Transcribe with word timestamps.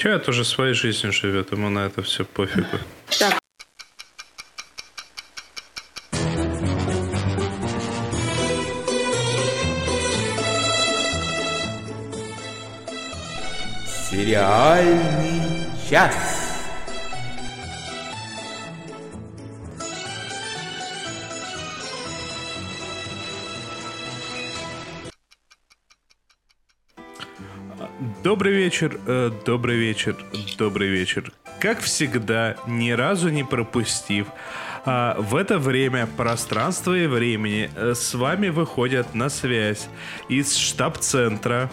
Человек 0.00 0.24
тоже 0.24 0.46
своей 0.46 0.72
жизнью 0.72 1.12
живет, 1.12 1.52
ему 1.52 1.68
на 1.68 1.80
это 1.80 2.00
все 2.00 2.24
пофигу. 2.24 2.66
Так, 3.18 3.38
Сериальный 14.10 15.66
час. 15.90 16.39
Добрый 28.22 28.52
вечер, 28.52 29.00
э, 29.06 29.30
добрый 29.46 29.76
вечер, 29.78 30.16
добрый 30.58 30.88
вечер. 30.88 31.32
Как 31.58 31.80
всегда, 31.80 32.56
ни 32.66 32.90
разу 32.90 33.30
не 33.30 33.44
пропустив, 33.44 34.26
а, 34.84 35.16
в 35.18 35.36
это 35.36 35.58
время 35.58 36.06
пространства 36.06 36.96
и 36.96 37.06
времени 37.06 37.70
э, 37.74 37.94
с 37.94 38.14
вами 38.14 38.48
выходят 38.48 39.14
на 39.14 39.28
связь 39.28 39.88
из 40.28 40.54
штаб-центра 40.56 41.70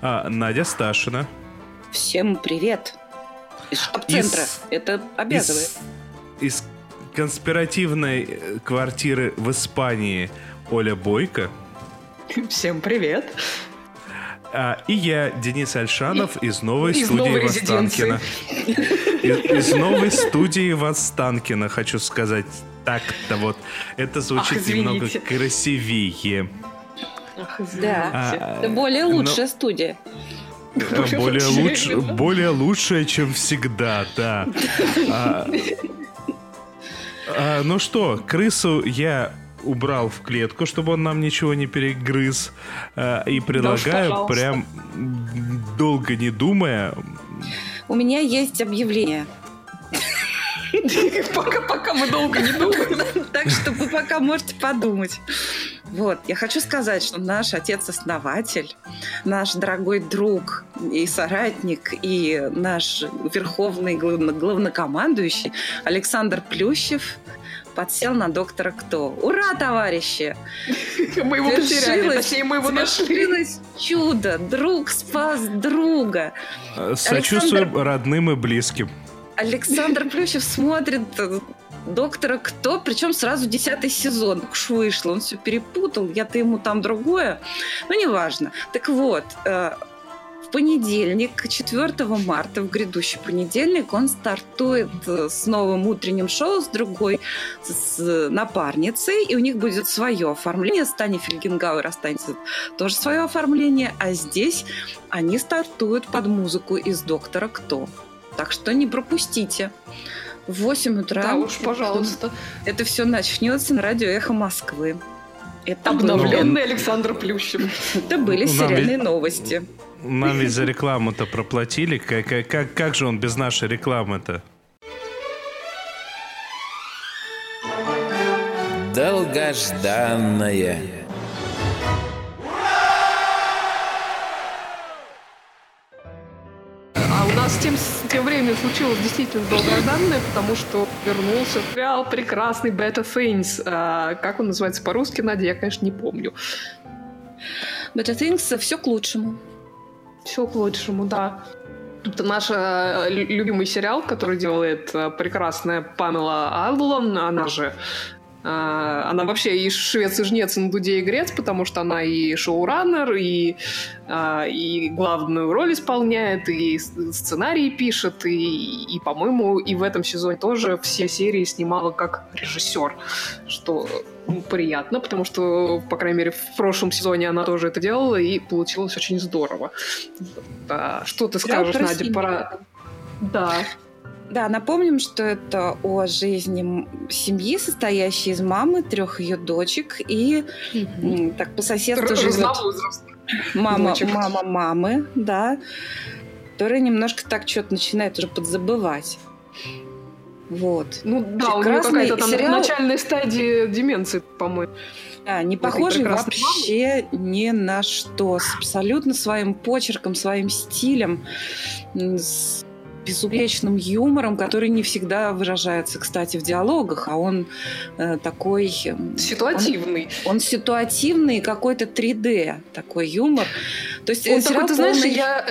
а, 0.00 0.28
Надя 0.28 0.64
Сташина. 0.64 1.26
всем 1.90 2.36
привет. 2.36 2.94
Из 3.70 3.80
штаб-центра. 3.80 4.42
Из- 4.42 4.60
Это 4.70 5.02
обязывает. 5.16 5.70
Из, 6.40 6.58
из 6.58 6.64
конспиративной 7.14 8.22
э, 8.22 8.58
квартиры 8.64 9.34
в 9.36 9.50
Испании 9.50 10.30
Оля 10.70 10.94
Бойко. 10.94 11.48
Всем 12.48 12.80
привет. 12.80 13.32
А, 14.54 14.82
и 14.86 14.92
я, 14.92 15.30
Денис 15.30 15.74
Альшанов, 15.76 16.36
из 16.42 16.62
новой 16.62 16.92
Из 16.92 17.06
студии 17.06 17.18
новой 17.18 17.42
Востанкина. 17.44 18.20
Из, 19.22 19.68
из 19.68 19.74
новой 19.74 20.10
студии 20.10 20.72
Востанкина, 20.72 21.68
хочу 21.68 21.98
сказать. 21.98 22.46
Так-то 22.84 23.36
вот. 23.36 23.56
Это 23.96 24.20
звучит 24.20 24.58
Ах, 24.62 24.66
немного 24.68 25.08
красивее. 25.26 26.48
Ах, 27.38 27.60
Да. 27.80 28.10
А, 28.12 28.58
Это 28.58 28.68
более 28.68 29.04
но- 29.04 29.16
лучшая 29.16 29.46
студия. 29.46 29.96
Э, 30.74 30.80
Более, 31.18 31.18
Вообще, 31.44 31.60
лучше, 31.60 31.96
более 31.98 32.48
лучшее, 32.48 33.04
чем 33.04 33.34
всегда, 33.34 34.06
да. 34.16 34.48
А, 35.10 35.46
а, 37.28 37.62
ну 37.62 37.78
что, 37.78 38.22
крысу 38.26 38.82
я 38.84 39.32
убрал 39.64 40.08
в 40.08 40.20
клетку, 40.22 40.66
чтобы 40.66 40.92
он 40.92 41.02
нам 41.02 41.20
ничего 41.20 41.54
не 41.54 41.66
перегрыз. 41.66 42.52
А, 42.96 43.22
и 43.22 43.40
предлагаю, 43.40 44.26
пожалуйста. 44.26 44.34
прям 44.34 44.66
долго 45.78 46.16
не 46.16 46.30
думая, 46.30 46.94
У 47.88 47.94
меня 47.94 48.20
есть 48.20 48.60
объявление. 48.62 49.26
Пока, 51.34 51.60
пока 51.60 51.94
мы 51.94 52.10
долго 52.10 52.40
не 52.40 52.52
думаем. 52.52 52.98
Так 53.32 53.48
что 53.50 53.72
вы 53.72 53.88
пока 53.88 54.20
можете 54.20 54.54
подумать. 54.54 55.20
Вот, 55.84 56.18
я 56.28 56.34
хочу 56.34 56.60
сказать, 56.60 57.02
что 57.02 57.18
наш 57.20 57.54
отец-основатель, 57.54 58.74
наш 59.24 59.54
дорогой 59.54 60.00
друг 60.00 60.64
и 60.92 61.06
соратник, 61.06 61.94
и 62.02 62.48
наш 62.54 63.04
верховный 63.32 63.96
главно- 63.96 64.32
главнокомандующий 64.32 65.52
Александр 65.84 66.42
Плющев 66.48 67.16
подсел 67.74 68.14
на 68.14 68.28
доктора 68.28 68.72
Кто. 68.72 69.08
Ура, 69.08 69.54
товарищи! 69.54 70.36
Мы 71.24 71.38
его 71.38 71.50
потеряли, 71.50 72.16
точнее, 72.16 72.44
мы 72.44 72.56
его 72.56 72.70
нашли. 72.70 73.46
Чудо! 73.78 74.38
Друг 74.38 74.90
спас 74.90 75.40
друга! 75.40 76.32
э, 76.76 76.94
сочувствуем 76.96 77.76
родным 77.76 78.30
и 78.30 78.34
близким. 78.34 78.88
Александр 79.36 80.08
Плющев 80.08 80.44
смотрит 80.44 81.02
доктора 81.86 82.38
кто, 82.38 82.80
причем 82.80 83.12
сразу 83.12 83.48
десятый 83.48 83.90
сезон. 83.90 84.44
Уж 84.50 84.70
вышло, 84.70 85.12
он 85.12 85.20
все 85.20 85.36
перепутал, 85.36 86.08
я-то 86.08 86.38
ему 86.38 86.58
там 86.58 86.80
другое. 86.80 87.40
Ну, 87.88 88.00
неважно. 88.00 88.52
Так 88.72 88.88
вот, 88.88 89.24
э, 89.44 89.72
понедельник, 90.52 91.48
4 91.48 91.92
марта, 92.26 92.62
в 92.62 92.70
грядущий 92.70 93.18
понедельник, 93.18 93.92
он 93.92 94.08
стартует 94.08 94.90
э, 95.06 95.28
с 95.30 95.46
новым 95.46 95.86
утренним 95.86 96.28
шоу 96.28 96.60
с 96.60 96.66
другой 96.68 97.18
с, 97.64 97.98
напарницей, 98.30 99.24
и 99.24 99.34
у 99.34 99.38
них 99.38 99.56
будет 99.56 99.86
свое 99.88 100.30
оформление. 100.30 100.84
С 100.84 100.92
Таней 100.92 101.18
Фельгенгауэр 101.18 101.86
останется 101.86 102.36
тоже 102.78 102.94
свое 102.94 103.20
оформление, 103.22 103.94
а 103.98 104.12
здесь 104.12 104.64
они 105.08 105.38
стартуют 105.38 106.06
под 106.06 106.26
музыку 106.26 106.76
из 106.76 107.00
«Доктора 107.02 107.48
Кто». 107.48 107.88
Так 108.36 108.52
что 108.52 108.72
не 108.72 108.86
пропустите. 108.86 109.72
В 110.46 110.62
8 110.62 111.00
утра. 111.00 111.22
Да 111.22 111.34
уж, 111.36 111.58
пожалуйста. 111.58 112.30
Это 112.64 112.84
все 112.84 113.04
начнется 113.04 113.74
на 113.74 113.82
радио 113.82 114.08
Эхо 114.08 114.32
Москвы. 114.32 114.96
Это, 115.64 115.90
Обновленный 115.90 116.64
Александр 116.64 117.14
Плющев. 117.14 117.62
это 117.94 118.18
были 118.18 118.44
Ну, 118.46 118.50
сериальные 118.52 118.96
ведь- 118.96 119.04
новости. 119.04 119.64
Нам 120.02 120.38
ведь 120.38 120.50
за 120.50 120.64
рекламу-то 120.64 121.26
проплатили. 121.26 121.98
Как, 121.98 122.26
как- 122.26 122.48
как, 122.48 122.74
как 122.74 122.94
же 122.94 123.06
он 123.06 123.18
без 123.20 123.36
нашей 123.36 123.68
рекламы-то? 123.68 124.42
Долгожданное. 128.94 130.78
А 136.94 137.26
у 137.26 137.32
нас 137.36 137.56
тем, 137.58 137.74
тем 138.08 138.24
временем 138.24 138.56
случилось 138.56 138.98
действительно 138.98 139.44
долгожданное, 139.48 140.20
потому 140.34 140.54
что 140.56 140.88
вернулся 141.06 141.60
сериал 141.72 142.08
прекрасный 142.08 142.70
Better 142.70 143.04
Things. 143.04 143.62
А, 143.66 144.14
как 144.14 144.40
он 144.40 144.48
называется 144.48 144.82
по-русски, 144.82 145.20
Надя, 145.20 145.44
я, 145.44 145.54
конечно, 145.54 145.84
не 145.84 145.92
помню. 145.92 146.34
Better 147.94 148.16
Things 148.18 148.58
все 148.58 148.78
к 148.78 148.86
лучшему. 148.86 149.38
Все 150.24 150.46
к 150.46 150.54
лучшему, 150.54 151.04
да. 151.04 151.44
Это 152.04 152.22
наш 152.24 152.50
э, 152.50 153.06
лю- 153.10 153.26
любимый 153.28 153.66
сериал, 153.66 154.02
который 154.02 154.36
делает 154.36 154.90
э, 154.94 155.10
прекрасная 155.10 155.82
Памела 155.82 156.66
Арлон, 156.66 157.16
она 157.16 157.46
же 157.46 157.72
э, 158.44 158.48
она 158.48 159.24
вообще 159.24 159.56
и 159.56 159.70
швец, 159.70 160.18
и 160.18 160.24
жнец, 160.24 160.56
и 160.56 160.60
на 160.60 160.70
дуде 160.70 160.98
и 160.98 161.02
грец, 161.02 161.30
потому 161.30 161.64
что 161.64 161.80
она 161.80 162.02
и 162.02 162.34
шоураннер, 162.34 163.12
и, 163.12 163.56
э, 164.08 164.50
и 164.50 164.90
главную 164.90 165.52
роль 165.52 165.72
исполняет, 165.74 166.48
и 166.48 166.76
с- 166.76 166.92
сценарий 167.12 167.70
пишет, 167.70 168.26
и, 168.26 168.84
и, 168.96 168.98
по-моему, 169.04 169.60
и 169.60 169.76
в 169.76 169.82
этом 169.84 170.02
сезоне 170.02 170.36
тоже 170.38 170.76
все 170.78 171.06
серии 171.06 171.44
снимала 171.44 171.92
как 171.92 172.24
режиссер, 172.34 172.96
что 173.46 173.86
приятно, 174.48 175.00
потому 175.00 175.24
что, 175.24 175.82
по 175.90 175.96
крайней 175.96 176.18
мере, 176.18 176.30
в 176.30 176.56
прошлом 176.56 176.92
сезоне 176.92 177.28
она 177.28 177.44
тоже 177.44 177.68
это 177.68 177.80
делала, 177.80 178.16
и 178.16 178.38
получилось 178.38 178.96
очень 178.96 179.18
здорово. 179.20 179.72
Да, 180.68 181.02
что 181.04 181.28
ты 181.28 181.38
скажешь, 181.38 181.74
про 181.74 181.82
Надя, 181.82 182.12
про... 182.12 182.58
Да, 183.20 183.52
Да, 184.30 184.48
напомним, 184.48 184.98
что 184.98 185.22
это 185.22 185.76
о 185.82 186.06
жизни 186.06 186.88
семьи, 187.10 187.58
состоящей 187.58 188.30
из 188.30 188.40
мамы, 188.40 188.82
трех 188.82 189.20
ее 189.20 189.36
дочек, 189.36 190.00
и 190.08 190.44
м, 190.74 191.34
так 191.34 191.54
по 191.54 191.62
соседству 191.62 192.16
живет 192.16 192.46
мама, 193.54 193.90
дочек. 193.90 194.10
мама 194.12 194.42
мамы, 194.42 195.06
да, 195.14 195.58
которая 196.52 196.80
немножко 196.80 197.28
так 197.28 197.48
что-то 197.48 197.74
начинает 197.74 198.18
уже 198.18 198.28
подзабывать. 198.28 199.18
Вот. 200.52 201.00
Ну 201.04 201.24
да, 201.24 201.54
у 201.54 201.62
Прекрасный 201.62 202.02
какая-то 202.02 202.16
там 202.16 202.30
сериал. 202.30 202.52
начальная 202.52 202.98
стадия 202.98 203.66
деменции, 203.66 204.22
по-моему. 204.38 204.72
Да, 205.24 205.42
не 205.42 205.56
похожий 205.56 206.04
вообще 206.04 207.06
ни 207.12 207.50
на 207.50 207.82
что. 207.82 208.38
С 208.38 208.54
абсолютно 208.56 209.14
своим 209.14 209.54
почерком, 209.54 210.14
своим 210.14 210.48
стилем, 210.50 211.24
с 211.94 212.64
безупречным 213.04 213.76
юмором, 213.76 214.36
который 214.36 214.68
не 214.68 214.82
всегда 214.82 215.32
выражается, 215.32 215.98
кстати, 215.98 216.36
в 216.36 216.42
диалогах, 216.42 217.08
а 217.08 217.16
он 217.16 217.48
э, 217.98 218.16
такой... 218.18 218.68
Ситуативный. 219.16 220.08
Он, 220.24 220.32
он 220.32 220.40
ситуативный, 220.40 221.40
какой-то 221.40 221.86
3D 221.86 222.60
такой 222.72 223.08
юмор. 223.08 223.46
То 224.06 224.10
есть 224.10 224.26
э, 224.26 224.34
Он 224.34 224.40
сериал 224.40 224.66
такой, 224.66 224.68
ты 224.68 224.74
знаешь, 224.74 225.04
я... 225.04 225.44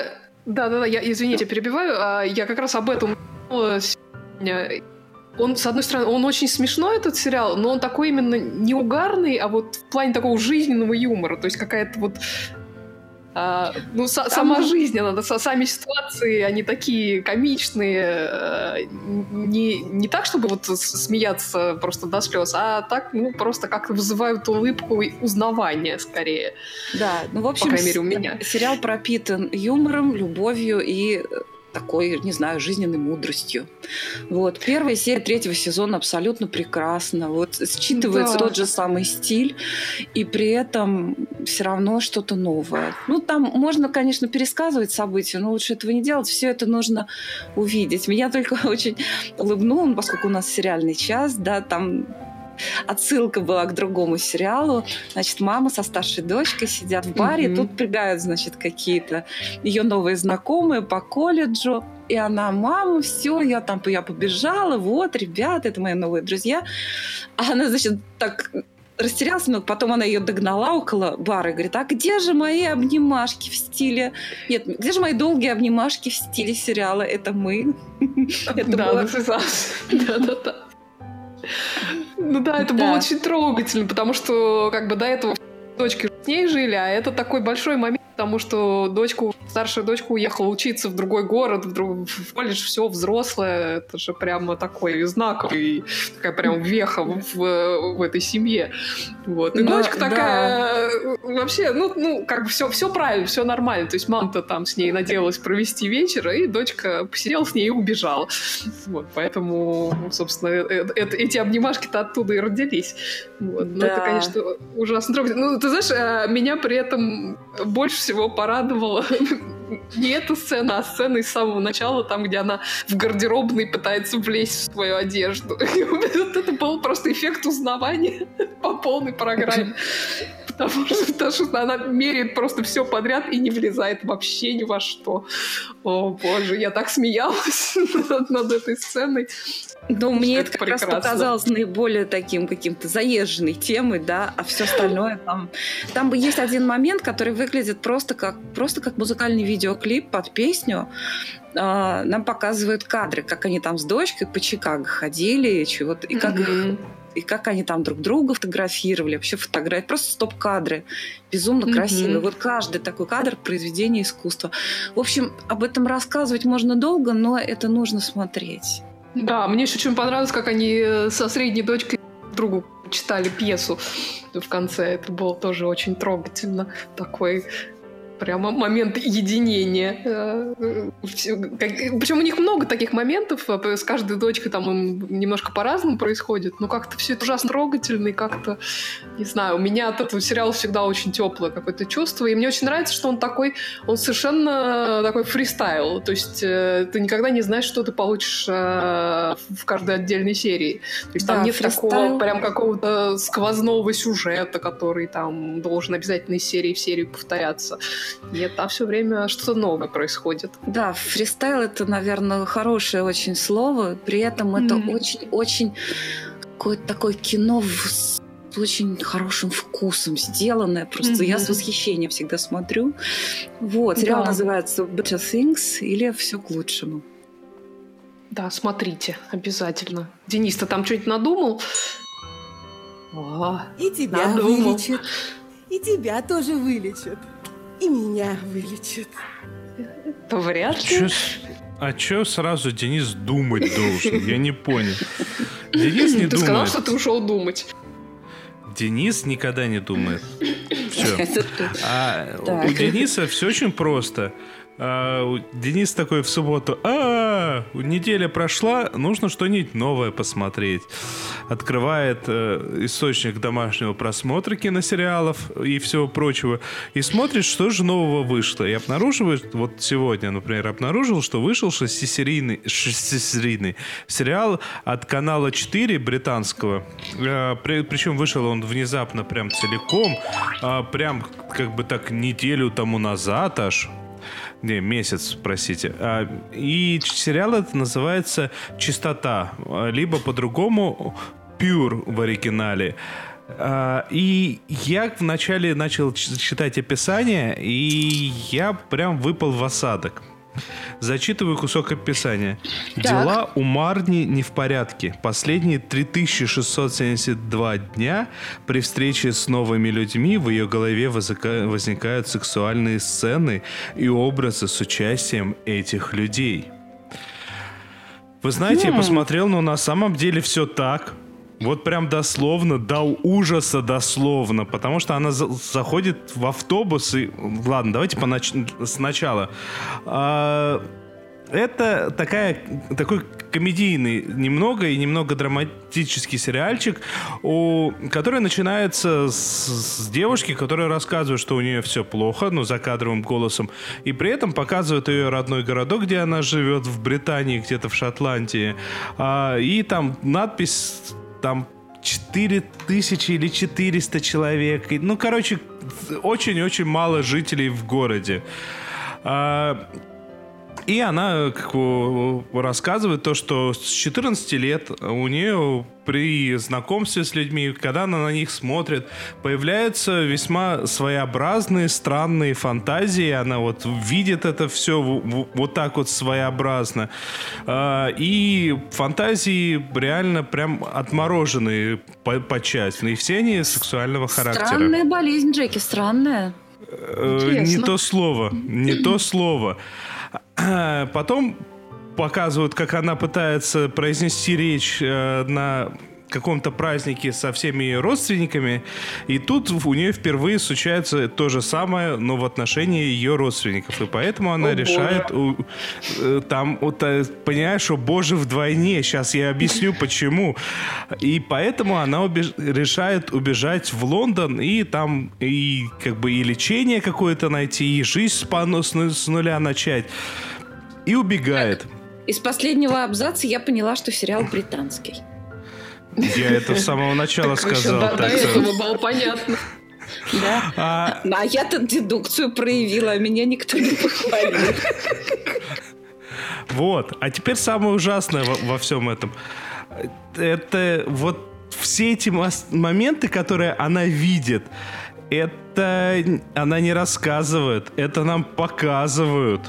Да-да-да, 0.46 0.86
я, 0.86 1.12
извините, 1.12 1.46
перебиваю, 1.46 1.96
а 1.98 2.24
я 2.24 2.46
как 2.46 2.58
раз 2.58 2.74
об 2.76 2.90
этом 2.90 3.18
сегодня. 3.50 4.82
Он, 5.42 5.56
с 5.56 5.66
одной 5.66 5.84
стороны, 5.84 6.06
он 6.06 6.26
очень 6.26 6.48
смешной, 6.48 6.98
этот 6.98 7.16
сериал, 7.16 7.58
но 7.58 7.70
он 7.72 7.80
такой 7.80 8.10
именно 8.10 8.36
не 8.36 8.74
угарный, 8.74 9.38
а 9.38 9.48
вот 9.48 9.76
в 9.76 9.84
плане 9.92 10.14
такого 10.14 10.38
жизненного 10.38 10.94
юмора. 10.94 11.36
То 11.38 11.46
есть 11.46 11.58
какая-то 11.58 12.00
вот... 12.00 12.14
а, 13.34 13.74
ну, 13.94 14.04
са- 14.06 14.30
сама 14.30 14.62
жизнь, 14.62 15.00
она, 15.00 15.12
да, 15.14 15.22
са- 15.22 15.40
сами 15.40 15.66
ситуации, 15.66 16.42
они 16.42 16.64
такие 16.64 17.22
комичные. 17.22 18.28
э, 18.30 18.76
не, 19.32 19.80
не 19.80 20.08
так, 20.10 20.26
чтобы 20.26 20.48
вот 20.50 20.66
с- 20.66 21.06
смеяться 21.06 21.76
просто 21.82 22.08
до 22.08 22.20
слез, 22.22 22.54
а 22.54 22.82
так, 22.82 23.14
ну, 23.14 23.32
просто 23.34 23.68
как-то 23.68 23.94
вызывают 23.94 24.48
улыбку 24.50 25.02
и 25.02 25.14
узнавание 25.22 25.98
скорее. 26.00 26.54
Да, 27.00 27.22
ну, 27.32 27.42
в 27.42 27.48
общем, 27.48 27.70
крайней 27.70 27.86
мере, 27.88 28.00
у 28.02 28.04
с- 28.04 28.06
меня. 28.06 28.38
сериал 28.42 28.78
пропитан 28.78 29.50
юмором, 29.54 30.14
любовью 30.16 30.82
и 30.82 31.20
э, 31.20 31.24
такой, 31.74 32.20
не 32.20 32.32
знаю, 32.32 32.60
жизненной 32.60 32.98
мудростью. 32.98 33.68
Вот. 34.30 34.60
Первая 34.60 34.96
серия 34.96 35.20
третьего 35.20 35.54
сезона 35.54 35.98
абсолютно 35.98 36.48
прекрасна. 36.48 37.30
Вот 37.30 37.62
считывается 37.62 38.34
да. 38.34 38.40
тот 38.40 38.56
же 38.56 38.66
самый 38.66 39.06
стиль, 39.06 39.56
и 40.14 40.24
при 40.24 40.50
этом 40.50 41.16
все 41.46 41.64
равно 41.64 42.00
что-то 42.00 42.36
новое. 42.36 42.94
Ну, 43.08 43.20
там 43.20 43.44
можно, 43.44 43.90
конечно, 43.90 44.28
пересказывать 44.28 44.92
события, 44.92 45.40
но 45.40 45.52
лучше 45.52 45.74
этого 45.74 45.92
не 45.92 46.02
делать. 46.02 46.28
Все 46.28 46.50
это 46.50 46.66
нужно 46.66 47.08
увидеть. 47.56 48.08
Меня 48.08 48.30
только 48.30 48.60
очень 48.68 48.98
улыбнуло, 49.38 49.94
поскольку 49.94 50.28
у 50.28 50.32
нас 50.32 50.48
сериальный 50.48 50.96
час, 50.96 51.36
да, 51.36 51.62
там 51.62 52.06
отсылка 52.88 53.42
была 53.42 53.66
к 53.66 53.74
другому 53.74 54.18
сериалу. 54.18 54.86
Значит, 55.14 55.40
мама 55.40 55.70
со 55.70 55.84
старшей 55.84 56.24
дочкой 56.24 56.68
сидят 56.68 57.06
в 57.06 57.14
баре, 57.14 57.46
mm-hmm. 57.46 57.56
тут 57.56 57.78
прибегают, 57.78 58.22
значит, 58.22 58.56
какие-то 58.56 59.26
ее 59.64 59.84
новые 59.84 60.16
знакомые 60.16 60.82
по 60.82 61.02
колледжу. 61.02 61.84
И 62.10 62.16
она, 62.16 62.52
мама, 62.52 63.02
все, 63.02 63.42
я 63.42 63.62
там 63.62 63.82
я 63.86 64.02
побежала, 64.02 64.78
вот, 64.78 65.16
ребята, 65.16 65.70
это 65.70 65.80
мои 65.80 65.94
новые 65.94 66.22
друзья. 66.22 66.64
А 67.38 67.54
она, 67.54 67.70
значит, 67.70 68.00
так 68.20 68.52
растерялась 69.02 69.48
но 69.48 69.62
потом 69.62 69.94
она 69.94 70.06
ее 70.06 70.20
догнала 70.20 70.74
около 70.74 71.18
бара 71.18 71.50
и 71.50 71.54
говорит, 71.54 71.76
а 71.76 71.84
где 71.84 72.20
же 72.20 72.34
мои 72.34 72.64
обнимашки 72.64 73.50
в 73.50 73.56
стиле... 73.56 74.14
Нет, 74.50 74.66
где 74.66 74.92
же 74.92 75.00
мои 75.00 75.14
долгие 75.14 75.52
обнимашки 75.52 76.10
в 76.10 76.14
стиле 76.14 76.54
сериала 76.54 77.02
«Это 77.02 77.34
мы»? 77.34 77.74
Это 78.56 78.78
да, 78.78 79.08
да-да-да. 79.92 80.56
Ну 82.32 82.40
да, 82.40 82.60
это 82.60 82.74
было 82.74 82.94
очень 82.94 83.20
трогательно, 83.20 83.86
потому 83.86 84.14
что 84.14 84.70
как 84.72 84.88
бы 84.88 84.96
до 84.96 85.06
этого 85.06 85.36
дочки 85.78 86.10
с 86.24 86.28
ней 86.28 86.48
жили, 86.48 86.76
а 86.76 86.88
это 86.88 87.12
такой 87.12 87.42
большой 87.42 87.76
момент 87.76 88.01
потому 88.22 88.38
что 88.38 88.88
дочку, 88.88 89.34
старшая 89.48 89.84
дочка 89.84 90.12
уехала 90.12 90.46
учиться 90.46 90.90
в 90.90 90.96
другой 90.96 91.24
город, 91.24 91.66
в, 91.66 91.74
друг, 91.74 92.08
в 92.08 92.34
колледж, 92.36 92.64
все 92.64 92.88
взрослое, 92.88 93.78
это 93.78 93.98
же 93.98 94.14
прямо 94.14 94.56
такой 94.56 95.02
знаковый, 95.06 95.84
такая 96.18 96.32
прям 96.32 96.62
веха 96.62 97.04
в, 97.04 97.34
в 97.34 98.02
этой 98.04 98.22
семье. 98.22 98.74
Вот. 99.26 99.56
И 99.56 99.64
да, 99.64 99.78
дочка 99.78 99.98
такая 99.98 100.88
да. 101.04 101.34
вообще, 101.34 101.72
ну, 101.72 101.92
ну, 101.96 102.24
как 102.28 102.44
бы 102.44 102.50
все, 102.50 102.70
все 102.70 102.94
правильно, 102.94 103.26
все 103.26 103.44
нормально. 103.44 103.90
То 103.90 103.96
есть 103.96 104.08
мама-то 104.08 104.44
там 104.44 104.68
с 104.68 104.78
ней 104.78 104.92
надеялась 104.92 105.40
провести 105.40 105.88
вечер, 105.88 106.30
и 106.30 106.46
дочка 106.46 107.06
посидела 107.06 107.44
с 107.44 107.56
ней 107.56 107.66
и 107.66 107.70
убежала. 107.72 108.28
Вот, 108.86 109.08
поэтому, 109.16 109.96
собственно, 110.12 110.50
э, 110.50 110.66
э, 110.70 110.86
э, 110.96 111.08
эти 111.18 111.40
обнимашки-то 111.40 112.02
оттуда 112.02 112.36
и 112.36 112.40
родились. 112.40 112.96
Вот. 113.40 113.66
Но 113.66 113.84
это, 113.84 114.02
конечно, 114.02 114.44
ужасно 114.76 115.16
трогательно. 115.16 115.54
Ну, 115.54 115.60
ты 115.60 115.70
знаешь, 115.70 116.30
меня 116.30 116.56
при 116.58 116.76
этом 116.76 117.40
больше 117.66 117.98
всего 117.98 118.11
всего 118.12 118.28
порадовало 118.28 119.06
не 119.96 120.10
эта 120.10 120.36
сцена, 120.36 120.78
а 120.78 120.84
сцена 120.84 121.18
из 121.18 121.32
самого 121.32 121.60
начала, 121.60 122.04
там, 122.04 122.24
где 122.24 122.38
она 122.38 122.62
в 122.88 122.96
гардеробной 122.96 123.68
пытается 123.68 124.18
влезть 124.18 124.70
в 124.70 124.74
свою 124.74 124.96
одежду. 124.96 125.58
вот 125.90 126.36
это 126.36 126.52
был 126.52 126.82
просто 126.82 127.12
эффект 127.12 127.46
узнавания 127.46 128.28
по 128.62 128.78
полной 128.78 129.14
программе. 129.14 129.76
Потому 130.48 130.86
что, 130.86 131.06
потому 131.14 131.32
что 131.32 131.62
она 131.62 131.78
меряет 131.78 132.36
просто 132.36 132.62
все 132.62 132.86
подряд 132.86 133.32
и 133.32 133.40
не 133.40 133.50
влезает 133.50 134.04
вообще 134.04 134.54
ни 134.54 134.64
во 134.64 134.80
что. 134.80 135.26
О, 135.84 136.12
боже, 136.12 136.58
я 136.58 136.70
так 136.70 136.90
смеялась 136.90 137.76
над, 138.10 138.30
над 138.30 138.52
этой 138.52 138.78
сценой. 138.78 139.28
Ну, 139.90 140.12
мне 140.12 140.38
это, 140.38 140.50
это 140.50 140.52
как 140.52 140.68
прекрасно. 140.68 140.88
раз 140.88 141.04
показалось 141.04 141.46
наиболее 141.48 142.06
таким 142.06 142.48
каким-то 142.48 142.88
заезженной 142.88 143.54
темой, 143.54 144.00
да, 144.00 144.34
а 144.38 144.44
все 144.44 144.66
остальное 144.66 145.20
там... 145.26 145.50
Там 145.94 146.14
есть 146.14 146.38
один 146.38 146.68
момент, 146.68 147.02
который 147.02 147.34
выглядит 147.34 147.80
просто 147.82 148.14
как, 148.14 148.36
просто 148.54 148.82
как 148.82 148.98
музыкальный 148.98 149.44
видеоклип 149.62 150.10
под 150.10 150.32
песню. 150.32 150.88
А, 151.56 152.04
нам 152.04 152.24
показывают 152.24 152.84
кадры, 152.84 153.22
как 153.22 153.46
они 153.46 153.60
там 153.60 153.78
с 153.78 153.84
дочкой 153.84 154.28
по 154.28 154.40
Чикаго 154.40 154.86
ходили, 154.86 155.64
чего-то, 155.66 156.08
и 156.08 156.16
как 156.16 156.36
mm-hmm. 156.36 156.80
и 157.16 157.22
как 157.22 157.50
они 157.50 157.64
там 157.64 157.84
друг 157.84 158.00
друга 158.00 158.34
фотографировали, 158.34 159.16
вообще 159.16 159.36
фотографии, 159.36 159.86
просто 159.86 160.12
стоп-кадры, 160.14 160.86
безумно 161.32 161.66
mm-hmm. 161.66 161.74
красивые. 161.74 162.20
Вот 162.20 162.36
каждый 162.36 162.80
такой 162.80 163.06
кадр– 163.06 163.36
произведение 163.44 164.04
искусства. 164.04 164.52
В 164.96 165.00
общем, 165.00 165.34
об 165.50 165.64
этом 165.64 165.88
рассказывать 165.88 166.46
можно 166.46 166.76
долго, 166.76 167.12
но 167.14 167.38
это 167.38 167.68
нужно 167.68 168.00
смотреть. 168.00 168.82
Да, 169.14 169.46
мне 169.50 169.64
еще 169.64 169.76
очень 169.76 169.94
понравилось, 169.94 170.32
как 170.32 170.48
они 170.48 170.74
э, 170.74 171.10
со 171.10 171.28
средней 171.28 171.64
дочкой 171.64 172.00
другу 172.34 172.66
читали 172.90 173.28
пьесу 173.28 173.78
в 174.34 174.48
конце. 174.48 174.94
Это 174.94 175.12
было 175.12 175.36
тоже 175.36 175.68
очень 175.68 175.96
трогательно. 175.96 176.74
Такой 176.96 177.44
прямо 178.22 178.52
момент 178.52 178.98
единения. 178.98 179.98
Э, 180.06 180.54
Причем 181.02 182.20
у 182.20 182.22
них 182.22 182.38
много 182.38 182.68
таких 182.68 182.94
моментов, 182.94 183.50
э, 183.50 183.76
с 183.76 183.84
каждой 183.84 184.18
дочкой 184.18 184.52
там 184.52 184.64
немножко 185.10 185.52
по-разному 185.52 185.98
происходит, 185.98 186.60
но 186.60 186.68
как-то 186.68 186.98
все 187.00 187.14
это 187.14 187.24
ужасно 187.24 187.50
трогательно 187.50 188.10
и 188.10 188.14
как-то, 188.14 188.60
не 189.18 189.26
знаю, 189.26 189.56
у 189.56 189.58
меня 189.58 189.90
от 189.90 190.02
этого 190.02 190.22
сериала 190.22 190.52
всегда 190.52 190.84
очень 190.84 191.12
теплое 191.12 191.50
какое-то 191.50 191.86
чувство, 191.86 192.28
и 192.28 192.36
мне 192.36 192.48
очень 192.48 192.68
нравится, 192.68 192.94
что 192.94 193.10
он 193.10 193.18
такой, 193.18 193.56
он 193.88 193.98
совершенно 193.98 195.02
такой 195.02 195.24
фристайл, 195.24 196.00
то 196.00 196.12
есть 196.12 196.44
э, 196.44 196.88
ты 196.94 197.00
никогда 197.00 197.32
не 197.32 197.42
знаешь, 197.42 197.66
что 197.66 197.82
ты 197.82 197.92
получишь 197.92 198.46
в 198.48 199.66
каждой 199.66 199.96
отдельной 199.96 200.36
серии. 200.36 200.82
То 201.06 201.16
есть 201.16 201.26
да, 201.26 201.36
там 201.36 201.44
нет 201.44 201.56
фристайл. 201.56 201.90
такого 201.90 202.20
прям 202.20 202.40
какого-то 202.40 203.18
сквозного 203.18 203.92
сюжета, 203.94 204.60
который 204.60 205.08
там 205.08 205.62
должен 205.62 205.96
обязательно 205.96 206.36
из 206.36 206.44
серии 206.44 206.76
в 206.76 206.80
серию 206.80 207.10
повторяться. 207.10 207.80
Нет, 208.32 208.56
там 208.56 208.70
все 208.70 208.86
время 208.86 209.28
что-то 209.28 209.54
новое 209.60 209.88
происходит. 209.88 210.52
Да, 210.66 210.94
фристайл 210.94 211.62
это, 211.62 211.86
наверное, 211.86 212.46
хорошее 212.46 213.04
очень 213.04 213.36
слово. 213.36 213.96
При 214.06 214.20
этом 214.20 214.56
это 214.56 214.76
очень-очень 214.76 215.74
какое-то 216.42 216.84
такое 216.88 217.14
кино 217.14 217.62
с 217.62 218.22
очень 218.58 218.98
хорошим 218.98 219.50
вкусом 219.50 220.18
сделанное. 220.18 220.86
Просто 220.86 221.24
mm-hmm. 221.24 221.28
я 221.28 221.40
с 221.40 221.50
восхищением 221.50 222.10
всегда 222.10 222.38
смотрю. 222.38 222.94
Вот, 223.60 224.00
сериал 224.00 224.24
да. 224.24 224.30
называется 224.30 224.84
Better 224.84 225.18
Things 225.18 225.80
или 225.80 226.12
Все 226.12 226.40
к 226.40 226.50
лучшему. 226.50 227.02
Да, 228.30 228.50
смотрите, 228.50 229.18
обязательно. 229.32 230.10
Денис, 230.28 230.56
ты 230.56 230.66
там 230.66 230.86
что-нибудь 230.86 231.08
надумал? 231.08 231.62
О, 233.14 233.62
и 233.78 233.92
тебя 233.92 234.30
надумал. 234.30 234.74
вылечат. 234.74 235.02
И 235.70 235.80
тебя 235.80 236.22
тоже 236.22 236.56
вылечат 236.56 237.18
и 237.82 237.90
меня 237.90 238.38
вылечит. 238.46 239.10
Вряд 240.30 240.90
ли. 240.90 241.08
А 241.80 241.94
чё 241.94 242.24
сразу 242.24 242.72
Денис 242.72 243.14
думать 243.14 243.76
должен? 243.76 244.26
Я 244.26 244.38
не 244.38 244.52
понял. 244.54 244.94
Денис 245.74 246.14
не 246.14 246.28
ты 246.28 246.28
думает. 246.28 246.30
Ты 246.30 246.38
сказал, 246.38 246.68
что 246.68 246.82
ты 246.82 246.92
ушел 246.94 247.26
думать. 247.26 247.66
Денис 248.78 249.26
никогда 249.26 249.68
не 249.68 249.80
думает. 249.80 250.24
Все. 250.92 251.28
А 251.84 252.38
у 252.68 252.74
Дениса 252.74 253.26
все 253.28 253.48
очень 253.48 253.72
просто. 253.72 254.34
А, 254.84 255.38
Денис 255.54 255.94
такой 255.94 256.24
в 256.24 256.28
субботу, 256.28 256.80
а, 256.84 257.64
неделя 257.76 258.28
прошла, 258.28 258.90
нужно 258.96 259.30
что-нибудь 259.30 259.76
новое 259.76 260.10
посмотреть. 260.10 260.82
Открывает 261.50 262.24
э, 262.26 262.80
источник 262.86 263.40
домашнего 263.40 263.94
просмотра 263.94 264.56
киносериалов 264.56 265.52
и 265.52 265.78
всего 265.78 266.08
прочего 266.08 266.60
и 266.96 267.04
смотрит, 267.04 267.46
что 267.46 267.70
же 267.70 267.84
нового 267.84 268.24
вышло. 268.24 268.64
И 268.64 268.74
обнаруживает, 268.74 269.54
вот 269.54 269.74
сегодня, 269.78 270.32
например, 270.32 270.66
обнаружил, 270.66 271.22
что 271.22 271.44
вышел 271.44 271.70
шестисерийный, 271.70 272.62
шестисерийный 272.66 273.76
сериал 274.08 274.60
от 274.84 275.06
канала 275.06 275.52
4 275.52 276.00
британского. 276.00 276.84
Э, 277.20 277.56
при, 277.64 277.84
причем 277.84 278.18
вышел 278.18 278.48
он 278.48 278.64
внезапно 278.64 279.24
прям 279.24 279.52
целиком, 279.52 280.18
э, 280.64 280.84
прям 280.92 281.24
как 281.56 281.76
бы 281.76 281.84
так 281.84 282.10
неделю 282.10 282.72
тому 282.72 282.98
назад 282.98 283.60
аж 283.60 283.88
не, 284.62 284.80
месяц, 284.80 285.34
простите. 285.34 285.94
А, 286.00 286.28
и 286.52 287.00
сериал 287.04 287.54
это 287.54 287.76
называется 287.76 288.52
«Чистота», 288.78 289.54
либо 289.92 290.20
по-другому 290.20 291.16
«Pure» 291.58 292.04
в 292.06 292.22
оригинале. 292.22 292.96
А, 293.58 294.06
и 294.10 294.60
я 294.68 295.12
вначале 295.20 295.76
начал 295.76 296.14
читать 296.14 296.78
описание, 296.78 297.56
и 297.60 298.32
я 298.52 298.74
прям 298.74 299.18
выпал 299.18 299.52
в 299.52 299.64
осадок. 299.64 300.22
Зачитываю 301.00 301.58
кусок 301.58 301.92
описания. 301.92 302.60
Так. 302.96 303.04
Дела 303.04 303.50
у 303.56 303.62
Марни 303.62 304.24
не 304.24 304.44
в 304.44 304.52
порядке. 304.52 305.18
Последние 305.24 305.80
3672 305.80 307.78
дня 307.78 308.28
при 308.68 308.82
встрече 308.82 309.32
с 309.32 309.48
новыми 309.48 309.90
людьми 309.90 310.38
в 310.38 310.50
ее 310.50 310.68
голове 310.68 311.10
возникают 311.10 312.28
сексуальные 312.28 313.00
сцены 313.00 313.64
и 313.96 314.08
образы 314.08 314.68
с 314.68 314.82
участием 314.82 315.56
этих 315.66 316.14
людей. 316.14 316.68
Вы 318.44 318.52
знаете, 318.52 318.88
я 318.88 318.94
посмотрел, 318.94 319.48
но 319.48 319.62
на 319.62 319.78
самом 319.78 320.16
деле 320.16 320.42
все 320.42 320.66
так. 320.66 321.14
Вот 321.62 321.84
прям 321.84 322.10
дословно, 322.10 322.80
до 322.80 323.02
ужаса 323.24 323.82
дословно, 323.82 324.66
потому 324.66 325.00
что 325.00 325.16
она 325.16 325.32
за 325.32 325.48
заходит 325.48 326.36
в 326.36 326.46
автобус 326.46 327.14
и... 327.16 327.30
Ладно, 327.66 327.94
давайте 327.94 328.18
понач... 328.18 328.54
сначала. 328.86 329.50
А... 330.06 330.82
это 331.52 332.12
такая, 332.12 332.58
такой 332.98 333.22
комедийный 333.52 334.24
немного 334.24 334.88
и 334.88 334.98
немного 334.98 335.36
драматический 335.36 336.38
сериальчик, 336.38 337.02
у, 337.44 337.92
который 338.10 338.40
начинается 338.40 339.28
с, 339.30 339.68
с 339.68 340.10
девушки, 340.10 340.54
которая 340.54 340.88
рассказывает, 340.88 341.40
что 341.40 341.56
у 341.58 341.62
нее 341.62 341.82
все 341.82 342.04
плохо, 342.04 342.50
но 342.50 342.64
за 342.64 342.80
кадровым 342.80 343.22
голосом, 343.22 343.70
и 344.06 344.14
при 344.14 344.32
этом 344.32 344.54
показывает 344.54 345.10
ее 345.10 345.30
родной 345.30 345.64
городок, 345.64 346.04
где 346.04 346.20
она 346.20 346.42
живет, 346.42 346.88
в 346.88 347.02
Британии, 347.02 347.60
где-то 347.60 347.90
в 347.90 347.96
Шотландии. 347.96 348.76
А, 349.18 349.58
и 349.58 349.84
там 349.84 350.18
надпись 350.24 351.14
там 351.42 351.68
4 352.02 352.64
тысячи 352.88 353.32
или 353.32 353.48
400 353.48 354.20
человек. 354.22 354.88
Ну, 354.90 355.18
короче, 355.18 355.60
очень-очень 356.24 356.86
мало 356.86 357.22
жителей 357.24 357.70
в 357.70 357.86
городе. 357.86 358.44
А, 359.24 359.88
и 360.86 361.00
она 361.00 361.52
как 361.52 361.74
бы, 361.74 362.44
рассказывает 362.54 363.24
то, 363.24 363.34
что 363.34 363.74
с 363.74 363.80
14 363.80 364.54
лет 364.54 364.92
у 365.02 365.28
нее 365.28 365.86
при 366.06 366.56
знакомстве 366.56 367.24
с 367.24 367.36
людьми, 367.36 367.72
когда 367.72 368.04
она 368.04 368.18
на 368.18 368.32
них 368.32 368.50
смотрит, 368.50 369.08
появляются 369.44 370.24
весьма 370.24 370.88
своеобразные, 370.88 371.90
странные 371.90 372.54
фантазии. 372.54 373.30
Она 373.30 373.60
вот 373.60 373.86
видит 373.86 374.46
это 374.46 374.68
все 374.68 375.02
вот 375.02 375.74
так 375.74 375.98
вот 375.98 376.10
своеобразно. 376.10 377.10
А, 377.66 378.08
и 378.18 378.78
фантазии 378.92 379.86
реально 379.94 380.44
прям 380.44 380.84
отмороженные 380.84 381.98
по, 382.24 382.40
по 382.40 382.60
части. 382.60 383.06
И 383.06 383.16
все 383.16 383.38
они 383.38 383.64
сексуального 383.64 384.28
характера. 384.28 384.66
Странная 384.66 385.06
болезнь, 385.06 385.52
Джеки, 385.52 385.78
странная. 385.78 386.54
Э, 386.92 387.64
не 387.66 387.78
то 387.78 387.98
слово, 387.98 388.50
не 388.52 388.96
то 388.96 389.18
слово. 389.20 389.78
Потом 391.14 391.58
показывают, 392.18 392.76
как 392.76 392.94
она 392.94 393.16
пытается 393.16 393.90
произнести 393.90 394.56
речь 394.56 395.02
э, 395.02 395.44
на 395.48 395.94
каком-то 396.32 396.72
празднике 396.72 397.32
со 397.32 397.52
всеми 397.52 397.84
ее 397.84 398.00
родственниками, 398.00 398.84
и 399.28 399.38
тут 399.38 399.70
у 399.72 399.94
нее 399.94 400.12
впервые 400.14 400.58
случается 400.60 401.28
то 401.28 401.50
же 401.50 401.62
самое, 401.62 402.18
но 402.18 402.38
в 402.38 402.46
отношении 402.46 403.04
ее 403.04 403.36
родственников, 403.36 404.02
и 404.02 404.06
поэтому 404.06 404.54
она 404.54 404.70
О, 404.70 404.76
решает 404.76 405.32
у, 405.32 405.56
э, 406.20 406.42
там, 406.48 406.78
вот, 406.82 407.04
э, 407.04 407.26
понимаешь, 407.46 407.82
что 407.82 407.98
боже 407.98 408.36
вдвойне, 408.36 409.04
сейчас 409.04 409.36
я 409.36 409.50
объясню 409.50 409.94
почему, 409.94 410.56
и 411.20 411.40
поэтому 411.40 411.98
она 411.98 412.24
убеж... 412.24 412.54
решает 412.58 413.32
убежать 413.32 413.94
в 413.94 414.04
Лондон 414.04 414.60
и 414.62 414.84
там 414.84 415.32
и 415.40 415.84
как 416.04 416.20
бы 416.20 416.32
и 416.32 416.44
лечение 416.44 417.02
какое-то 417.02 417.50
найти, 417.50 418.00
и 418.00 418.04
жизнь 418.04 418.32
с 418.32 419.28
нуля 419.28 419.60
начать, 419.60 420.06
и 421.06 421.16
убегает. 421.16 421.86
Из 422.28 422.40
последнего 422.40 423.04
абзаца 423.04 423.48
я 423.48 423.60
поняла, 423.60 423.96
что 423.96 424.12
сериал 424.12 424.44
британский. 424.44 425.16
Я 426.18 426.52
это 426.52 426.76
с 426.76 426.84
самого 426.84 427.14
начала 427.14 427.56
сказал. 427.56 428.16
До 428.18 428.26
этого 428.26 428.78
было 428.78 428.98
понятно. 428.98 429.58
Да. 430.34 430.74
А, 430.76 431.22
а 431.24 431.46
я-то 431.46 431.80
дедукцию 431.80 432.52
проявила, 432.52 433.12
а 433.12 433.18
меня 433.18 433.46
никто 433.46 433.78
не 433.78 433.92
похвалил. 433.92 434.76
Вот. 436.70 437.18
А 437.20 437.30
теперь 437.30 437.56
самое 437.56 437.94
ужасное 437.94 438.44
во, 438.44 438.56
во 438.56 438.78
всем 438.78 439.10
этом. 439.10 439.34
Это 440.36 441.04
вот 441.08 441.52
все 441.70 442.14
эти 442.14 442.30
моменты, 442.30 443.28
которые 443.28 443.74
она 443.74 444.06
видит, 444.06 444.64
это 445.30 446.24
она 446.56 446.80
не 446.80 446.94
рассказывает, 446.94 447.92
это 447.96 448.24
нам 448.24 448.44
показывают. 448.44 449.62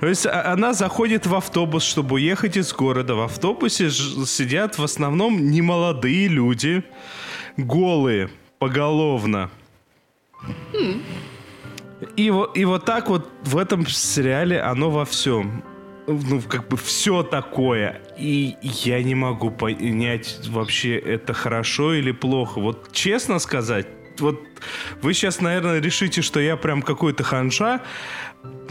То 0.00 0.06
есть 0.06 0.26
а, 0.26 0.52
она 0.52 0.72
заходит 0.72 1.26
в 1.26 1.34
автобус, 1.34 1.82
чтобы 1.82 2.14
уехать 2.14 2.56
из 2.56 2.72
города. 2.72 3.14
В 3.14 3.20
автобусе 3.20 3.90
сидят 3.90 4.78
в 4.78 4.84
основном 4.84 5.50
немолодые 5.50 6.28
люди, 6.28 6.82
голые, 7.56 8.30
поголовно. 8.58 9.50
Хм. 10.72 11.02
И, 12.16 12.32
и 12.54 12.64
вот 12.64 12.84
так 12.84 13.08
вот 13.08 13.30
в 13.42 13.56
этом 13.56 13.86
сериале 13.86 14.60
оно 14.60 14.90
во 14.90 15.04
всем. 15.04 15.62
Ну, 16.06 16.42
как 16.46 16.68
бы 16.68 16.76
все 16.76 17.22
такое. 17.22 18.02
И 18.18 18.56
я 18.62 19.02
не 19.02 19.14
могу 19.14 19.50
понять, 19.50 20.40
вообще 20.48 20.98
это 20.98 21.32
хорошо 21.32 21.94
или 21.94 22.12
плохо. 22.12 22.60
Вот 22.60 22.92
честно 22.92 23.38
сказать, 23.38 23.86
вот 24.18 24.40
вы 25.02 25.14
сейчас, 25.14 25.40
наверное, 25.40 25.80
решите, 25.80 26.22
что 26.22 26.40
я 26.40 26.56
прям 26.56 26.82
какой-то 26.82 27.24
ханжа, 27.24 27.80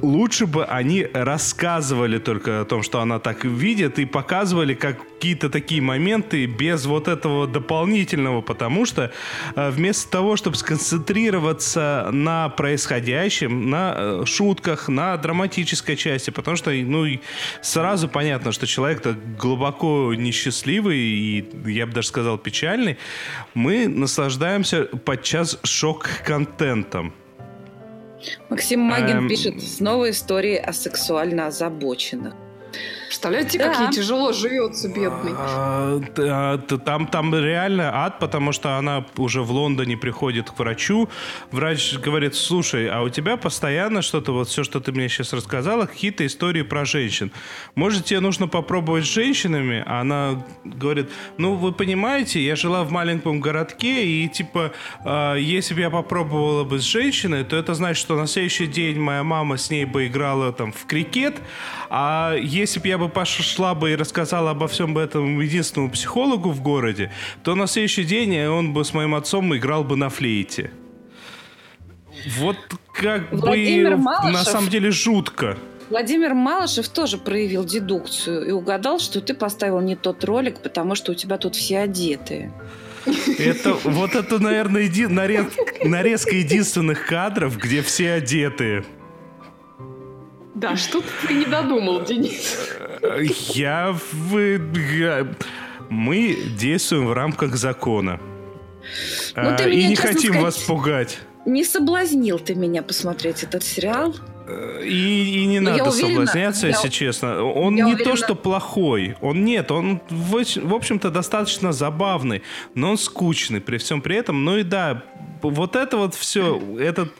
лучше 0.03 0.45
бы 0.45 0.65
они 0.65 1.07
рассказывали 1.13 2.19
только 2.19 2.61
о 2.61 2.65
том, 2.65 2.83
что 2.83 2.99
она 2.99 3.19
так 3.19 3.45
видит, 3.45 3.97
и 3.97 4.05
показывали 4.05 4.73
какие-то 4.73 5.49
такие 5.49 5.81
моменты 5.81 6.45
без 6.45 6.85
вот 6.85 7.07
этого 7.07 7.47
дополнительного, 7.47 8.41
потому 8.41 8.85
что 8.85 9.11
э, 9.55 9.69
вместо 9.69 10.11
того, 10.11 10.35
чтобы 10.35 10.57
сконцентрироваться 10.57 12.09
на 12.11 12.49
происходящем, 12.49 13.69
на 13.69 13.93
э, 13.95 14.23
шутках, 14.25 14.89
на 14.89 15.15
драматической 15.17 15.95
части, 15.95 16.29
потому 16.29 16.57
что, 16.57 16.71
ну, 16.71 17.05
сразу 17.61 18.09
понятно, 18.09 18.51
что 18.51 18.67
человек-то 18.67 19.15
глубоко 19.39 20.13
несчастливый 20.13 20.97
и, 20.97 21.45
я 21.65 21.87
бы 21.87 21.93
даже 21.93 22.09
сказал, 22.09 22.37
печальный, 22.37 22.97
мы 23.53 23.87
наслаждаемся 23.87 24.83
подчас 25.05 25.59
шок-контентом. 25.63 27.13
Максим 28.49 28.79
Магин 28.81 29.17
эм... 29.17 29.29
пишет 29.29 29.61
снова 29.61 30.09
истории 30.09 30.55
о 30.55 30.73
сексуально 30.73 31.47
озабоченных. 31.47 32.33
Представляете, 33.13 33.59
да. 33.59 33.69
как 33.69 33.79
ей 33.81 33.91
тяжело 33.91 34.33
живется, 34.33 34.89
бедный. 34.89 35.33
А, 35.37 36.01
а, 36.17 36.57
там, 36.57 37.05
там 37.05 37.35
реально 37.35 38.05
ад, 38.05 38.17
потому 38.17 38.51
что 38.53 38.75
она 38.77 39.05
уже 39.17 39.43
в 39.43 39.51
Лондоне 39.51 39.97
приходит 39.97 40.49
к 40.49 40.57
врачу. 40.57 41.07
Врач 41.51 41.93
говорит, 41.99 42.33
слушай, 42.33 42.89
а 42.89 43.03
у 43.03 43.09
тебя 43.09 43.37
постоянно 43.37 44.01
что-то, 44.01 44.31
вот 44.31 44.47
все, 44.47 44.63
что 44.63 44.79
ты 44.79 44.91
мне 44.91 45.09
сейчас 45.09 45.31
рассказала, 45.31 45.85
какие-то 45.85 46.25
истории 46.25 46.63
про 46.63 46.85
женщин. 46.85 47.31
Может, 47.75 48.05
тебе 48.05 48.19
нужно 48.19 48.47
попробовать 48.47 49.05
с 49.05 49.13
женщинами? 49.13 49.83
А 49.85 50.01
она 50.01 50.43
говорит, 50.63 51.11
ну, 51.37 51.53
вы 51.53 51.71
понимаете, 51.71 52.43
я 52.43 52.55
жила 52.55 52.83
в 52.83 52.89
маленьком 52.89 53.41
городке, 53.41 54.07
и 54.07 54.27
типа, 54.27 54.71
э, 55.05 55.35
если 55.39 55.75
бы 55.75 55.81
я 55.81 55.91
попробовала 55.91 56.63
бы 56.63 56.79
с 56.79 56.83
женщиной, 56.83 57.43
то 57.43 57.55
это 57.57 57.75
значит, 57.75 58.01
что 58.01 58.15
на 58.15 58.25
следующий 58.25 58.65
день 58.65 58.99
моя 58.99 59.21
мама 59.21 59.57
с 59.57 59.69
ней 59.69 59.85
бы 59.85 60.07
играла 60.07 60.51
там 60.51 60.71
в 60.71 60.87
крикет, 60.87 61.39
а 61.91 62.35
если 62.35 62.79
бы 62.79 62.87
я 62.87 63.02
бы 63.07 63.09
пошла 63.13 63.75
бы 63.75 63.91
и 63.91 63.95
рассказала 63.95 64.51
обо 64.51 64.67
всем 64.67 64.97
этом 64.97 65.39
единственному 65.39 65.91
психологу 65.91 66.49
в 66.51 66.61
городе, 66.61 67.11
то 67.43 67.55
на 67.55 67.67
следующий 67.67 68.03
день 68.03 68.37
он 68.45 68.73
бы 68.73 68.83
с 68.83 68.93
моим 68.93 69.15
отцом 69.15 69.55
играл 69.55 69.83
бы 69.83 69.95
на 69.95 70.09
флейте. 70.09 70.71
Вот 72.37 72.57
как 72.93 73.31
Владимир 73.31 73.97
бы 73.97 74.03
Малышев, 74.03 74.33
на 74.33 74.43
самом 74.43 74.69
деле 74.69 74.91
жутко. 74.91 75.57
Владимир 75.89 76.33
Малышев 76.33 76.87
тоже 76.87 77.17
проявил 77.17 77.65
дедукцию 77.65 78.47
и 78.47 78.51
угадал, 78.51 78.99
что 78.99 79.19
ты 79.19 79.33
поставил 79.33 79.81
не 79.81 79.95
тот 79.95 80.23
ролик, 80.23 80.59
потому 80.59 80.95
что 80.95 81.11
у 81.11 81.15
тебя 81.15 81.37
тут 81.37 81.55
все 81.55 81.79
одетые. 81.79 82.53
Это 83.37 83.73
вот 83.83 84.15
это, 84.15 84.39
наверное, 84.39 84.83
еди, 84.83 85.07
нарез, 85.07 85.47
нарезка 85.83 86.35
единственных 86.35 87.05
кадров, 87.05 87.57
где 87.57 87.81
все 87.81 88.13
одетые. 88.13 88.85
Да, 90.55 90.77
что 90.77 91.03
ты 91.27 91.33
не 91.33 91.45
додумал, 91.45 92.05
Денис? 92.05 92.69
Я... 93.53 93.95
Мы 95.89 96.37
действуем 96.57 97.07
в 97.07 97.13
рамках 97.13 97.55
закона. 97.55 98.19
Ну, 99.35 99.55
а, 99.59 99.67
и 99.67 99.87
не 99.87 99.95
хотим 99.95 100.33
сказать, 100.33 100.41
вас 100.41 100.57
пугать. 100.57 101.19
Не 101.45 101.63
соблазнил 101.63 102.39
ты 102.39 102.55
меня 102.55 102.81
посмотреть 102.81 103.43
этот 103.43 103.63
сериал. 103.63 104.15
И, 104.83 105.43
и 105.43 105.45
не 105.45 105.59
Но 105.59 105.71
надо 105.71 105.89
уверена, 105.89 106.09
соблазняться, 106.09 106.67
я, 106.67 106.73
если 106.73 106.89
честно. 106.89 107.43
Он 107.43 107.75
не 107.75 107.83
уверена. 107.83 108.03
то, 108.03 108.15
что 108.17 108.35
плохой. 108.35 109.15
Он 109.21 109.45
нет, 109.45 109.71
он, 109.71 110.01
в, 110.09 110.43
в 110.43 110.73
общем-то, 110.73 111.11
достаточно 111.11 111.71
забавный, 111.71 112.43
но 112.75 112.91
он 112.91 112.97
скучный 112.97 113.61
при 113.61 113.77
всем 113.77 114.01
при 114.01 114.17
этом. 114.17 114.43
Ну 114.43 114.57
и 114.57 114.63
да, 114.63 115.03
вот 115.49 115.75
это 115.75 115.97
вот 115.97 116.15
все, 116.15 116.61
этот 116.79 117.11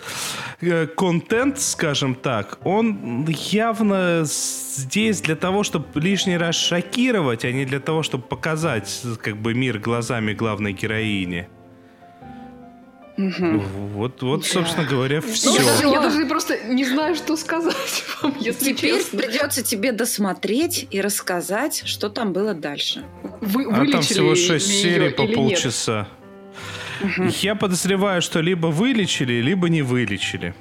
э, 0.62 0.88
контент, 0.88 1.60
скажем 1.60 2.16
так, 2.16 2.60
он 2.64 3.26
явно 3.28 4.24
здесь 4.26 5.22
для 5.22 5.36
того, 5.36 5.64
чтобы 5.64 5.86
лишний 6.00 6.38
раз 6.38 6.56
шокировать, 6.56 7.46
а 7.46 7.52
не 7.52 7.66
для 7.66 7.80
того, 7.80 8.04
чтобы 8.04 8.24
показать 8.24 9.02
как 9.22 9.38
бы 9.38 9.54
мир 9.54 9.80
глазами 9.80 10.34
главной 10.34 10.74
героини. 10.74 11.48
Угу. 13.18 13.60
Вот, 13.94 14.22
вот, 14.24 14.42
да. 14.42 14.48
собственно 14.48 14.88
говоря, 14.88 15.22
все. 15.22 15.52
Ну, 15.84 15.94
я 15.94 16.02
даже 16.02 16.26
просто 16.26 16.58
не 16.64 16.84
знаю, 16.84 17.16
что 17.16 17.38
сказать 17.38 18.04
вам, 18.22 18.36
если 18.40 18.74
Теперь 18.74 18.98
честно. 18.98 19.20
придется 19.20 19.64
тебе 19.64 19.92
досмотреть 19.92 20.88
и 20.90 21.00
рассказать, 21.00 21.84
что 21.86 22.10
там 22.10 22.34
было 22.34 22.56
дальше. 22.56 23.04
Вы 23.42 23.66
а 23.72 23.86
там 23.86 24.02
всего 24.02 24.34
шесть 24.34 24.68
серий 24.68 25.12
по 25.12 25.28
полчаса. 25.28 26.08
Угу. 27.02 27.30
Я 27.42 27.56
подозреваю, 27.56 28.22
что 28.22 28.42
либо 28.42 28.68
вылечили, 28.68 29.42
либо 29.42 29.70
не 29.70 29.82
вылечили. 29.82 30.54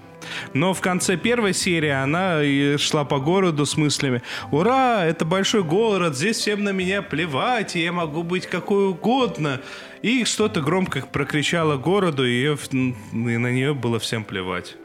Но 0.55 0.73
в 0.73 0.81
конце 0.81 1.17
первой 1.17 1.53
серии 1.53 1.91
она 1.91 2.43
шла 2.79 3.05
по 3.05 3.19
городу 3.19 3.67
с 3.67 3.77
мыслями 3.77 4.23
«Ура, 4.51 5.05
это 5.05 5.25
большой 5.25 5.62
город, 5.62 6.17
здесь 6.17 6.37
всем 6.37 6.65
на 6.65 6.71
меня 6.71 7.03
плевать, 7.03 7.77
и 7.77 7.83
я 7.83 7.93
могу 7.93 8.23
быть 8.23 8.47
какой 8.47 8.89
угодно». 8.89 9.61
И 10.03 10.25
что-то 10.25 10.61
громко 10.61 11.01
прокричала 11.01 11.77
городу, 11.77 12.27
и, 12.27 12.31
ее, 12.31 12.59
и 12.73 12.77
на 13.17 13.53
нее 13.53 13.73
было 13.73 14.01
всем 14.01 14.25
плевать. 14.25 14.77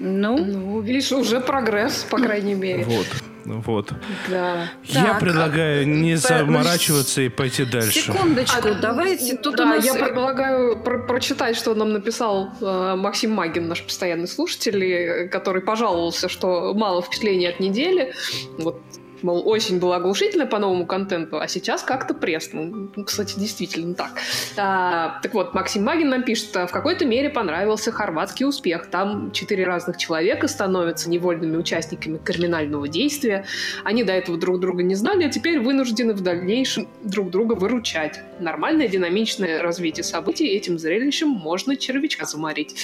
Ну? 0.00 0.36
Ну, 0.44 0.80
видишь, 0.80 1.12
уже 1.12 1.40
прогресс, 1.40 2.04
по 2.10 2.18
крайней 2.18 2.54
мере. 2.54 2.84
Вот. 2.84 3.06
Вот. 3.44 3.92
Да. 4.28 4.70
Я 4.84 5.04
так, 5.04 5.20
предлагаю 5.20 5.86
не 5.86 6.14
да, 6.14 6.20
заморачиваться 6.20 7.22
и 7.22 7.28
пойти 7.28 7.64
дальше. 7.64 8.00
Секундочку, 8.00 8.68
а, 8.68 8.74
давайте 8.74 9.36
тут 9.36 9.56
да, 9.56 9.64
у 9.64 9.66
нас... 9.66 9.84
я 9.84 9.94
предлагаю 9.94 10.78
про 10.78 10.98
прочитать, 10.98 11.56
что 11.56 11.74
нам 11.74 11.92
написал 11.92 12.50
э, 12.60 12.94
Максим 12.96 13.32
Магин, 13.32 13.68
наш 13.68 13.82
постоянный 13.82 14.28
слушатель, 14.28 15.28
который 15.28 15.62
пожаловался, 15.62 16.28
что 16.28 16.72
мало 16.74 17.02
впечатлений 17.02 17.46
от 17.46 17.60
недели. 17.60 18.14
Вот 18.58 18.80
мол, 19.24 19.48
очень 19.48 19.80
было 19.80 19.96
оглушительно 19.96 20.46
по 20.46 20.58
новому 20.58 20.86
контенту, 20.86 21.40
а 21.40 21.48
сейчас 21.48 21.82
как-то 21.82 22.14
пресно. 22.14 22.90
Ну, 22.94 23.04
кстати, 23.04 23.38
действительно 23.38 23.94
так. 23.94 24.12
А, 24.56 25.18
так 25.22 25.32
вот, 25.34 25.54
Максим 25.54 25.84
Магин 25.84 26.10
нам 26.10 26.22
пишет, 26.22 26.54
в 26.54 26.68
какой-то 26.68 27.06
мере 27.06 27.30
понравился 27.30 27.90
хорватский 27.90 28.46
успех. 28.46 28.90
Там 28.90 29.32
четыре 29.32 29.64
разных 29.64 29.96
человека 29.96 30.46
становятся 30.46 31.08
невольными 31.08 31.56
участниками 31.56 32.18
криминального 32.18 32.86
действия. 32.86 33.46
Они 33.82 34.04
до 34.04 34.12
этого 34.12 34.38
друг 34.38 34.60
друга 34.60 34.82
не 34.82 34.94
знали, 34.94 35.24
а 35.24 35.30
теперь 35.30 35.58
вынуждены 35.58 36.12
в 36.12 36.20
дальнейшем 36.20 36.86
друг 37.02 37.30
друга 37.30 37.54
выручать. 37.54 38.20
Нормальное 38.40 38.88
динамичное 38.88 39.62
развитие 39.62 40.04
событий 40.04 40.46
этим 40.46 40.78
зрелищем 40.78 41.28
можно 41.28 41.76
червячка 41.76 42.26
заморить. 42.26 42.76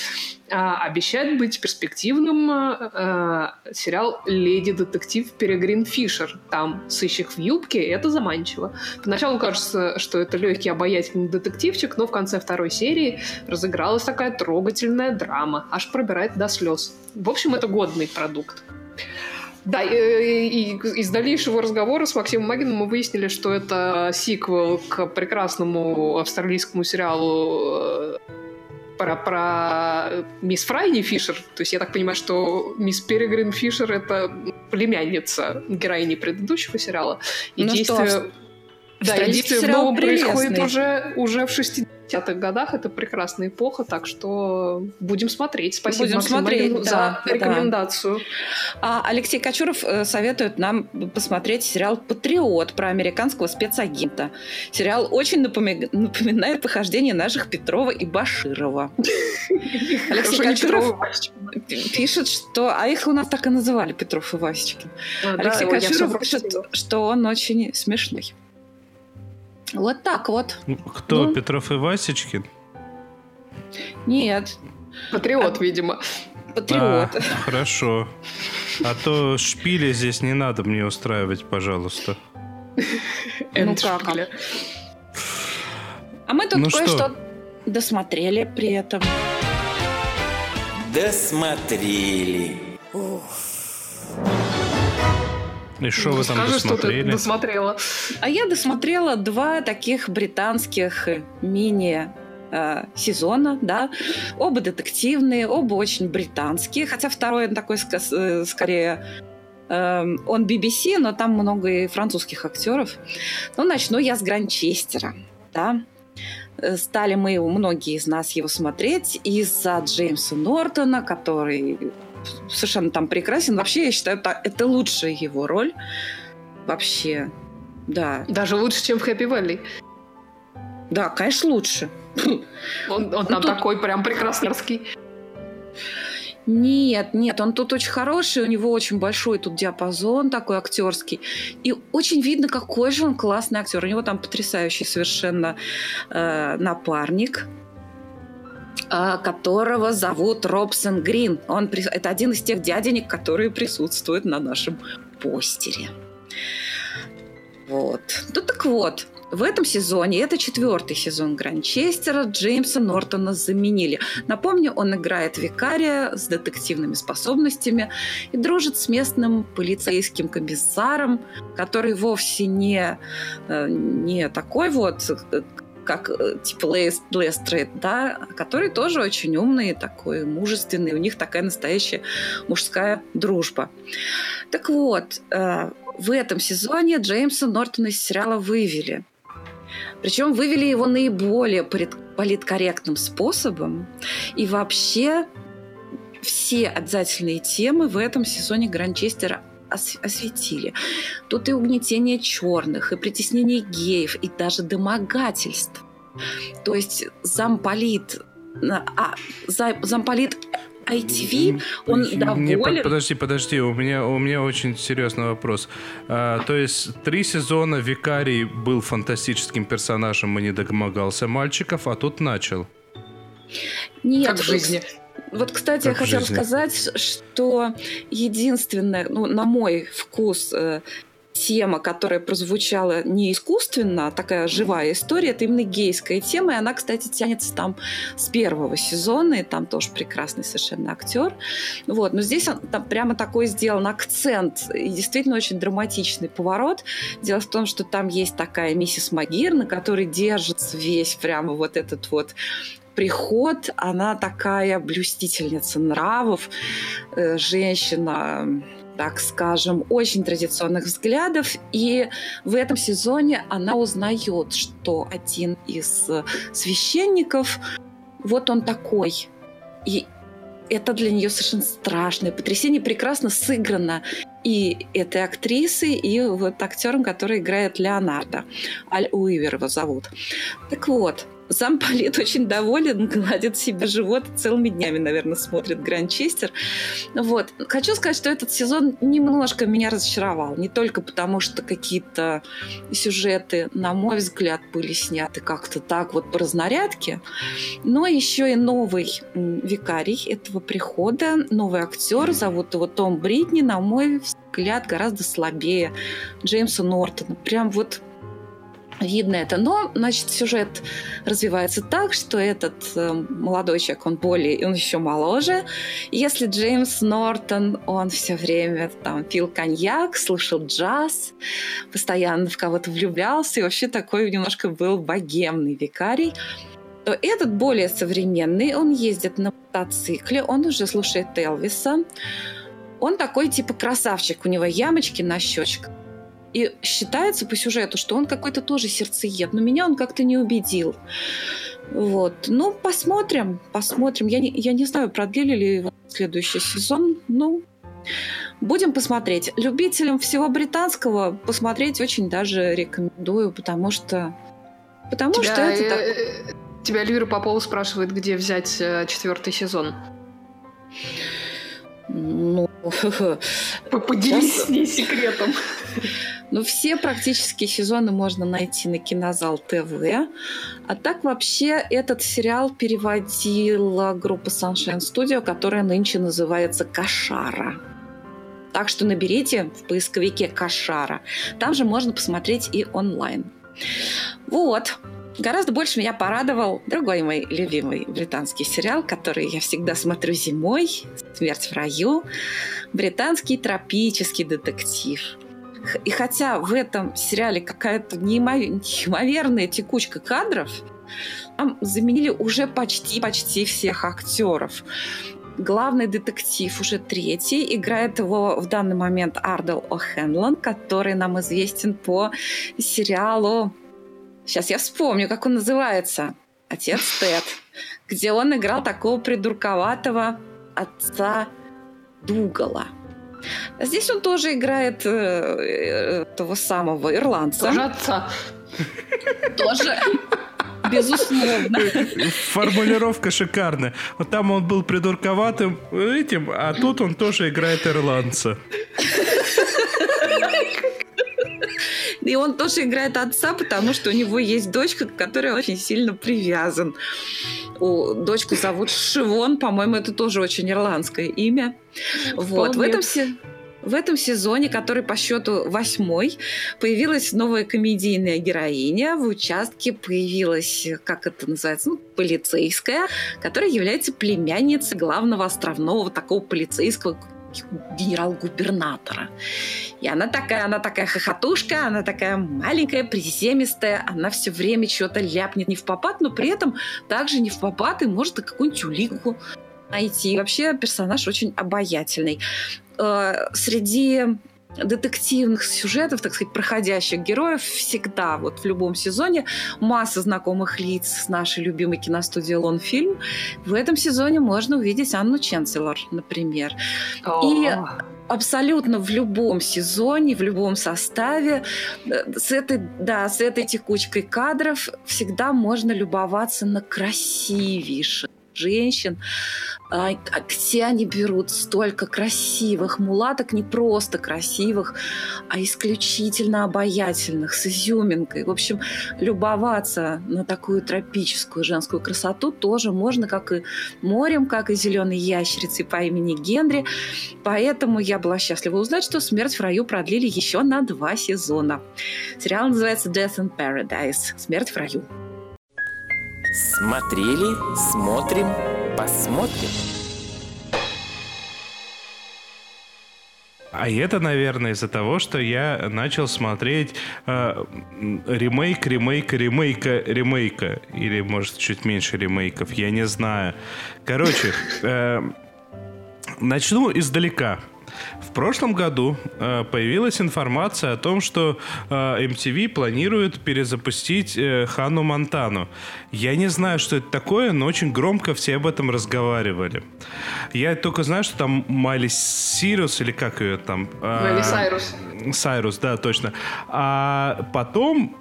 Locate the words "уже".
40.58-41.14, 41.16-41.46, 330.66-330.86, 402.28-402.66, 406.80-406.98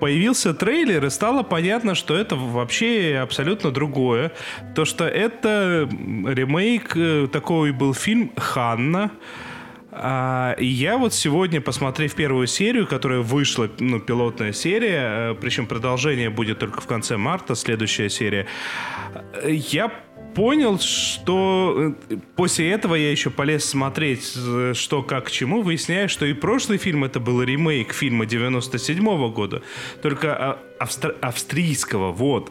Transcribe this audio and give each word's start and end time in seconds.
появился 0.00 0.54
трейлер, 0.54 1.04
и 1.04 1.10
стало 1.10 1.42
понятно, 1.42 1.94
что 1.94 2.16
это 2.16 2.36
вообще 2.36 3.18
абсолютно 3.22 3.70
другое. 3.70 4.32
То, 4.74 4.84
что 4.84 5.04
это 5.06 5.88
ремейк, 5.90 6.96
э, 6.96 7.28
такой 7.30 7.72
был 7.72 7.94
фильм 7.94 8.32
«Ханна», 8.36 9.10
а, 9.96 10.56
и 10.58 10.66
я 10.66 10.98
вот 10.98 11.14
сегодня, 11.14 11.60
посмотрев 11.60 12.16
первую 12.16 12.48
серию, 12.48 12.84
которая 12.84 13.20
вышла, 13.20 13.70
ну, 13.78 14.00
пилотная 14.00 14.52
серия, 14.52 15.30
э, 15.30 15.34
причем 15.40 15.66
продолжение 15.66 16.30
будет 16.30 16.58
только 16.58 16.80
в 16.80 16.86
конце 16.86 17.16
марта, 17.16 17.54
следующая 17.54 18.10
серия, 18.10 18.46
э, 19.34 19.52
я 19.52 19.92
понял, 20.34 20.78
что 20.78 21.94
э, 22.10 22.16
после 22.36 22.70
этого 22.70 22.94
я 22.94 23.10
еще 23.10 23.30
полез 23.30 23.64
смотреть, 23.64 24.32
э, 24.36 24.72
что 24.74 25.02
как 25.02 25.26
к 25.26 25.30
чему, 25.30 25.62
выясняя, 25.62 26.08
что 26.08 26.26
и 26.26 26.32
прошлый 26.32 26.78
фильм 26.78 27.04
это 27.04 27.20
был 27.20 27.42
ремейк 27.42 27.92
фильма 27.92 28.26
97 28.26 28.98
-го 28.98 29.32
года, 29.32 29.62
только 30.02 30.34
а, 30.34 30.58
австр... 30.78 31.14
австрийского, 31.20 32.12
вот. 32.12 32.50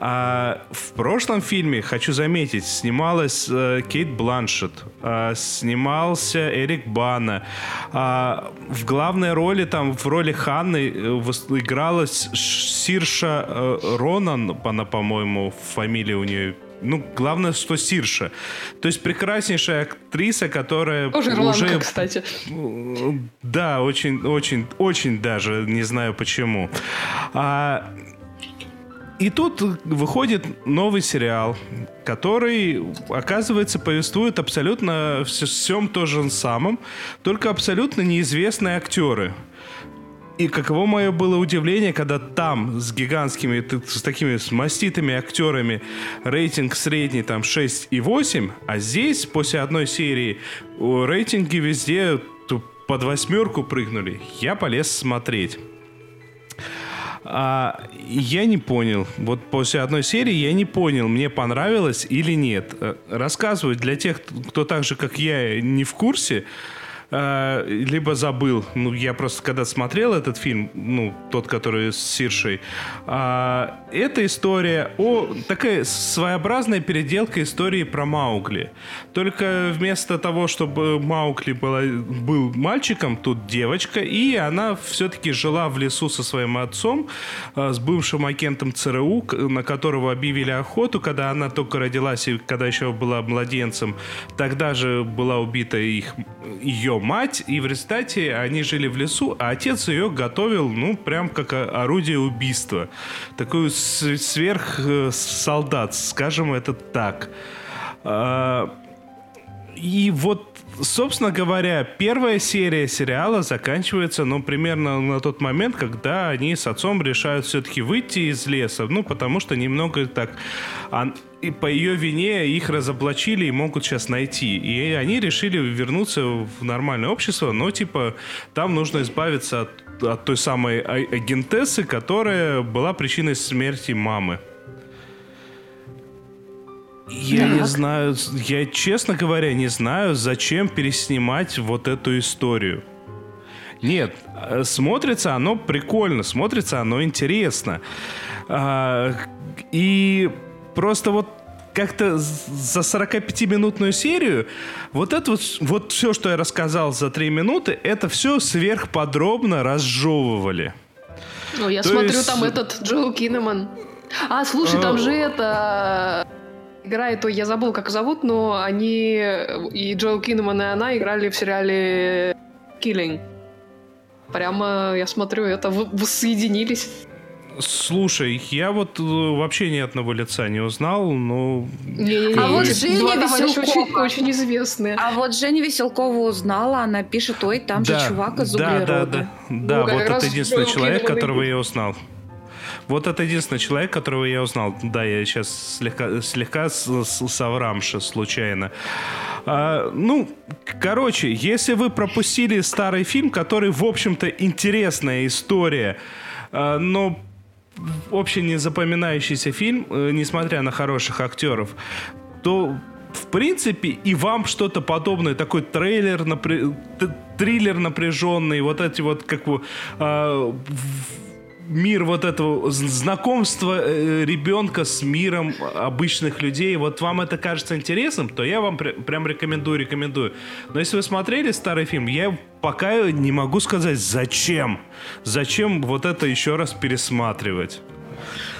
А 0.00 0.62
в 0.70 0.92
прошлом 0.92 1.40
фильме, 1.40 1.82
хочу 1.82 2.12
заметить, 2.12 2.64
снималась 2.64 3.48
э, 3.50 3.82
Кейт 3.88 4.08
Бланшет, 4.08 4.72
э, 5.02 5.32
снимался 5.34 6.50
Эрик 6.54 6.86
Бана. 6.86 7.44
А 7.92 8.52
в 8.68 8.84
главной 8.84 9.32
роли, 9.32 9.64
там, 9.64 9.96
в 9.96 10.06
роли 10.06 10.32
Ханны 10.32 10.92
э, 10.94 11.20
игралась 11.58 12.30
Сирша 12.32 13.44
э, 13.48 13.96
Ронан, 13.98 14.56
она, 14.64 14.84
по-моему, 14.84 15.52
фамилия 15.74 16.14
у 16.14 16.24
нее 16.24 16.54
ну, 16.82 17.04
главное, 17.16 17.52
что 17.52 17.76
Сирша. 17.76 18.30
То 18.80 18.86
есть 18.86 19.02
прекраснейшая 19.02 19.82
актриса, 19.82 20.48
которая 20.48 21.08
уже... 21.08 21.30
Ирландка, 21.30 21.78
кстати. 21.80 22.22
Да, 23.42 23.82
очень, 23.82 24.20
очень, 24.24 24.66
очень 24.78 25.20
даже, 25.20 25.64
не 25.66 25.82
знаю 25.82 26.14
почему. 26.14 26.70
А... 27.34 27.92
И 29.18 29.30
тут 29.30 29.60
выходит 29.84 30.64
новый 30.64 31.02
сериал, 31.02 31.56
который, 32.04 32.80
оказывается, 33.08 33.80
повествует 33.80 34.38
абсолютно 34.38 35.24
всем 35.26 35.88
то 35.88 36.06
же 36.06 36.30
самом, 36.30 36.78
только 37.24 37.50
абсолютно 37.50 38.02
неизвестные 38.02 38.76
актеры. 38.76 39.34
И 40.38 40.46
каково 40.46 40.86
мое 40.86 41.10
было 41.10 41.36
удивление, 41.36 41.92
когда 41.92 42.18
там 42.20 42.80
с 42.80 42.92
гигантскими, 42.92 43.64
с 43.86 44.02
такими 44.02 44.36
с 44.36 44.52
маститыми 44.52 45.14
актерами 45.14 45.82
рейтинг 46.22 46.76
средний 46.76 47.22
там 47.22 47.42
6 47.42 47.88
и 47.90 48.00
8, 48.00 48.50
а 48.66 48.78
здесь 48.78 49.26
после 49.26 49.60
одной 49.60 49.86
серии 49.86 50.38
рейтинги 50.78 51.56
везде 51.56 52.20
под 52.88 53.02
восьмерку 53.02 53.62
прыгнули. 53.62 54.20
Я 54.40 54.54
полез 54.54 54.90
смотреть. 54.90 55.58
А, 57.22 57.84
я 58.08 58.46
не 58.46 58.56
понял. 58.56 59.06
Вот 59.18 59.40
после 59.50 59.82
одной 59.82 60.02
серии 60.02 60.32
я 60.32 60.54
не 60.54 60.64
понял, 60.64 61.06
мне 61.06 61.28
понравилось 61.28 62.06
или 62.08 62.32
нет. 62.32 62.74
Э, 62.80 62.94
рассказывать 63.10 63.78
для 63.78 63.96
тех, 63.96 64.22
кто 64.22 64.64
так 64.64 64.84
же, 64.84 64.96
как 64.96 65.18
я, 65.18 65.60
не 65.60 65.84
в 65.84 65.92
курсе, 65.92 66.44
э, 67.10 67.64
либо 67.68 68.14
забыл. 68.14 68.64
Ну, 68.74 68.92
я 68.92 69.14
просто 69.14 69.42
когда 69.42 69.64
смотрел 69.64 70.12
этот 70.12 70.36
фильм, 70.36 70.70
ну, 70.74 71.14
тот, 71.30 71.46
который 71.46 71.92
с 71.92 71.98
Сиршей, 71.98 72.60
э, 73.06 73.68
это 73.92 74.26
история 74.26 74.90
о... 74.98 75.28
Такая 75.46 75.84
своеобразная 75.84 76.80
переделка 76.80 77.42
истории 77.42 77.84
про 77.84 78.04
Маугли. 78.04 78.70
Только 79.12 79.72
вместо 79.74 80.18
того, 80.18 80.46
чтобы 80.46 81.00
Маугли 81.00 81.52
была, 81.52 81.82
был 81.82 82.52
мальчиком, 82.54 83.16
тут 83.16 83.46
девочка, 83.46 84.00
и 84.00 84.34
она 84.36 84.76
все-таки 84.76 85.32
жила 85.32 85.68
в 85.68 85.78
лесу 85.78 86.08
со 86.08 86.22
своим 86.22 86.58
отцом, 86.58 87.08
э, 87.56 87.72
с 87.72 87.78
бывшим 87.78 88.26
агентом 88.26 88.72
ЦРУ, 88.72 89.24
на 89.32 89.62
которого 89.62 90.12
объявили 90.12 90.50
охоту, 90.50 91.00
когда 91.00 91.30
она 91.30 91.50
только 91.50 91.78
родилась 91.78 92.28
и 92.28 92.38
когда 92.38 92.66
еще 92.66 92.92
была 92.92 93.22
младенцем. 93.22 93.96
Тогда 94.36 94.74
же 94.74 95.04
была 95.04 95.38
убита 95.38 95.78
их, 95.78 96.14
ее 96.62 96.97
мать, 97.00 97.42
и 97.46 97.60
в 97.60 97.66
результате 97.66 98.34
они 98.34 98.62
жили 98.62 98.86
в 98.86 98.96
лесу, 98.96 99.36
а 99.38 99.50
отец 99.50 99.88
ее 99.88 100.10
готовил, 100.10 100.68
ну, 100.68 100.96
прям 100.96 101.28
как 101.28 101.52
орудие 101.52 102.18
убийства. 102.18 102.88
Такой 103.36 103.70
сверхсолдат, 103.70 105.94
скажем 105.94 106.52
это 106.52 106.72
так. 106.72 107.30
А, 108.04 108.74
и 109.76 110.10
вот 110.10 110.58
собственно 110.82 111.30
говоря, 111.30 111.84
первая 111.84 112.38
серия 112.38 112.88
сериала 112.88 113.42
заканчивается, 113.42 114.24
ну, 114.24 114.42
примерно 114.42 115.00
на 115.00 115.20
тот 115.20 115.40
момент, 115.40 115.76
когда 115.76 116.30
они 116.30 116.56
с 116.56 116.66
отцом 116.66 117.02
решают 117.02 117.46
все-таки 117.46 117.82
выйти 117.82 118.30
из 118.30 118.46
леса, 118.46 118.86
ну, 118.88 119.02
потому 119.02 119.40
что 119.40 119.56
немного 119.56 120.06
так... 120.06 120.30
И 121.40 121.52
по 121.52 121.66
ее 121.66 121.94
вине 121.94 122.48
их 122.48 122.68
разоблачили 122.68 123.46
и 123.46 123.52
могут 123.52 123.84
сейчас 123.84 124.08
найти. 124.08 124.56
И 124.56 124.92
они 124.92 125.20
решили 125.20 125.58
вернуться 125.58 126.24
в 126.24 126.64
нормальное 126.64 127.10
общество, 127.10 127.52
но, 127.52 127.70
типа, 127.70 128.14
там 128.54 128.74
нужно 128.74 129.02
избавиться 129.02 129.62
от, 129.62 130.02
от 130.02 130.24
той 130.24 130.36
самой 130.36 130.80
а, 130.80 130.94
агентессы, 130.94 131.84
которая 131.84 132.62
была 132.62 132.92
причиной 132.92 133.36
смерти 133.36 133.92
мамы. 133.92 134.40
Я 137.08 137.46
так. 137.46 137.56
не 137.56 137.66
знаю, 137.66 138.16
я, 138.46 138.66
честно 138.66 139.14
говоря, 139.14 139.54
не 139.54 139.68
знаю, 139.68 140.14
зачем 140.14 140.68
переснимать 140.68 141.56
вот 141.58 141.88
эту 141.88 142.18
историю. 142.18 142.82
Нет, 143.80 144.14
э, 144.34 144.64
смотрится 144.64 145.34
оно 145.34 145.56
прикольно, 145.56 146.22
смотрится 146.22 146.80
оно 146.80 147.02
интересно. 147.02 147.80
А, 148.48 149.14
и 149.70 150.30
просто 150.78 151.10
вот 151.10 151.26
как-то 151.74 152.18
за 152.18 152.80
45-минутную 152.80 153.90
серию 153.90 154.46
вот 154.92 155.12
это 155.12 155.32
вот, 155.32 155.40
вот 155.60 155.90
все, 155.90 156.12
что 156.12 156.28
я 156.28 156.36
рассказал 156.36 156.92
за 156.92 157.10
3 157.10 157.30
минуты, 157.30 157.76
это 157.82 158.08
все 158.08 158.38
сверхподробно 158.38 159.64
разжевывали. 159.64 160.72
Ну, 161.58 161.68
я 161.68 161.82
То 161.82 161.88
смотрю, 161.88 162.10
есть... 162.10 162.26
там 162.28 162.44
этот 162.44 162.78
Джоу 162.84 163.12
Кинеман. 163.12 163.68
А, 164.28 164.44
слушай, 164.44 164.80
там 164.80 164.94
а... 164.94 164.98
же 164.98 165.10
это 165.10 166.24
играет, 166.84 167.24
ой, 167.24 167.34
я 167.34 167.44
забыл, 167.44 167.72
как 167.72 167.90
зовут, 167.90 168.22
но 168.22 168.62
они, 168.62 169.20
и 169.72 169.94
Джоэл 169.94 170.20
Киннеман, 170.20 170.62
и 170.62 170.64
она 170.64 170.96
играли 170.96 171.28
в 171.28 171.34
сериале 171.34 172.36
Killing. 172.80 173.20
Прямо, 174.32 174.94
я 174.96 175.08
смотрю, 175.08 175.42
это 175.42 175.70
воссоединились. 175.70 177.07
Слушай, 177.60 178.40
я 178.50 178.72
вот 178.72 179.00
э, 179.00 179.02
вообще 179.02 179.70
ни 179.70 179.78
одного 179.78 180.12
лица 180.12 180.48
не 180.48 180.60
узнал, 180.60 181.10
но... 181.12 181.66
Не, 181.84 182.34
а 182.34 182.48
вот 182.48 182.66
Женя 182.66 183.16
Веселкова... 183.16 184.04
Очень, 184.04 184.22
очень 184.22 184.30
известные. 184.30 184.94
А 184.94 185.12
вот 185.12 185.34
Женя 185.34 185.62
Веселкова 185.62 186.28
узнала, 186.28 186.80
она 186.80 187.02
пишет, 187.02 187.42
ой, 187.42 187.60
там 187.60 187.82
да, 187.82 187.98
же 187.98 188.08
чувак 188.08 188.38
из 188.40 188.52
да, 188.52 188.66
углерода. 188.66 189.06
Да, 189.06 189.06
да, 189.06 189.28
да, 189.50 189.86
ну, 189.86 189.92
вот 189.92 190.02
это 190.02 190.26
единственный 190.26 190.66
человек, 190.66 191.06
которого 191.06 191.42
я 191.42 191.56
узнал. 191.56 191.96
Вот 192.86 193.06
это 193.06 193.22
единственный 193.22 193.58
человек, 193.58 193.92
которого 193.92 194.24
я 194.24 194.42
узнал. 194.42 194.74
Да, 194.82 195.04
я 195.04 195.24
сейчас 195.24 195.76
слегка, 195.78 196.20
слегка 196.22 196.68
соврамши 196.68 198.00
случайно. 198.00 198.72
А, 199.46 199.90
ну, 199.92 200.28
короче, 200.80 201.32
если 201.32 201.74
вы 201.74 201.90
пропустили 201.90 202.60
старый 202.60 203.04
фильм, 203.04 203.30
который, 203.30 203.70
в 203.70 203.84
общем-то, 203.84 204.28
интересная 204.28 205.26
история, 205.26 205.98
а, 206.52 206.78
но 206.78 207.18
вообще 208.10 208.42
не 208.42 208.58
запоминающийся 208.58 209.52
фильм, 209.52 209.86
э, 209.90 210.10
несмотря 210.12 210.62
на 210.62 210.70
хороших 210.70 211.20
актеров, 211.20 211.70
то 212.42 212.78
в 213.12 213.26
принципе, 213.26 213.88
и 213.88 214.14
вам 214.14 214.44
что-то 214.44 214.80
подобное, 214.80 215.34
такой 215.34 215.62
трейлер, 215.62 216.24
напря... 216.24 216.74
триллер 217.38 217.78
напряженный, 217.78 218.60
вот 218.60 218.80
эти 218.80 219.02
вот, 219.02 219.22
как 219.22 219.44
бы, 219.44 219.62
э, 219.98 220.52
мир 221.68 222.04
вот 222.04 222.24
этого 222.24 222.70
знакомства 222.70 223.80
э, 223.80 224.24
ребенка 224.24 224.84
с 224.84 225.02
миром 225.02 225.54
обычных 225.74 226.42
людей, 226.42 226.76
вот 226.76 227.00
вам 227.00 227.20
это 227.20 227.36
кажется 227.38 227.76
интересным, 227.76 228.28
то 228.28 228.42
я 228.42 228.60
вам 228.60 228.76
пр- 228.76 228.94
прям 229.02 229.26
рекомендую, 229.26 229.78
рекомендую. 229.78 230.32
Но 230.72 230.80
если 230.80 230.96
вы 230.96 231.02
смотрели 231.02 231.52
старый 231.52 231.84
фильм, 231.84 232.06
я 232.06 232.36
пока 232.60 233.10
не 233.10 233.32
могу 233.32 233.60
сказать, 233.60 233.98
зачем. 233.98 234.80
Зачем 235.24 235.82
вот 235.82 236.04
это 236.04 236.26
еще 236.26 236.56
раз 236.56 236.72
пересматривать. 236.72 237.80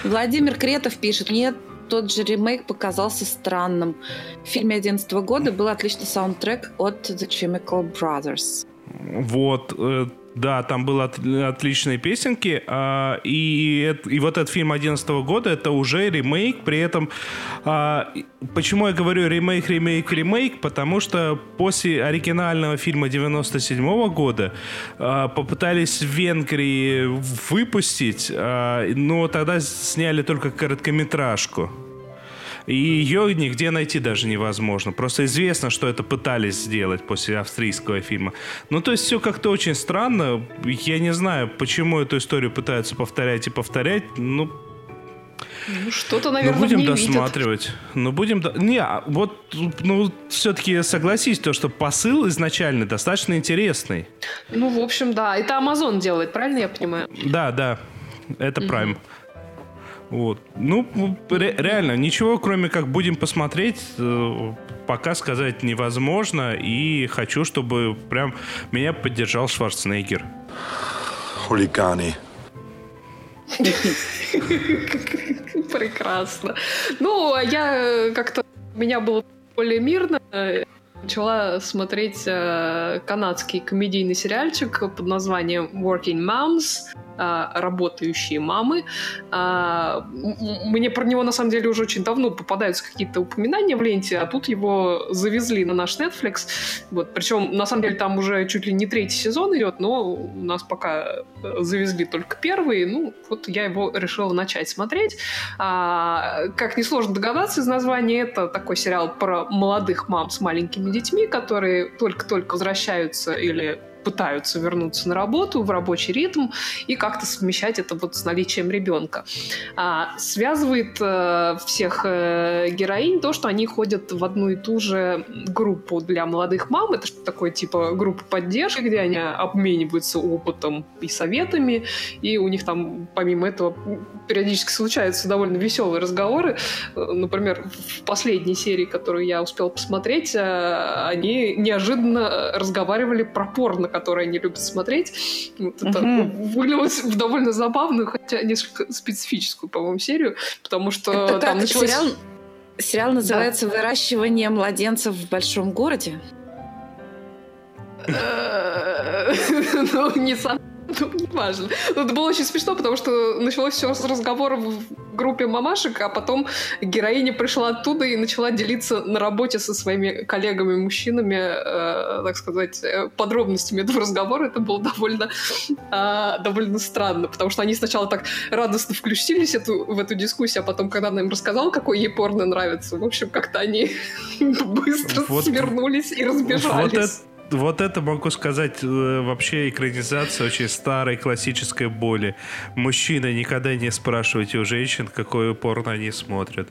Владимир 0.04 0.54
Кретов 0.54 0.96
пишет, 0.98 1.30
нет, 1.30 1.56
тот 1.88 2.12
же 2.12 2.22
ремейк 2.22 2.66
показался 2.66 3.24
странным. 3.24 3.96
В 4.44 4.48
фильме 4.48 4.76
2011 4.80 5.12
года 5.26 5.52
был 5.52 5.68
отличный 5.68 6.06
саундтрек 6.06 6.72
от 6.78 7.10
The 7.10 7.26
Chemical 7.28 7.92
Brothers. 7.92 8.66
Вот, 9.00 9.74
э, 9.76 10.06
да, 10.40 10.62
там 10.62 10.84
были 10.84 11.02
от, 11.02 11.18
отличные 11.54 11.98
песенки, 11.98 12.62
а, 12.66 13.20
и, 13.24 13.94
и 14.06 14.20
вот 14.20 14.38
этот 14.38 14.48
фильм 14.48 14.68
2011 14.68 15.08
года 15.26 15.50
это 15.50 15.70
уже 15.70 16.10
ремейк, 16.10 16.64
при 16.64 16.78
этом 16.78 17.10
а, 17.64 18.12
почему 18.54 18.86
я 18.86 18.92
говорю 18.92 19.28
ремейк, 19.28 19.68
ремейк, 19.68 20.12
ремейк, 20.12 20.60
потому 20.60 21.00
что 21.00 21.38
после 21.56 22.04
оригинального 22.04 22.76
фильма 22.76 23.08
97 23.08 24.08
года 24.08 24.54
а, 24.98 25.28
попытались 25.28 26.02
в 26.02 26.06
Венгрии 26.06 27.06
выпустить, 27.50 28.30
а, 28.34 28.86
но 28.94 29.28
тогда 29.28 29.60
сняли 29.60 30.22
только 30.22 30.50
короткометражку. 30.50 31.87
И 32.68 32.74
ее 32.74 33.34
нигде 33.34 33.70
найти 33.70 33.98
даже 33.98 34.28
невозможно. 34.28 34.92
Просто 34.92 35.24
известно, 35.24 35.70
что 35.70 35.88
это 35.88 36.02
пытались 36.02 36.56
сделать 36.56 37.06
после 37.06 37.38
австрийского 37.38 38.02
фильма. 38.02 38.34
Ну, 38.68 38.82
то 38.82 38.92
есть 38.92 39.04
все 39.04 39.18
как-то 39.18 39.50
очень 39.50 39.74
странно. 39.74 40.46
Я 40.64 40.98
не 40.98 41.14
знаю, 41.14 41.48
почему 41.48 41.98
эту 41.98 42.18
историю 42.18 42.50
пытаются 42.50 42.94
повторять 42.94 43.46
и 43.46 43.50
повторять. 43.50 44.04
Ну, 44.18 44.52
ну, 45.68 45.90
что-то, 45.90 46.30
наверное, 46.30 46.58
ну, 46.58 46.66
будем 46.66 46.78
не 46.80 46.86
досматривать. 46.86 47.66
Видят. 47.66 47.78
Ну, 47.94 48.12
будем... 48.12 48.40
До... 48.40 48.52
Не, 48.52 48.78
а 48.78 49.02
вот, 49.06 49.54
ну, 49.80 50.12
все-таки 50.28 50.82
согласись, 50.82 51.38
то, 51.38 51.54
что 51.54 51.70
посыл 51.70 52.28
изначально 52.28 52.86
достаточно 52.86 53.34
интересный. 53.34 54.06
Ну, 54.50 54.68
в 54.68 54.78
общем, 54.78 55.14
да. 55.14 55.38
Это 55.38 55.54
Amazon 55.54 56.00
делает, 56.00 56.34
правильно 56.34 56.58
я 56.58 56.68
понимаю? 56.68 57.08
Да, 57.24 57.50
да. 57.50 57.78
Это 58.38 58.60
Prime. 58.60 58.92
Mm-hmm. 58.92 58.98
Вот. 60.10 60.40
Ну, 60.56 60.86
ре- 61.30 61.54
реально, 61.58 61.96
ничего, 61.96 62.38
кроме 62.38 62.68
как 62.68 62.88
будем 62.88 63.14
посмотреть, 63.16 63.82
э, 63.98 64.54
пока 64.86 65.14
сказать 65.14 65.62
невозможно. 65.62 66.54
И 66.54 67.06
хочу, 67.06 67.44
чтобы 67.44 67.94
прям 68.08 68.34
меня 68.72 68.92
поддержал 68.92 69.48
Шварценеггер. 69.48 70.24
Хулиганы. 71.46 72.14
Прекрасно. 75.72 76.54
Ну, 77.00 77.34
а 77.34 77.42
я 77.42 77.76
э, 77.76 78.10
как-то... 78.12 78.44
У 78.74 78.78
меня 78.78 79.00
было 79.00 79.24
более 79.56 79.80
мирно 79.80 80.20
начала 81.02 81.60
смотреть 81.60 82.24
э, 82.26 83.00
канадский 83.06 83.60
комедийный 83.60 84.14
сериальчик 84.14 84.80
под 84.96 85.06
названием 85.06 85.70
Working 85.72 86.18
Moms, 86.18 86.78
э, 87.16 87.60
работающие 87.60 88.40
мамы. 88.40 88.84
Э, 89.30 90.00
мне 90.66 90.90
про 90.90 91.04
него 91.04 91.22
на 91.22 91.32
самом 91.32 91.50
деле 91.50 91.68
уже 91.68 91.82
очень 91.82 92.04
давно 92.04 92.30
попадаются 92.30 92.84
какие-то 92.84 93.20
упоминания 93.20 93.76
в 93.76 93.82
ленте, 93.82 94.18
а 94.18 94.26
тут 94.26 94.48
его 94.48 95.06
завезли 95.10 95.64
на 95.64 95.74
наш 95.74 95.98
Netflix. 95.98 96.48
Вот, 96.90 97.14
причем 97.14 97.52
на 97.52 97.66
самом 97.66 97.82
деле 97.82 97.94
там 97.94 98.18
уже 98.18 98.46
чуть 98.48 98.66
ли 98.66 98.72
не 98.72 98.86
третий 98.86 99.16
сезон 99.16 99.56
идет, 99.56 99.80
но 99.80 100.04
у 100.04 100.44
нас 100.44 100.62
пока 100.62 101.24
завезли 101.60 102.04
только 102.04 102.36
первый. 102.36 102.86
Ну, 102.86 103.14
вот 103.28 103.48
я 103.48 103.64
его 103.64 103.92
решила 103.94 104.32
начать 104.32 104.68
смотреть. 104.68 105.16
А, 105.58 106.48
как 106.56 106.76
несложно 106.76 107.14
догадаться 107.14 107.60
из 107.60 107.66
названия, 107.66 108.22
это 108.22 108.48
такой 108.48 108.76
сериал 108.76 109.14
про 109.14 109.44
молодых 109.44 110.08
мам 110.08 110.30
с 110.30 110.40
маленькими 110.40 110.87
детьми, 110.92 111.26
которые 111.26 111.90
только-только 111.90 112.52
возвращаются 112.52 113.32
или 113.32 113.80
пытаются 114.08 114.58
вернуться 114.58 115.06
на 115.06 115.14
работу, 115.14 115.62
в 115.62 115.70
рабочий 115.70 116.14
ритм 116.14 116.48
и 116.86 116.96
как-то 116.96 117.26
совмещать 117.26 117.78
это 117.78 117.94
вот 117.94 118.14
с 118.14 118.24
наличием 118.24 118.70
ребенка. 118.70 119.26
А, 119.76 120.16
связывает 120.16 120.96
э, 120.98 121.58
всех 121.66 122.00
э, 122.04 122.68
героинь 122.70 123.20
то, 123.20 123.34
что 123.34 123.48
они 123.48 123.66
ходят 123.66 124.12
в 124.12 124.24
одну 124.24 124.48
и 124.48 124.56
ту 124.56 124.80
же 124.80 125.26
группу 125.28 126.00
для 126.00 126.24
молодых 126.24 126.70
мам. 126.70 126.92
Это 126.92 127.06
что 127.06 127.22
такое 127.22 127.50
типа 127.50 127.92
группа 127.92 128.24
поддержки, 128.24 128.80
где 128.80 129.00
они 129.00 129.18
обмениваются 129.18 130.18
опытом 130.18 130.86
и 131.02 131.08
советами, 131.08 131.84
и 132.22 132.38
у 132.38 132.48
них 132.48 132.64
там 132.64 133.08
помимо 133.14 133.46
этого 133.48 133.76
периодически 134.26 134.70
случаются 134.70 135.28
довольно 135.28 135.58
веселые 135.58 136.00
разговоры. 136.00 136.56
Например, 136.94 137.68
в 137.98 138.04
последней 138.04 138.54
серии, 138.54 138.86
которую 138.86 139.26
я 139.26 139.42
успел 139.42 139.68
посмотреть, 139.68 140.34
э, 140.34 141.04
они 141.08 141.56
неожиданно 141.56 142.52
разговаривали 142.54 143.22
про 143.22 143.44
порно, 143.44 143.88
которые 143.98 144.28
они 144.28 144.38
любят 144.38 144.60
смотреть. 144.60 145.52
Вот 145.58 145.82
это 145.82 145.98
угу. 145.98 146.48
вылилось 146.48 147.02
в 147.02 147.16
довольно 147.16 147.52
забавную, 147.52 148.06
хотя 148.06 148.42
несколько 148.42 148.92
специфическую, 148.92 149.70
по-моему, 149.70 149.98
серию, 149.98 150.36
потому 150.62 150.90
что 150.90 151.12
это 151.12 151.38
там 151.38 151.58
началось... 151.58 151.90
Сериал, 151.90 152.06
сериал 152.78 153.12
называется 153.12 153.66
да. 153.66 153.76
«Выращивание 153.76 154.50
младенцев 154.50 155.14
в 155.14 155.28
большом 155.28 155.72
городе». 155.72 156.20
Ну, 159.92 160.16
не 160.16 160.34
сам 160.34 160.58
ну, 161.00 161.12
не 161.12 161.26
важно. 161.26 161.68
Но 161.94 162.02
это 162.02 162.14
было 162.14 162.28
очень 162.28 162.44
смешно, 162.44 162.74
потому 162.74 162.96
что 162.96 163.40
началось 163.40 163.74
все 163.74 163.92
с 163.92 164.04
разговора 164.04 164.56
в 164.56 164.82
группе 165.14 165.46
мамашек, 165.46 166.00
а 166.00 166.08
потом 166.08 166.46
героиня 166.80 167.32
пришла 167.32 167.68
оттуда 167.68 168.04
и 168.04 168.16
начала 168.16 168.50
делиться 168.50 169.00
на 169.00 169.18
работе 169.18 169.58
со 169.58 169.74
своими 169.74 170.24
коллегами-мужчинами, 170.24 171.34
э, 171.34 172.22
так 172.24 172.36
сказать, 172.36 172.82
э, 172.84 173.08
подробностями 173.16 173.82
этого 173.82 174.00
разговора. 174.00 174.46
Это 174.46 174.60
было 174.60 174.80
довольно, 174.82 175.28
э, 175.68 176.42
довольно 176.42 176.78
странно, 176.78 177.28
потому 177.28 177.50
что 177.50 177.62
они 177.62 177.74
сначала 177.74 178.06
так 178.06 178.24
радостно 178.50 178.94
включились 178.94 179.54
эту, 179.54 179.84
в 179.84 179.98
эту 179.98 180.14
дискуссию, 180.14 180.62
а 180.62 180.66
потом, 180.66 180.88
когда 180.88 181.08
она 181.08 181.20
им 181.20 181.28
рассказала, 181.28 181.70
какой 181.70 181.98
ей 181.98 182.08
порно 182.08 182.46
нравится, 182.46 182.96
в 182.96 183.04
общем, 183.04 183.28
как-то 183.28 183.58
они 183.58 183.90
быстро 184.40 185.24
вот, 185.28 185.44
свернулись 185.44 186.12
и 186.12 186.24
разбежались. 186.24 186.92
Вот 186.92 186.94
это 186.94 187.08
вот 187.50 187.80
это 187.80 188.00
могу 188.00 188.30
сказать 188.30 188.82
э, 188.82 188.86
вообще 188.86 189.68
экранизация 189.68 190.46
очень 190.46 190.68
старой 190.68 191.16
классической 191.16 191.88
боли. 191.88 192.34
Мужчины 192.74 193.32
никогда 193.32 193.74
не 193.74 193.90
спрашивайте 193.90 194.58
у 194.58 194.64
женщин, 194.64 195.08
какое 195.12 195.54
порно 195.54 195.92
они 195.92 196.10
смотрят. 196.10 196.68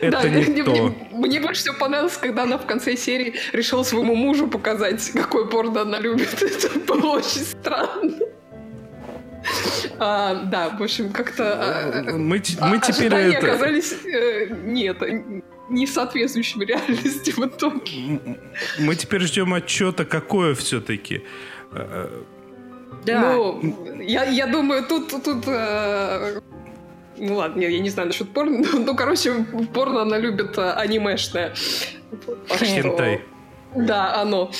Это 0.00 0.28
не 0.28 0.62
то. 0.62 0.94
Мне 1.10 1.40
больше 1.40 1.62
всего 1.62 1.76
понравилось, 1.76 2.16
когда 2.16 2.44
она 2.44 2.58
в 2.58 2.66
конце 2.66 2.96
серии 2.96 3.34
решила 3.52 3.82
своему 3.82 4.14
мужу 4.14 4.46
показать, 4.46 5.10
какой 5.10 5.48
порно 5.48 5.82
она 5.82 5.98
любит. 5.98 6.34
Это 6.42 6.78
было 6.80 7.16
очень 7.16 7.42
странно. 7.42 8.12
А, 9.98 10.44
да, 10.44 10.70
в 10.70 10.82
общем, 10.82 11.12
как-то... 11.12 11.54
А, 11.54 12.02
мы, 12.12 12.40
мы 12.60 12.80
теперь 12.80 13.12
это... 13.12 13.38
оказались... 13.38 13.92
Э, 14.04 14.46
нет, 14.64 14.98
не 15.68 15.86
соответствующим 15.86 16.62
реальности 16.68 17.30
в 17.30 17.40
итоге. 17.40 18.20
Мы 18.78 18.94
теперь 18.94 19.22
ждем 19.22 19.54
отчета, 19.54 20.04
какое 20.04 20.54
все-таки. 20.54 21.22
Да. 23.04 23.34
Ну, 23.34 23.60
я, 24.00 24.24
я 24.24 24.46
думаю, 24.46 24.84
тут, 24.86 25.08
тут 25.24 25.44
э, 25.46 26.40
ну 27.16 27.34
ладно, 27.34 27.60
нет, 27.60 27.70
я 27.70 27.80
не 27.80 27.90
знаю 27.90 28.08
насчет 28.08 28.32
порно. 28.32 28.64
Ну, 28.72 28.96
короче, 28.96 29.46
порно 29.72 30.02
она 30.02 30.18
любит 30.18 30.56
э, 30.58 30.72
анимешное. 30.72 31.54
Хентай. 32.48 33.22
Да, 33.74 34.20
оно. 34.20 34.50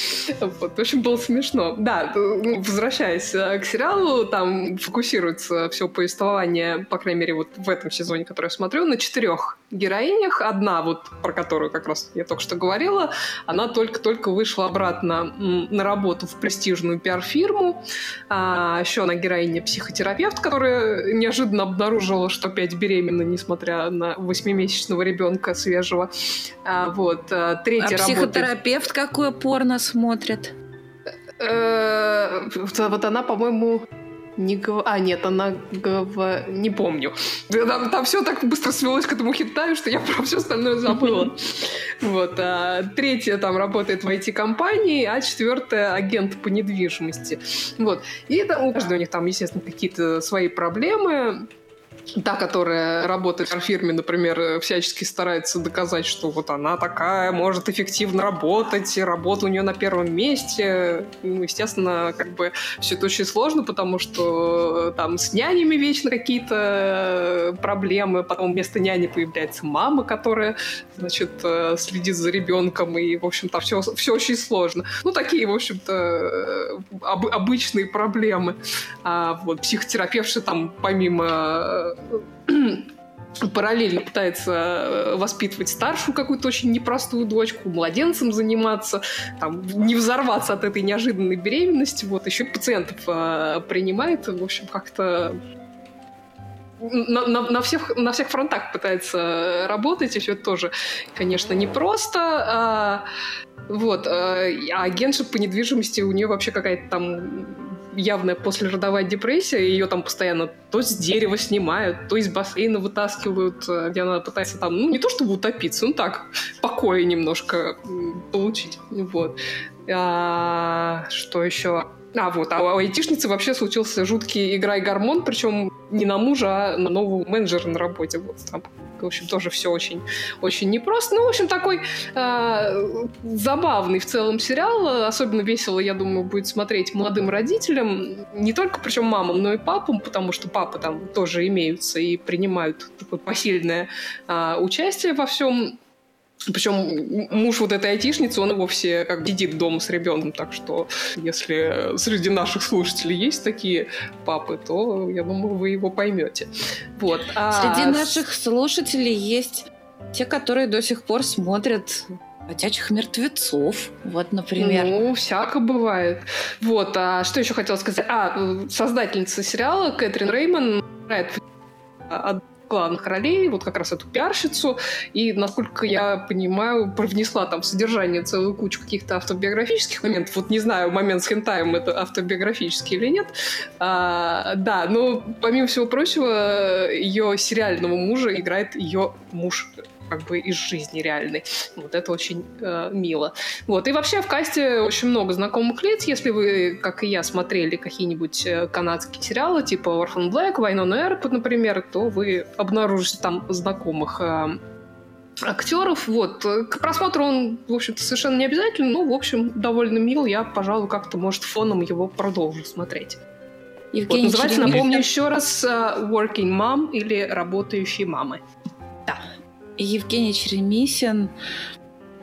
Вот, 0.40 0.76
в 0.76 0.80
общем, 0.80 1.02
было 1.02 1.16
смешно. 1.16 1.74
Да, 1.76 2.12
ну, 2.14 2.58
возвращаясь 2.58 3.34
э, 3.34 3.58
к 3.58 3.64
сериалу, 3.64 4.24
там 4.24 4.78
фокусируется 4.78 5.68
все 5.68 5.88
повествование, 5.88 6.86
по 6.88 6.98
крайней 6.98 7.20
мере, 7.20 7.34
вот 7.34 7.48
в 7.56 7.68
этом 7.68 7.90
сезоне, 7.90 8.24
который 8.24 8.46
я 8.46 8.50
смотрю, 8.50 8.86
на 8.86 8.96
четырех 8.96 9.58
героинях. 9.72 10.40
Одна, 10.40 10.82
вот 10.82 11.06
про 11.22 11.32
которую 11.32 11.70
как 11.70 11.88
раз 11.88 12.10
я 12.14 12.24
только 12.24 12.42
что 12.42 12.56
говорила, 12.56 13.12
она 13.46 13.68
только-только 13.68 14.30
вышла 14.30 14.66
обратно 14.66 15.24
на 15.24 15.82
работу 15.82 16.26
в 16.26 16.36
престижную 16.36 17.00
пиар-фирму. 17.00 17.84
А, 18.28 18.78
еще 18.80 19.02
она 19.02 19.14
героиня-психотерапевт, 19.14 20.40
которая 20.40 21.12
неожиданно 21.12 21.64
обнаружила, 21.64 22.28
что 22.28 22.48
опять 22.48 22.74
беременна, 22.74 23.22
несмотря 23.22 23.90
на 23.90 24.14
восьмимесячного 24.16 25.02
ребенка 25.02 25.54
свежего. 25.54 26.10
А, 26.64 26.90
вот. 26.90 27.32
А, 27.32 27.56
третья 27.56 27.96
а 27.96 27.98
психотерапевт 27.98 28.88
работает... 28.88 28.92
какое 28.92 29.30
порно 29.32 29.78
смотрит? 29.78 30.54
Э, 31.38 32.48
вот 32.54 33.04
она, 33.04 33.22
по-моему, 33.22 33.82
не 34.36 34.56
гов... 34.56 34.82
А, 34.86 34.98
нет, 34.98 35.24
она 35.26 35.54
гов... 35.72 36.16
Не 36.48 36.70
помню. 36.70 37.12
Там, 37.50 37.90
там 37.90 38.04
все 38.04 38.22
так 38.22 38.44
быстро 38.44 38.72
свелось 38.72 39.06
к 39.06 39.12
этому 39.12 39.32
хитаю, 39.32 39.76
что 39.76 39.90
я 39.90 40.00
про 40.00 40.22
все 40.22 40.38
остальное 40.38 40.76
забыла. 40.76 41.36
Вот. 42.00 42.34
А 42.38 42.82
третья 42.96 43.38
там 43.38 43.56
работает 43.56 44.02
в 44.02 44.08
IT-компании, 44.08 45.04
а 45.04 45.20
четвертая 45.20 45.92
агент 45.92 46.36
по 46.42 46.48
недвижимости. 46.48 47.38
Вот. 47.78 48.02
И 48.28 48.42
там, 48.42 48.64
у 48.64 48.72
каждого 48.72 48.94
у 48.94 48.98
них 48.98 49.08
там, 49.08 49.24
естественно, 49.26 49.62
какие-то 49.64 50.20
свои 50.20 50.48
проблемы 50.48 51.46
та, 52.24 52.36
которая 52.36 53.06
работает 53.06 53.50
в 53.50 53.60
фирме, 53.60 53.92
например, 53.92 54.60
всячески 54.60 55.04
старается 55.04 55.58
доказать, 55.60 56.04
что 56.06 56.30
вот 56.30 56.50
она 56.50 56.76
такая, 56.76 57.32
может 57.32 57.68
эффективно 57.68 58.22
работать, 58.22 58.98
работа 58.98 59.46
у 59.46 59.48
нее 59.48 59.62
на 59.62 59.72
первом 59.72 60.12
месте. 60.12 61.06
Ну, 61.22 61.42
естественно, 61.42 62.12
как 62.16 62.34
бы 62.34 62.52
все 62.80 62.96
это 62.96 63.06
очень 63.06 63.24
сложно, 63.24 63.62
потому 63.62 63.98
что 63.98 64.88
э, 64.88 64.92
там 64.96 65.16
с 65.16 65.32
нянями 65.32 65.76
вечно 65.76 66.10
какие-то 66.10 66.54
э, 66.54 67.52
проблемы, 67.60 68.24
потом 68.24 68.52
вместо 68.52 68.80
няни 68.80 69.06
появляется 69.06 69.64
мама, 69.64 70.04
которая, 70.04 70.56
значит, 70.96 71.30
э, 71.44 71.76
следит 71.78 72.16
за 72.16 72.30
ребенком, 72.30 72.98
и, 72.98 73.16
в 73.16 73.24
общем-то, 73.24 73.60
все, 73.60 73.80
все 73.80 74.14
очень 74.14 74.36
сложно. 74.36 74.84
Ну, 75.04 75.12
такие, 75.12 75.46
в 75.46 75.52
общем-то, 75.52 76.82
об, 77.02 77.26
обычные 77.26 77.86
проблемы. 77.86 78.56
А 79.04 79.40
вот 79.44 79.62
психотерапевтша 79.62 80.40
там, 80.40 80.72
помимо 80.82 81.91
параллельно 83.54 84.02
пытается 84.02 84.52
э, 84.52 85.16
воспитывать 85.16 85.68
старшую 85.68 86.14
какую-то 86.14 86.48
очень 86.48 86.70
непростую 86.72 87.26
дочку, 87.26 87.68
младенцем 87.68 88.32
заниматься, 88.32 89.02
там, 89.40 89.62
не 89.62 89.94
взорваться 89.94 90.52
от 90.52 90.64
этой 90.64 90.82
неожиданной 90.82 91.36
беременности, 91.36 92.04
вот, 92.04 92.26
еще 92.26 92.44
пациентов 92.44 92.98
э, 93.06 93.60
принимает, 93.68 94.28
в 94.28 94.42
общем, 94.42 94.66
как-то 94.66 95.34
на, 96.90 97.26
на, 97.26 97.42
на, 97.42 97.60
всех, 97.62 97.96
на 97.96 98.12
всех 98.12 98.28
фронтах 98.28 98.72
пытается 98.72 99.66
работать, 99.68 100.16
и 100.16 100.18
все 100.18 100.32
это 100.32 100.42
тоже, 100.42 100.72
конечно, 101.14 101.52
непросто. 101.52 102.18
А, 102.20 103.04
вот, 103.68 104.06
а, 104.08 104.48
а 104.74 104.82
агентша 104.82 105.24
по 105.24 105.36
недвижимости, 105.36 106.00
у 106.00 106.10
нее 106.10 106.26
вообще 106.26 106.50
какая-то 106.50 106.88
там 106.90 107.46
явная 107.96 108.34
послеродовая 108.34 109.04
депрессия, 109.04 109.58
ее 109.58 109.86
там 109.86 110.02
постоянно 110.02 110.50
то 110.70 110.82
с 110.82 110.96
дерева 110.96 111.36
снимают, 111.36 112.08
то 112.08 112.16
из 112.16 112.28
бассейна 112.28 112.78
вытаскивают, 112.78 113.68
э, 113.68 113.90
где 113.90 114.02
она 114.02 114.20
пытается 114.20 114.58
там, 114.58 114.76
ну, 114.76 114.90
не 114.90 114.98
то 114.98 115.08
чтобы 115.08 115.34
утопиться, 115.34 115.86
ну 115.86 115.92
так, 115.92 116.26
покоя 116.60 117.04
немножко 117.04 117.76
получить. 118.32 118.78
Вот. 118.90 119.38
А, 119.90 121.06
что 121.10 121.44
еще? 121.44 121.86
А, 122.14 122.30
вот, 122.30 122.52
а 122.52 122.62
у 122.62 122.76
айтишницы 122.76 123.28
вообще 123.28 123.54
случился 123.54 124.04
жуткий 124.04 124.56
игра 124.56 124.76
и 124.76 124.80
гормон, 124.80 125.24
причем 125.24 125.70
не 125.90 126.04
на 126.04 126.18
мужа, 126.18 126.74
а 126.74 126.76
на 126.76 126.90
нового 126.90 127.28
менеджера 127.28 127.68
на 127.68 127.78
работе. 127.78 128.18
Вот 128.18 128.36
там 128.50 128.62
в 129.02 129.06
общем, 129.06 129.26
тоже 129.26 129.50
все 129.50 129.70
очень, 129.70 130.00
очень 130.40 130.70
непросто. 130.70 131.14
Ну, 131.14 131.24
в 131.24 131.28
общем, 131.28 131.48
такой 131.48 131.80
э, 132.14 133.06
забавный 133.22 133.98
в 133.98 134.06
целом 134.06 134.38
сериал. 134.38 135.04
Особенно 135.06 135.42
весело, 135.42 135.78
я 135.80 135.94
думаю, 135.94 136.24
будет 136.24 136.46
смотреть 136.46 136.94
молодым 136.94 137.30
родителям. 137.30 138.16
Не 138.34 138.52
только, 138.52 138.80
причем 138.80 139.04
мамам, 139.04 139.42
но 139.42 139.52
и 139.52 139.58
папам, 139.58 140.00
потому 140.00 140.32
что 140.32 140.48
папы 140.48 140.78
там 140.78 141.08
тоже 141.08 141.46
имеются 141.46 142.00
и 142.00 142.16
принимают 142.16 142.90
такое 142.98 143.18
посильное 143.18 143.88
э, 144.28 144.56
участие 144.58 145.14
во 145.14 145.26
всем 145.26 145.78
причем 146.52 147.28
муж 147.30 147.60
вот 147.60 147.72
этой 147.72 147.92
айтишницы, 147.92 148.40
он 148.40 148.54
вовсе 148.56 149.04
как 149.04 149.26
сидит 149.26 149.58
дома 149.58 149.80
с 149.80 149.90
ребенком, 149.90 150.32
так 150.32 150.52
что 150.52 150.88
если 151.16 151.96
среди 151.96 152.30
наших 152.30 152.62
слушателей 152.62 153.16
есть 153.16 153.44
такие 153.44 153.88
папы, 154.24 154.58
то 154.64 155.08
я 155.10 155.22
думаю, 155.22 155.54
вы 155.54 155.70
его 155.70 155.90
поймете. 155.90 156.48
Вот. 157.00 157.20
А... 157.34 157.52
Среди 157.52 157.90
наших 157.90 158.32
слушателей 158.32 159.14
есть 159.14 159.66
те, 160.12 160.24
которые 160.24 160.66
до 160.66 160.82
сих 160.82 161.04
пор 161.04 161.22
смотрят 161.22 162.04
ходячих 162.46 162.90
мертвецов, 162.90 163.90
вот, 164.04 164.32
например. 164.32 164.84
Ну, 164.84 165.14
всяко 165.14 165.60
бывает. 165.60 166.22
Вот, 166.60 166.96
а 166.96 167.24
что 167.24 167.40
еще 167.40 167.54
хотела 167.54 167.76
сказать? 167.76 168.04
А, 168.08 168.66
создательница 168.68 169.42
сериала 169.42 169.90
Кэтрин 169.92 170.30
Реймон 170.30 170.84
играет 171.04 171.32
главных 172.72 173.06
ролей, 173.06 173.48
вот 173.48 173.64
как 173.64 173.76
раз 173.76 173.92
эту 173.92 174.06
пиарщицу, 174.06 174.78
и, 175.12 175.34
насколько 175.34 175.84
я 175.84 176.16
понимаю, 176.16 176.90
привнесла 176.90 177.44
там 177.44 177.60
в 177.60 177.66
содержание 177.66 178.22
целую 178.22 178.54
кучу 178.54 178.80
каких-то 178.80 179.16
автобиографических 179.16 180.02
моментов. 180.02 180.34
Вот 180.36 180.48
не 180.48 180.58
знаю, 180.58 180.90
момент 180.90 181.22
с 181.22 181.26
хентаем 181.26 181.74
это 181.74 182.00
автобиографический 182.00 182.96
или 182.96 183.08
нет. 183.08 183.26
А, 183.78 184.54
да, 184.56 184.86
но 184.88 185.22
помимо 185.42 185.66
всего 185.66 185.84
прочего, 185.86 186.90
ее 186.90 187.36
сериального 187.36 187.94
мужа 187.94 188.34
играет 188.34 188.74
ее 188.74 189.12
муж 189.32 189.70
как 190.12 190.28
бы 190.28 190.38
из 190.38 190.56
жизни 190.56 191.00
реальной. 191.00 191.42
Вот 191.74 191.94
это 191.94 192.12
очень 192.12 192.44
э, 192.60 192.90
мило. 192.92 193.32
Вот. 193.66 193.88
И 193.88 193.92
вообще 193.92 194.20
в 194.20 194.26
касте 194.26 194.80
очень 194.80 195.08
много 195.08 195.32
знакомых 195.32 195.82
лиц. 195.82 196.04
Если 196.04 196.28
вы, 196.28 196.78
как 196.82 197.02
и 197.02 197.06
я, 197.06 197.22
смотрели 197.22 197.76
какие-нибудь 197.76 198.46
э, 198.46 198.66
канадские 198.66 199.22
сериалы, 199.22 199.62
типа 199.62 199.88
Orphan 199.88 200.30
Black, 200.30 200.60
Вайнона 200.60 200.96
Эрп, 200.96 201.24
например, 201.32 201.82
то 201.90 202.10
вы 202.10 202.44
обнаружите 202.58 203.18
там 203.22 203.46
знакомых 203.48 204.20
э, 204.20 204.58
актеров. 205.40 206.08
Вот. 206.08 206.42
К 206.42 206.78
просмотру 206.78 207.24
он, 207.24 207.58
в 207.66 207.72
общем-то, 207.72 208.02
совершенно 208.02 208.36
не 208.36 208.44
обязательно, 208.44 208.90
но, 208.90 209.04
в 209.06 209.12
общем, 209.14 209.50
довольно 209.58 209.96
мил. 209.96 210.26
Я, 210.26 210.44
пожалуй, 210.44 210.88
как-то, 210.88 211.16
может, 211.16 211.42
фоном 211.44 211.80
его 211.80 212.06
продолжу 212.06 212.64
смотреть. 212.64 213.16
Евгений 213.94 214.24
вот, 214.24 214.32
называется, 214.32 214.60
напомню 214.60 214.98
еще 214.98 215.28
раз, 215.28 215.64
uh, 215.64 216.10
Working 216.10 216.50
Mom 216.50 216.90
или 216.92 217.22
Работающие 217.22 218.06
мамы. 218.06 218.40
Евгений 219.78 220.34
Черемисин 220.34 221.30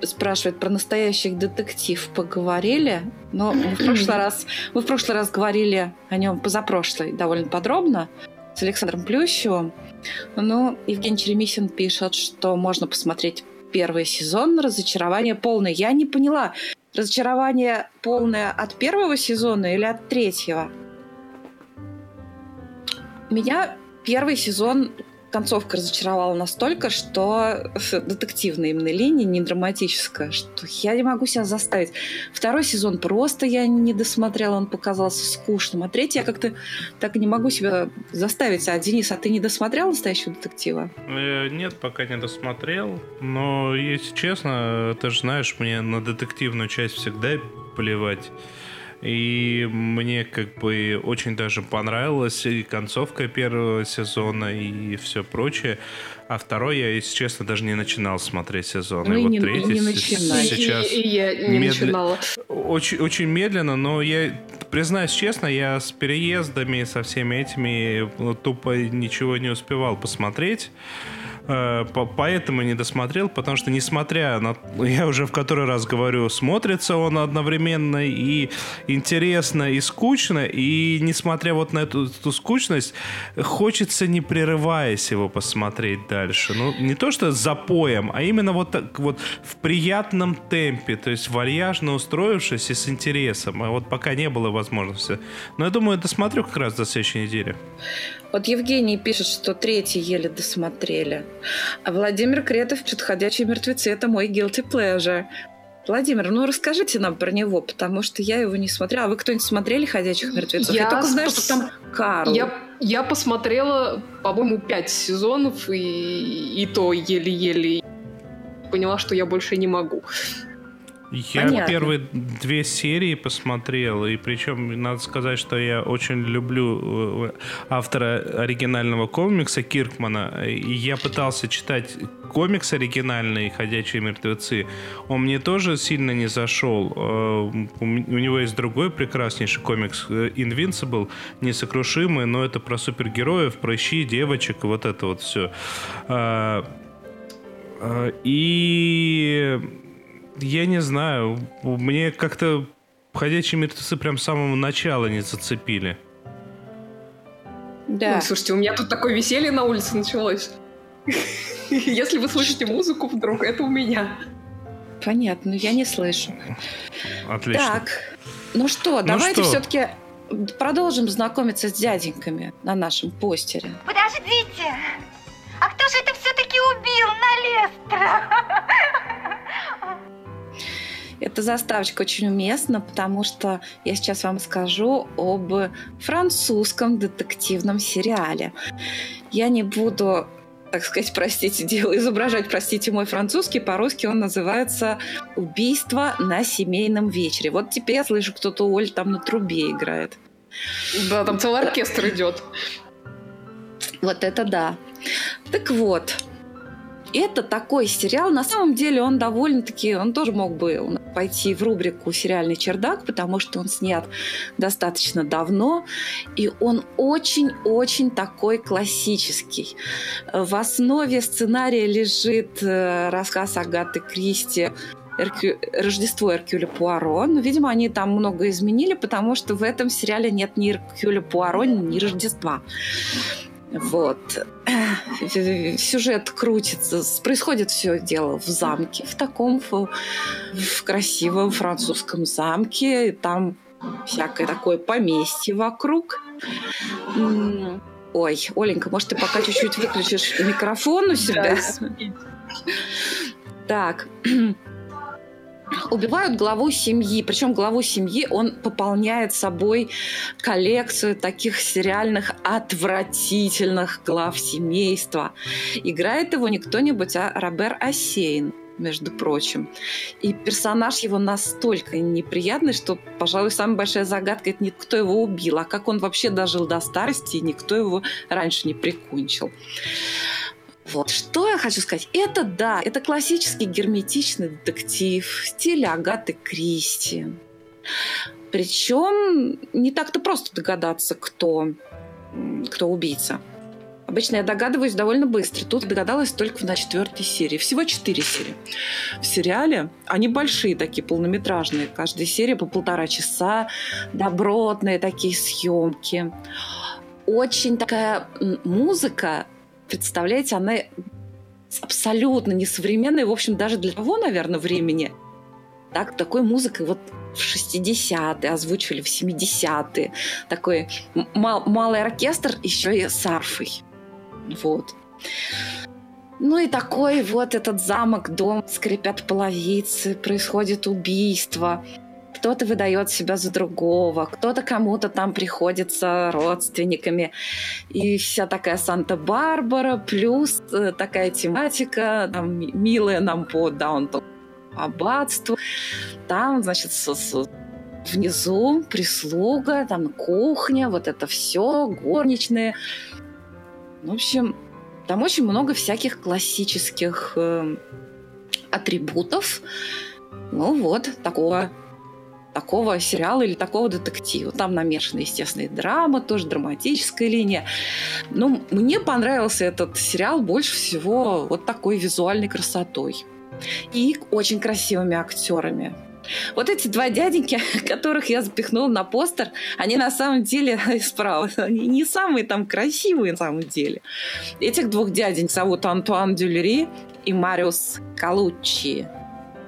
спрашивает 0.02 0.60
про 0.60 0.70
настоящих 0.70 1.38
детектив 1.38 2.10
поговорили, 2.16 3.02
но 3.32 3.54
мы 3.54 3.76
в 3.76 3.78
прошлый 3.78 4.18
раз 4.18 4.45
мы 4.74 4.82
в 4.82 4.86
прошлый 4.86 5.18
раз 5.18 5.30
говорили 5.32 5.93
о 6.10 6.18
нем 6.18 6.39
позапрошлый 6.39 7.12
довольно 7.12 7.47
подробно 7.47 8.10
с 8.56 8.64
Александром 8.64 9.04
Плющевым. 9.04 9.74
Но 10.36 10.78
Евгений 10.88 11.18
Черемисин 11.18 11.70
пишет, 11.70 12.16
что 12.16 12.56
можно 12.56 12.88
посмотреть 12.88 13.43
первый 13.72 14.06
сезон 14.06 14.60
«Разочарование 14.60 15.36
полное». 15.36 15.72
Я 15.72 15.91
не 15.91 16.06
поняла, 16.06 16.54
разочарование 16.93 17.89
полное 18.02 18.52
от 18.52 18.76
первого 18.76 19.18
сезона 19.18 19.76
или 19.76 19.86
от 19.86 20.10
третьего? 20.10 20.72
Меня 23.30 23.78
первый 24.04 24.36
сезон 24.36 24.91
концовка 25.32 25.77
разочаровала 25.77 26.34
настолько, 26.34 26.89
что 26.89 27.71
детективная 27.91 28.71
именно 28.71 28.91
линия, 28.91 29.25
не 29.25 29.41
драматическая, 29.41 30.32
что 30.32 30.65
я 30.67 30.95
не 30.95 31.03
могу 31.03 31.25
себя 31.25 31.43
заставить. 31.43 31.91
Второй 32.34 32.63
сезон 32.63 32.97
просто 32.97 33.45
я 33.45 33.67
не 33.67 33.93
досмотрела, 33.93 34.55
он 34.55 34.67
показался 34.67 35.25
скучным. 35.25 35.84
А 35.84 35.89
третий 35.89 36.19
я 36.19 36.25
как-то 36.25 36.53
так 36.99 37.15
и 37.15 37.19
не 37.19 37.27
могу 37.27 37.49
себя 37.49 37.89
заставить. 38.11 38.67
А, 38.67 38.77
Денис, 38.80 39.11
а 39.11 39.17
ты 39.17 39.30
не 39.30 39.39
досмотрел 39.39 39.89
«Настоящего 39.89 40.34
детектива»? 40.34 40.89
Э, 41.07 41.47
нет, 41.49 41.75
пока 41.75 42.05
не 42.05 42.17
досмотрел. 42.17 42.99
Но, 43.21 43.75
если 43.75 44.15
честно, 44.15 44.95
ты 44.99 45.09
же 45.09 45.21
знаешь, 45.21 45.55
мне 45.59 45.82
на 45.82 46.03
детективную 46.03 46.67
часть 46.69 46.95
всегда 46.95 47.38
плевать. 47.75 48.32
И 49.02 49.68
мне 49.72 50.26
как 50.26 50.56
бы 50.60 51.00
очень 51.02 51.36
даже 51.36 51.62
понравилась 51.62 52.45
и 52.45 52.64
концовка 52.64 53.28
первого 53.28 53.86
сезона, 53.86 54.54
и 54.54 54.97
все 54.97 55.24
прочее. 55.24 55.80
А 56.28 56.38
второй 56.38 56.78
я, 56.78 56.89
если 56.89 57.16
честно, 57.16 57.45
даже 57.45 57.64
не 57.64 57.76
начинал 57.76 58.20
смотреть 58.20 58.68
сезон. 58.68 59.08
Ну, 59.08 59.16
и, 59.16 59.20
и 59.20 59.24
вот 59.24 59.32
не, 59.32 59.39
третий 59.39 59.80
не 59.80 59.93
сейчас 59.93 60.91
и, 60.91 61.02
и 61.02 61.08
я 61.08 61.34
не 61.34 61.60
медли... 61.60 61.86
начинала. 61.86 62.20
Очень, 62.47 62.97
очень 62.97 63.26
медленно, 63.26 63.76
но 63.78 64.02
я 64.02 64.38
признаюсь 64.70 65.12
честно, 65.12 65.47
я 65.47 65.80
с 65.80 65.91
переездами, 65.91 66.84
со 66.84 67.02
всеми 67.04 67.38
этими 67.38 68.10
тупо 68.43 68.76
ничего 68.76 69.38
не 69.38 69.50
успевал 69.50 69.97
посмотреть. 69.97 70.72
Э, 71.50 71.84
поэтому 72.16 72.62
не 72.62 72.76
досмотрел, 72.76 73.28
потому 73.28 73.58
что, 73.58 73.72
несмотря 73.72 74.39
на... 74.39 74.56
Я 74.78 75.08
уже 75.08 75.26
в 75.26 75.32
который 75.32 75.66
раз 75.66 75.88
говорю, 75.88 76.30
смотрится 76.30 76.95
он 76.95 77.18
одновременно 77.18 78.06
и 78.06 78.50
интересно, 78.88 79.72
и 79.72 79.82
скучно, 79.82 80.45
и 80.45 81.00
несмотря 81.02 81.56
вот 81.56 81.74
на 81.74 81.80
эту, 81.80 82.06
эту 82.06 82.32
скучность, 82.32 82.93
хочется, 83.36 84.06
не 84.06 84.22
прерываясь 84.22 85.10
его 85.10 85.28
посмотреть 85.28 86.08
дальше. 86.08 86.54
Ну, 86.54 86.72
не 86.80 86.93
то, 86.93 87.10
что 87.10 87.32
за 87.32 87.56
поем, 87.56 88.12
а 88.14 88.22
именно 88.22 88.52
вот 88.52 88.70
так 88.70 89.00
вот 89.00 89.20
в 89.43 89.56
приятном 89.56 90.36
темпе, 90.36 90.97
то 90.97 91.10
есть 91.10 91.30
вальяжно 91.30 91.93
устроившись 91.93 92.70
и 92.70 92.76
с 92.76 92.88
интересом. 92.88 93.64
А 93.64 93.70
вот 93.70 93.89
пока 93.89 94.14
не 94.14 94.30
было 94.30 94.52
возможности. 94.52 95.20
Но 95.58 95.66
я 95.66 95.72
думаю, 95.72 95.97
досмотрю 95.97 96.43
как 96.43 96.58
раз 96.58 96.76
до 96.76 96.86
следующей 96.86 97.24
недели. 97.24 97.56
Вот 98.32 98.47
Евгений 98.47 98.97
пишет, 98.97 99.27
что 99.27 99.53
третий 99.53 99.99
еле 99.99 100.30
досмотрели. 100.30 101.25
А 101.84 101.91
Владимир 101.91 102.43
Кретов 102.43 102.84
пишет 102.84 103.01
«Ходячие 103.01 103.47
мертвецы»— 103.47 103.89
это 103.91 104.07
мой 104.07 104.27
guilty 104.27 104.63
pleasure. 104.63 105.25
Владимир, 105.88 106.30
ну 106.30 106.45
расскажите 106.45 106.99
нам 106.99 107.15
про 107.15 107.32
него, 107.32 107.61
потому 107.61 108.03
что 108.03 108.21
я 108.21 108.38
его 108.38 108.55
не 108.55 108.67
смотрела. 108.67 109.05
А 109.05 109.07
вы 109.07 109.15
кто-нибудь 109.17 109.43
смотрели 109.43 109.86
«Ходячих 109.86 110.34
мертвецов»? 110.34 110.75
Я, 110.75 110.84
я 110.84 110.89
только 110.89 111.07
знаю, 111.07 111.30
пос... 111.30 111.43
что 111.43 111.47
там 111.47 111.71
Карл. 111.91 112.34
Я, 112.34 112.53
я 112.80 113.01
посмотрела, 113.01 113.99
по-моему, 114.21 114.59
пять 114.59 114.91
сезонов, 114.91 115.67
и, 115.67 116.61
и 116.61 116.67
то 116.67 116.93
еле-еле 116.93 117.82
поняла, 118.69 118.99
что 118.99 119.15
я 119.15 119.25
больше 119.25 119.57
не 119.57 119.65
могу. 119.65 120.03
Я 121.12 121.43
Понятно. 121.43 121.68
первые 121.68 121.99
две 122.41 122.64
серии 122.64 123.16
посмотрел, 123.16 124.05
и 124.05 124.16
причем 124.16 124.80
надо 124.82 124.99
сказать, 124.99 125.39
что 125.39 125.57
я 125.57 125.82
очень 125.82 126.24
люблю 126.24 127.26
э, 127.26 127.32
автора 127.70 128.20
оригинального 128.43 129.07
комикса 129.07 129.64
Киркмана, 129.64 130.43
и 130.45 130.72
я 130.72 130.97
пытался 130.97 131.47
читать 131.47 131.97
комикс 132.32 132.74
оригинальный 132.74 133.49
«Ходячие 133.49 134.03
мертвецы». 134.03 134.68
Он 135.07 135.22
мне 135.24 135.39
тоже 135.39 135.78
сильно 135.78 136.12
не 136.12 136.28
зашел. 136.28 136.93
Э, 136.95 137.66
у 137.80 137.86
него 137.86 138.39
есть 138.39 138.55
другой 138.55 138.91
прекраснейший 138.91 139.64
комикс 139.64 140.05
э, 140.10 140.30
«Invincible», 140.36 141.10
«Несокрушимый», 141.41 142.28
но 142.28 142.45
это 142.45 142.60
про 142.60 142.78
супергероев, 142.78 143.57
про 143.57 143.78
щи, 143.78 144.03
девочек, 144.03 144.64
вот 144.64 144.86
это 144.86 145.07
вот 145.07 145.22
все. 145.22 145.51
И 148.24 149.60
я 150.42 150.66
не 150.66 150.82
знаю. 150.82 151.40
Мне 151.64 152.12
как-то 152.12 152.66
«Ходячие 153.14 153.60
мертвецы» 153.60 153.98
прям 153.98 154.18
с 154.18 154.24
самого 154.24 154.56
начала 154.56 155.08
не 155.08 155.22
зацепили. 155.22 155.98
Да. 157.88 158.16
Ну, 158.16 158.22
слушайте, 158.22 158.54
у 158.54 158.56
меня 158.56 158.74
тут 158.76 158.88
такое 158.90 159.16
веселье 159.16 159.52
на 159.52 159.64
улице 159.64 159.98
началось. 159.98 160.52
Если 161.70 162.18
вы 162.18 162.28
слышите 162.28 162.66
музыку 162.66 163.08
вдруг, 163.08 163.44
это 163.44 163.64
у 163.64 163.70
меня. 163.70 164.18
Понятно, 165.04 165.54
я 165.54 165.72
не 165.72 165.86
слышу. 165.86 166.34
Отлично. 167.28 167.66
Так, 167.66 168.18
ну 168.54 168.68
что, 168.68 169.02
ну 169.02 169.08
давайте 169.08 169.44
все-таки 169.44 169.88
продолжим 170.60 171.10
знакомиться 171.10 171.70
с 171.70 171.74
дяденьками 171.74 172.54
на 172.64 172.76
нашем 172.76 173.12
постере. 173.12 173.72
Подождите! 173.86 174.76
А 175.60 175.70
кто 175.70 175.88
же 175.90 175.98
это 176.04 176.14
все-таки 176.14 176.60
убил 176.60 177.08
Налестра? 177.90 178.30
Эта 181.20 181.41
заставочка 181.41 182.01
очень 182.01 182.28
уместна, 182.28 182.82
потому 182.82 183.24
что 183.24 183.61
я 183.86 183.95
сейчас 183.95 184.24
вам 184.24 184.39
скажу 184.39 185.07
об 185.17 185.53
французском 185.99 186.99
детективном 186.99 187.80
сериале. 187.80 188.53
Я 189.32 189.49
не 189.49 189.63
буду 189.63 190.28
так 190.72 190.84
сказать, 190.84 191.11
простите, 191.13 191.63
дело 191.63 191.97
изображать, 191.97 192.47
простите 192.47 192.91
мой 192.91 193.05
французский, 193.05 193.59
по-русски 193.59 194.05
он 194.05 194.20
называется 194.20 194.99
«Убийство 195.36 196.15
на 196.20 196.43
семейном 196.43 197.09
вечере». 197.09 197.49
Вот 197.49 197.72
теперь 197.72 197.95
я 197.95 198.03
слышу, 198.03 198.34
кто-то 198.34 198.65
Оль 198.65 198.91
там 198.91 199.11
на 199.11 199.20
трубе 199.20 199.72
играет. 199.72 200.17
Да, 201.09 201.24
там 201.24 201.39
целый 201.39 201.61
оркестр 201.61 202.09
идет. 202.09 202.43
Вот 204.01 204.24
это 204.24 204.43
да. 204.45 204.78
Так 205.51 205.72
вот, 205.72 206.15
это 207.14 207.43
такой 207.43 207.88
сериал. 207.88 208.32
На 208.32 208.43
самом 208.43 208.76
деле 208.76 209.01
он 209.01 209.20
довольно-таки, 209.20 209.95
он 209.95 210.14
тоже 210.14 210.32
мог 210.32 210.57
бы 210.57 210.99
пойти 211.14 211.53
в 211.53 211.64
рубрику 211.64 212.12
«Сериальный 212.12 212.55
чердак», 212.55 213.05
потому 213.05 213.39
что 213.39 213.60
он 213.60 213.68
снят 213.68 214.05
достаточно 214.57 215.24
давно, 215.24 215.86
и 216.36 216.51
он 216.60 216.84
очень-очень 216.97 218.12
такой 218.12 218.57
классический. 218.57 219.76
В 220.32 220.55
основе 220.55 221.22
сценария 221.22 221.88
лежит 221.88 222.62
э, 222.62 223.10
рассказ 223.10 223.57
Агаты 223.57 223.99
Кристи 223.99 224.72
Эркю... 225.20 225.60
Рождество 225.74 226.34
Эркюля 226.34 226.68
Пуаро. 226.68 227.26
Но, 227.26 227.41
видимо, 227.41 227.70
они 227.70 227.89
там 227.89 228.12
много 228.12 228.49
изменили, 228.49 228.93
потому 228.93 229.36
что 229.36 229.53
в 229.55 229.64
этом 229.64 229.89
сериале 229.89 230.32
нет 230.32 230.55
ни 230.55 230.72
Эркюля 230.72 231.22
Пуаро, 231.22 231.66
ни 231.66 231.99
Рождества. 231.99 232.62
Вот. 233.72 234.45
Сюжет 235.78 236.32
крутится. 236.32 237.01
Происходит 237.24 237.72
все 237.72 237.99
дело 237.99 238.39
в 238.39 238.45
замке, 238.45 239.05
в 239.05 239.15
таком 239.15 239.59
в, 239.59 239.88
в 240.53 240.84
красивом 240.84 241.51
французском 241.51 242.26
замке. 242.26 243.09
И 243.09 243.11
там 243.11 243.57
всякое 244.05 244.47
такое 244.47 244.78
поместье 244.78 245.55
вокруг. 245.55 246.24
Ой, 248.11 248.47
Оленька, 248.55 248.89
может, 248.89 249.09
ты 249.09 249.15
пока 249.15 249.41
чуть-чуть 249.41 249.78
выключишь 249.78 250.39
микрофон 250.39 251.11
у 251.11 251.15
себя? 251.15 251.57
Так 253.67 254.07
убивают 255.91 256.38
главу 256.38 256.72
семьи. 256.72 257.24
Причем 257.24 257.53
главу 257.53 257.82
семьи 257.82 258.28
он 258.30 258.51
пополняет 258.51 259.34
собой 259.34 259.89
коллекцию 260.39 261.15
таких 261.15 261.59
сериальных 261.59 262.36
отвратительных 262.43 264.01
глав 264.05 264.39
семейства. 264.39 265.34
Играет 265.84 266.34
его 266.34 266.47
не 266.49 266.59
кто-нибудь, 266.59 267.15
а 267.15 267.32
Робер 267.36 267.78
Осейн 267.80 268.53
между 268.80 269.11
прочим. 269.11 269.70
И 270.22 270.34
персонаж 270.34 270.99
его 270.99 271.20
настолько 271.20 271.97
неприятный, 271.97 272.74
что, 272.74 272.97
пожалуй, 273.20 273.51
самая 273.51 273.78
большая 273.78 274.05
загадка– 274.05 274.49
это 274.51 274.63
не 274.63 274.72
кто 274.72 274.97
его 274.97 275.22
убил, 275.22 275.57
а 275.57 275.65
как 275.65 275.88
он 275.88 275.99
вообще 275.99 276.30
дожил 276.30 276.65
до 276.65 276.80
старости, 276.80 277.38
и 277.38 277.41
никто 277.41 277.76
его 277.76 278.01
раньше 278.30 278.67
не 278.67 278.74
прикончил. 278.74 279.51
Вот, 280.92 281.10
что 281.10 281.48
я 281.48 281.58
хочу 281.58 281.82
сказать. 281.82 282.10
Это, 282.14 282.44
да, 282.44 282.82
это 282.84 283.02
классический 283.02 283.66
герметичный 283.66 284.50
детектив 284.50 285.26
в 285.26 285.48
стиле 285.48 285.88
Агаты 285.88 286.34
Кристи. 286.34 287.28
Причем 288.52 289.60
не 289.74 289.92
так-то 289.92 290.20
просто 290.20 290.56
догадаться, 290.56 291.16
кто, 291.16 291.70
кто 292.72 292.88
убийца. 292.88 293.40
Обычно 294.08 294.38
я 294.38 294.44
догадываюсь 294.44 294.96
довольно 294.96 295.28
быстро. 295.28 295.66
Тут 295.66 295.88
догадалась 295.88 296.32
только 296.32 296.66
на 296.66 296.76
четвертой 296.76 297.24
серии. 297.24 297.60
Всего 297.60 297.84
четыре 297.84 298.24
серии. 298.24 298.56
В 299.22 299.26
сериале 299.26 299.90
они 300.08 300.28
большие 300.28 300.76
такие, 300.76 301.04
полнометражные. 301.04 301.86
Каждая 301.86 302.26
серия 302.26 302.56
по 302.56 302.66
полтора 302.66 303.06
часа. 303.06 303.68
Добротные 304.14 304.98
такие 304.98 305.36
съемки. 305.36 306.32
Очень 307.28 307.78
такая 307.78 308.28
музыка 308.64 309.46
представляете, 309.90 310.56
она 310.56 310.74
абсолютно 311.82 312.54
несовременная, 312.54 313.26
в 313.26 313.32
общем, 313.32 313.58
даже 313.58 313.78
для 313.78 313.92
того, 313.92 314.18
наверное, 314.18 314.60
времени. 314.60 315.12
Так, 315.94 316.16
такой 316.16 316.44
музыкой 316.44 316.86
вот 316.86 317.00
в 317.34 317.40
60-е 317.40 318.52
озвучивали, 318.52 319.02
в 319.02 319.08
70-е. 319.08 320.14
Такой 320.48 320.88
мал, 321.34 321.64
малый 321.66 322.02
оркестр 322.02 322.58
еще 322.64 322.96
и 322.98 323.08
с 323.08 323.26
арфой. 323.26 323.84
Вот. 324.62 324.94
Ну 326.40 326.58
и 326.58 326.68
такой 326.68 327.22
вот 327.24 327.54
этот 327.54 327.82
замок, 327.82 328.30
дом, 328.30 328.64
скрипят 328.68 329.28
половицы, 329.28 330.16
происходит 330.16 330.88
убийство 330.88 331.84
кто-то 332.40 332.66
выдает 332.66 333.10
себя 333.10 333.36
за 333.36 333.52
другого, 333.52 334.26
кто-то 334.26 334.62
кому-то 334.62 335.10
там 335.10 335.34
приходится 335.34 336.32
родственниками. 336.32 337.32
И 337.90 338.18
вся 338.18 338.48
такая 338.48 338.78
Санта-Барбара, 338.78 339.98
плюс 339.98 340.64
э, 340.72 340.94
такая 340.98 341.32
тематика, 341.32 342.30
там, 342.34 342.60
милая 342.60 343.20
нам 343.20 343.46
по 343.46 343.70
даунтон 343.70 344.24
аббатству. 344.74 345.58
Там, 346.30 346.64
значит, 346.64 346.94
с, 346.94 347.14
с, 347.14 347.50
внизу 348.14 348.84
прислуга, 348.90 349.86
там 349.86 350.14
кухня, 350.14 350.90
вот 350.90 351.10
это 351.10 351.28
все, 351.28 351.88
горничные. 351.88 352.74
В 354.04 354.14
общем, 354.14 354.56
там 355.08 355.24
очень 355.24 355.44
много 355.44 355.74
всяких 355.74 356.22
классических 356.22 357.34
э, 357.36 357.76
атрибутов. 358.72 359.62
Ну 360.54 360.82
вот, 360.82 361.10
такого 361.22 361.70
такого 362.60 362.99
сериала 362.99 363.41
или 363.41 363.53
такого 363.53 363.88
детектива. 363.88 364.51
Там 364.51 364.74
намешана, 364.74 365.22
естественно, 365.22 365.64
и 365.64 365.70
драма, 365.70 366.20
тоже 366.20 366.45
драматическая 366.45 367.30
линия. 367.30 367.66
Но 368.32 368.62
мне 368.70 368.99
понравился 368.99 369.64
этот 369.64 369.97
сериал 369.97 370.41
больше 370.41 370.76
всего 370.76 371.45
вот 371.49 371.66
такой 371.66 371.97
визуальной 371.97 372.49
красотой 372.49 373.26
и 373.93 374.18
очень 374.32 374.60
красивыми 374.60 375.16
актерами. 375.16 375.95
Вот 376.53 376.70
эти 376.70 376.89
два 376.89 377.10
дяденьки, 377.10 377.60
которых 377.88 378.30
я 378.30 378.41
запихнула 378.41 378.88
на 378.89 379.05
постер, 379.05 379.51
они 379.78 379.95
на 379.95 380.12
самом 380.12 380.43
деле 380.43 380.78
справа. 381.01 381.49
Они 381.55 381.88
не 381.88 382.03
самые 382.03 382.43
там 382.43 382.66
красивые 382.66 383.32
на 383.32 383.38
самом 383.38 383.62
деле. 383.62 384.01
Этих 384.60 384.89
двух 384.89 385.12
дяденек 385.12 385.49
зовут 385.49 385.86
Антуан 385.86 386.36
Дюлери 386.36 386.89
и 387.24 387.32
Мариус 387.32 387.99
Калуччи. 388.18 389.07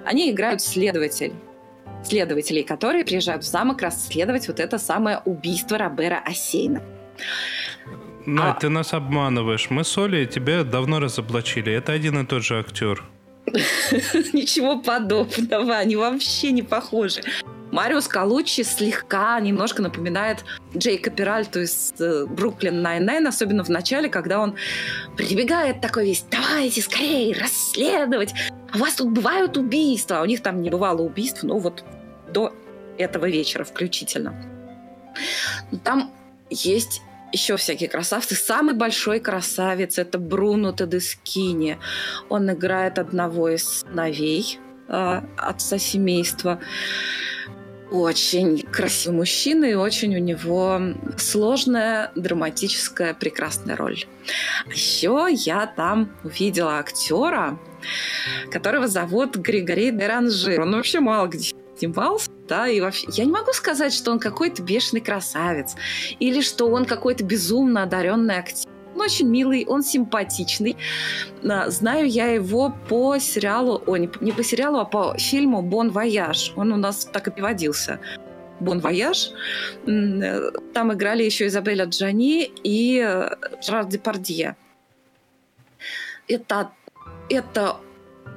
Они 0.04 0.30
играют 0.30 0.62
следователь 0.62 1.34
следователей, 2.04 2.64
которые 2.64 3.06
приезжают 3.06 3.44
в 3.44 3.48
замок 3.48 3.82
расследовать 3.82 4.48
вот 4.48 4.60
это 4.60 4.78
самое 4.78 5.22
убийство 5.26 5.78
Робера 5.78 6.22
Осейна. 6.26 6.82
Надь, 8.26 8.58
а... 8.58 8.60
ты 8.60 8.70
нас 8.70 8.94
обманываешь. 8.94 9.70
Мы 9.70 9.84
с 9.84 9.98
Олей 9.98 10.26
тебя 10.26 10.64
давно 10.64 11.00
разоблачили. 11.00 11.74
Это 11.74 11.92
один 11.92 12.20
и 12.20 12.26
тот 12.26 12.44
же 12.44 12.60
актер. 12.60 13.04
Ничего 14.34 14.80
подобного, 14.80 15.76
они 15.76 15.96
вообще 15.96 16.52
не 16.52 16.62
похожи. 16.62 17.22
Мариус 17.72 18.08
Калучи 18.08 18.62
слегка 18.62 19.40
немножко 19.40 19.82
напоминает 19.82 20.44
Джейка 20.76 21.10
Перальту 21.10 21.62
из 21.62 21.94
э, 22.00 22.26
Brooklyn 22.26 22.82
Nine-Nine, 22.82 23.26
особенно 23.28 23.64
в 23.64 23.70
начале, 23.70 24.10
когда 24.10 24.40
он 24.40 24.56
прибегает 25.16 25.80
такой 25.80 26.06
весь, 26.06 26.26
давайте 26.30 26.82
скорее 26.82 27.34
расследовать, 27.34 28.34
а 28.74 28.78
у 28.78 28.80
вас 28.80 28.96
тут 28.96 29.12
бывают 29.12 29.58
убийства, 29.58 30.20
а 30.20 30.22
у 30.22 30.26
них 30.26 30.42
там 30.42 30.62
не 30.62 30.70
бывало 30.70 31.02
убийств, 31.02 31.44
ну 31.44 31.58
вот 31.58 31.84
до 32.32 32.54
этого 32.98 33.28
вечера 33.30 33.64
включительно. 33.64 34.34
Там 35.84 36.12
есть 36.50 37.02
еще 37.34 37.58
всякие 37.58 37.90
красавцы. 37.90 38.36
Самый 38.36 38.76
большой 38.76 39.20
красавец 39.20 39.98
это 39.98 40.20
Бруно 40.20 40.72
Тедескини. 40.72 41.80
Он 42.30 42.52
играет 42.52 43.00
одного 43.00 43.50
из 43.50 43.82
сыновей 43.82 44.60
э, 44.88 45.22
отца 45.38 45.78
семейства. 45.78 46.60
Очень 47.90 48.62
красивый 48.62 49.18
мужчина 49.18 49.66
и 49.66 49.74
очень 49.74 50.16
у 50.16 50.20
него 50.20 50.80
сложная, 51.18 52.12
драматическая, 52.16 53.14
прекрасная 53.14 53.76
роль. 53.76 54.06
Еще 54.70 55.28
я 55.30 55.68
там 55.68 56.10
увидела 56.24 56.80
актера, 56.80 57.60
которого 58.52 58.88
зовут 58.88 59.36
Григорий 59.36 59.92
Деранжир. 59.92 60.62
Он 60.62 60.72
вообще 60.74 61.00
мало 61.00 61.28
где 61.28 61.54
снимался, 61.78 62.30
да, 62.48 62.68
и 62.68 62.80
вообще... 62.80 63.08
Я 63.12 63.26
не 63.26 63.32
могу 63.32 63.54
сказать, 63.54 63.94
что 63.94 64.12
он 64.12 64.20
какой-то 64.20 64.62
бешеный 64.62 65.02
красавец, 65.02 65.76
или 66.20 66.42
что 66.42 66.68
он 66.68 66.86
какой-то 66.86 67.24
безумно 67.24 67.84
одаренный 67.84 68.36
актер. 68.36 68.70
Он 68.94 69.02
очень 69.02 69.28
милый, 69.28 69.66
он 69.66 69.84
симпатичный. 69.84 70.76
Знаю 71.42 72.10
я 72.10 72.28
его 72.28 72.76
по 72.90 73.18
сериалу, 73.20 73.82
о, 73.88 73.96
не, 73.96 74.10
не 74.20 74.32
по 74.34 74.44
сериалу, 74.44 74.80
а 74.80 74.86
по 74.86 75.18
фильму 75.18 75.62
«Bon 75.62 75.92
Voyage». 75.92 76.52
Он 76.58 76.74
у 76.74 76.76
нас 76.76 77.06
так 77.06 77.28
и 77.30 77.32
переводился. 77.32 78.00
«Bon 78.60 78.80
Voyage». 78.80 79.32
Там 79.86 80.94
играли 80.94 81.24
еще 81.24 81.48
Изабель 81.48 81.86
Аджани 81.86 82.52
и 82.64 83.00
э, 83.00 83.30
Жерар 83.66 83.86
Депардье. 83.86 84.56
Это, 86.28 86.72
это 87.32 87.78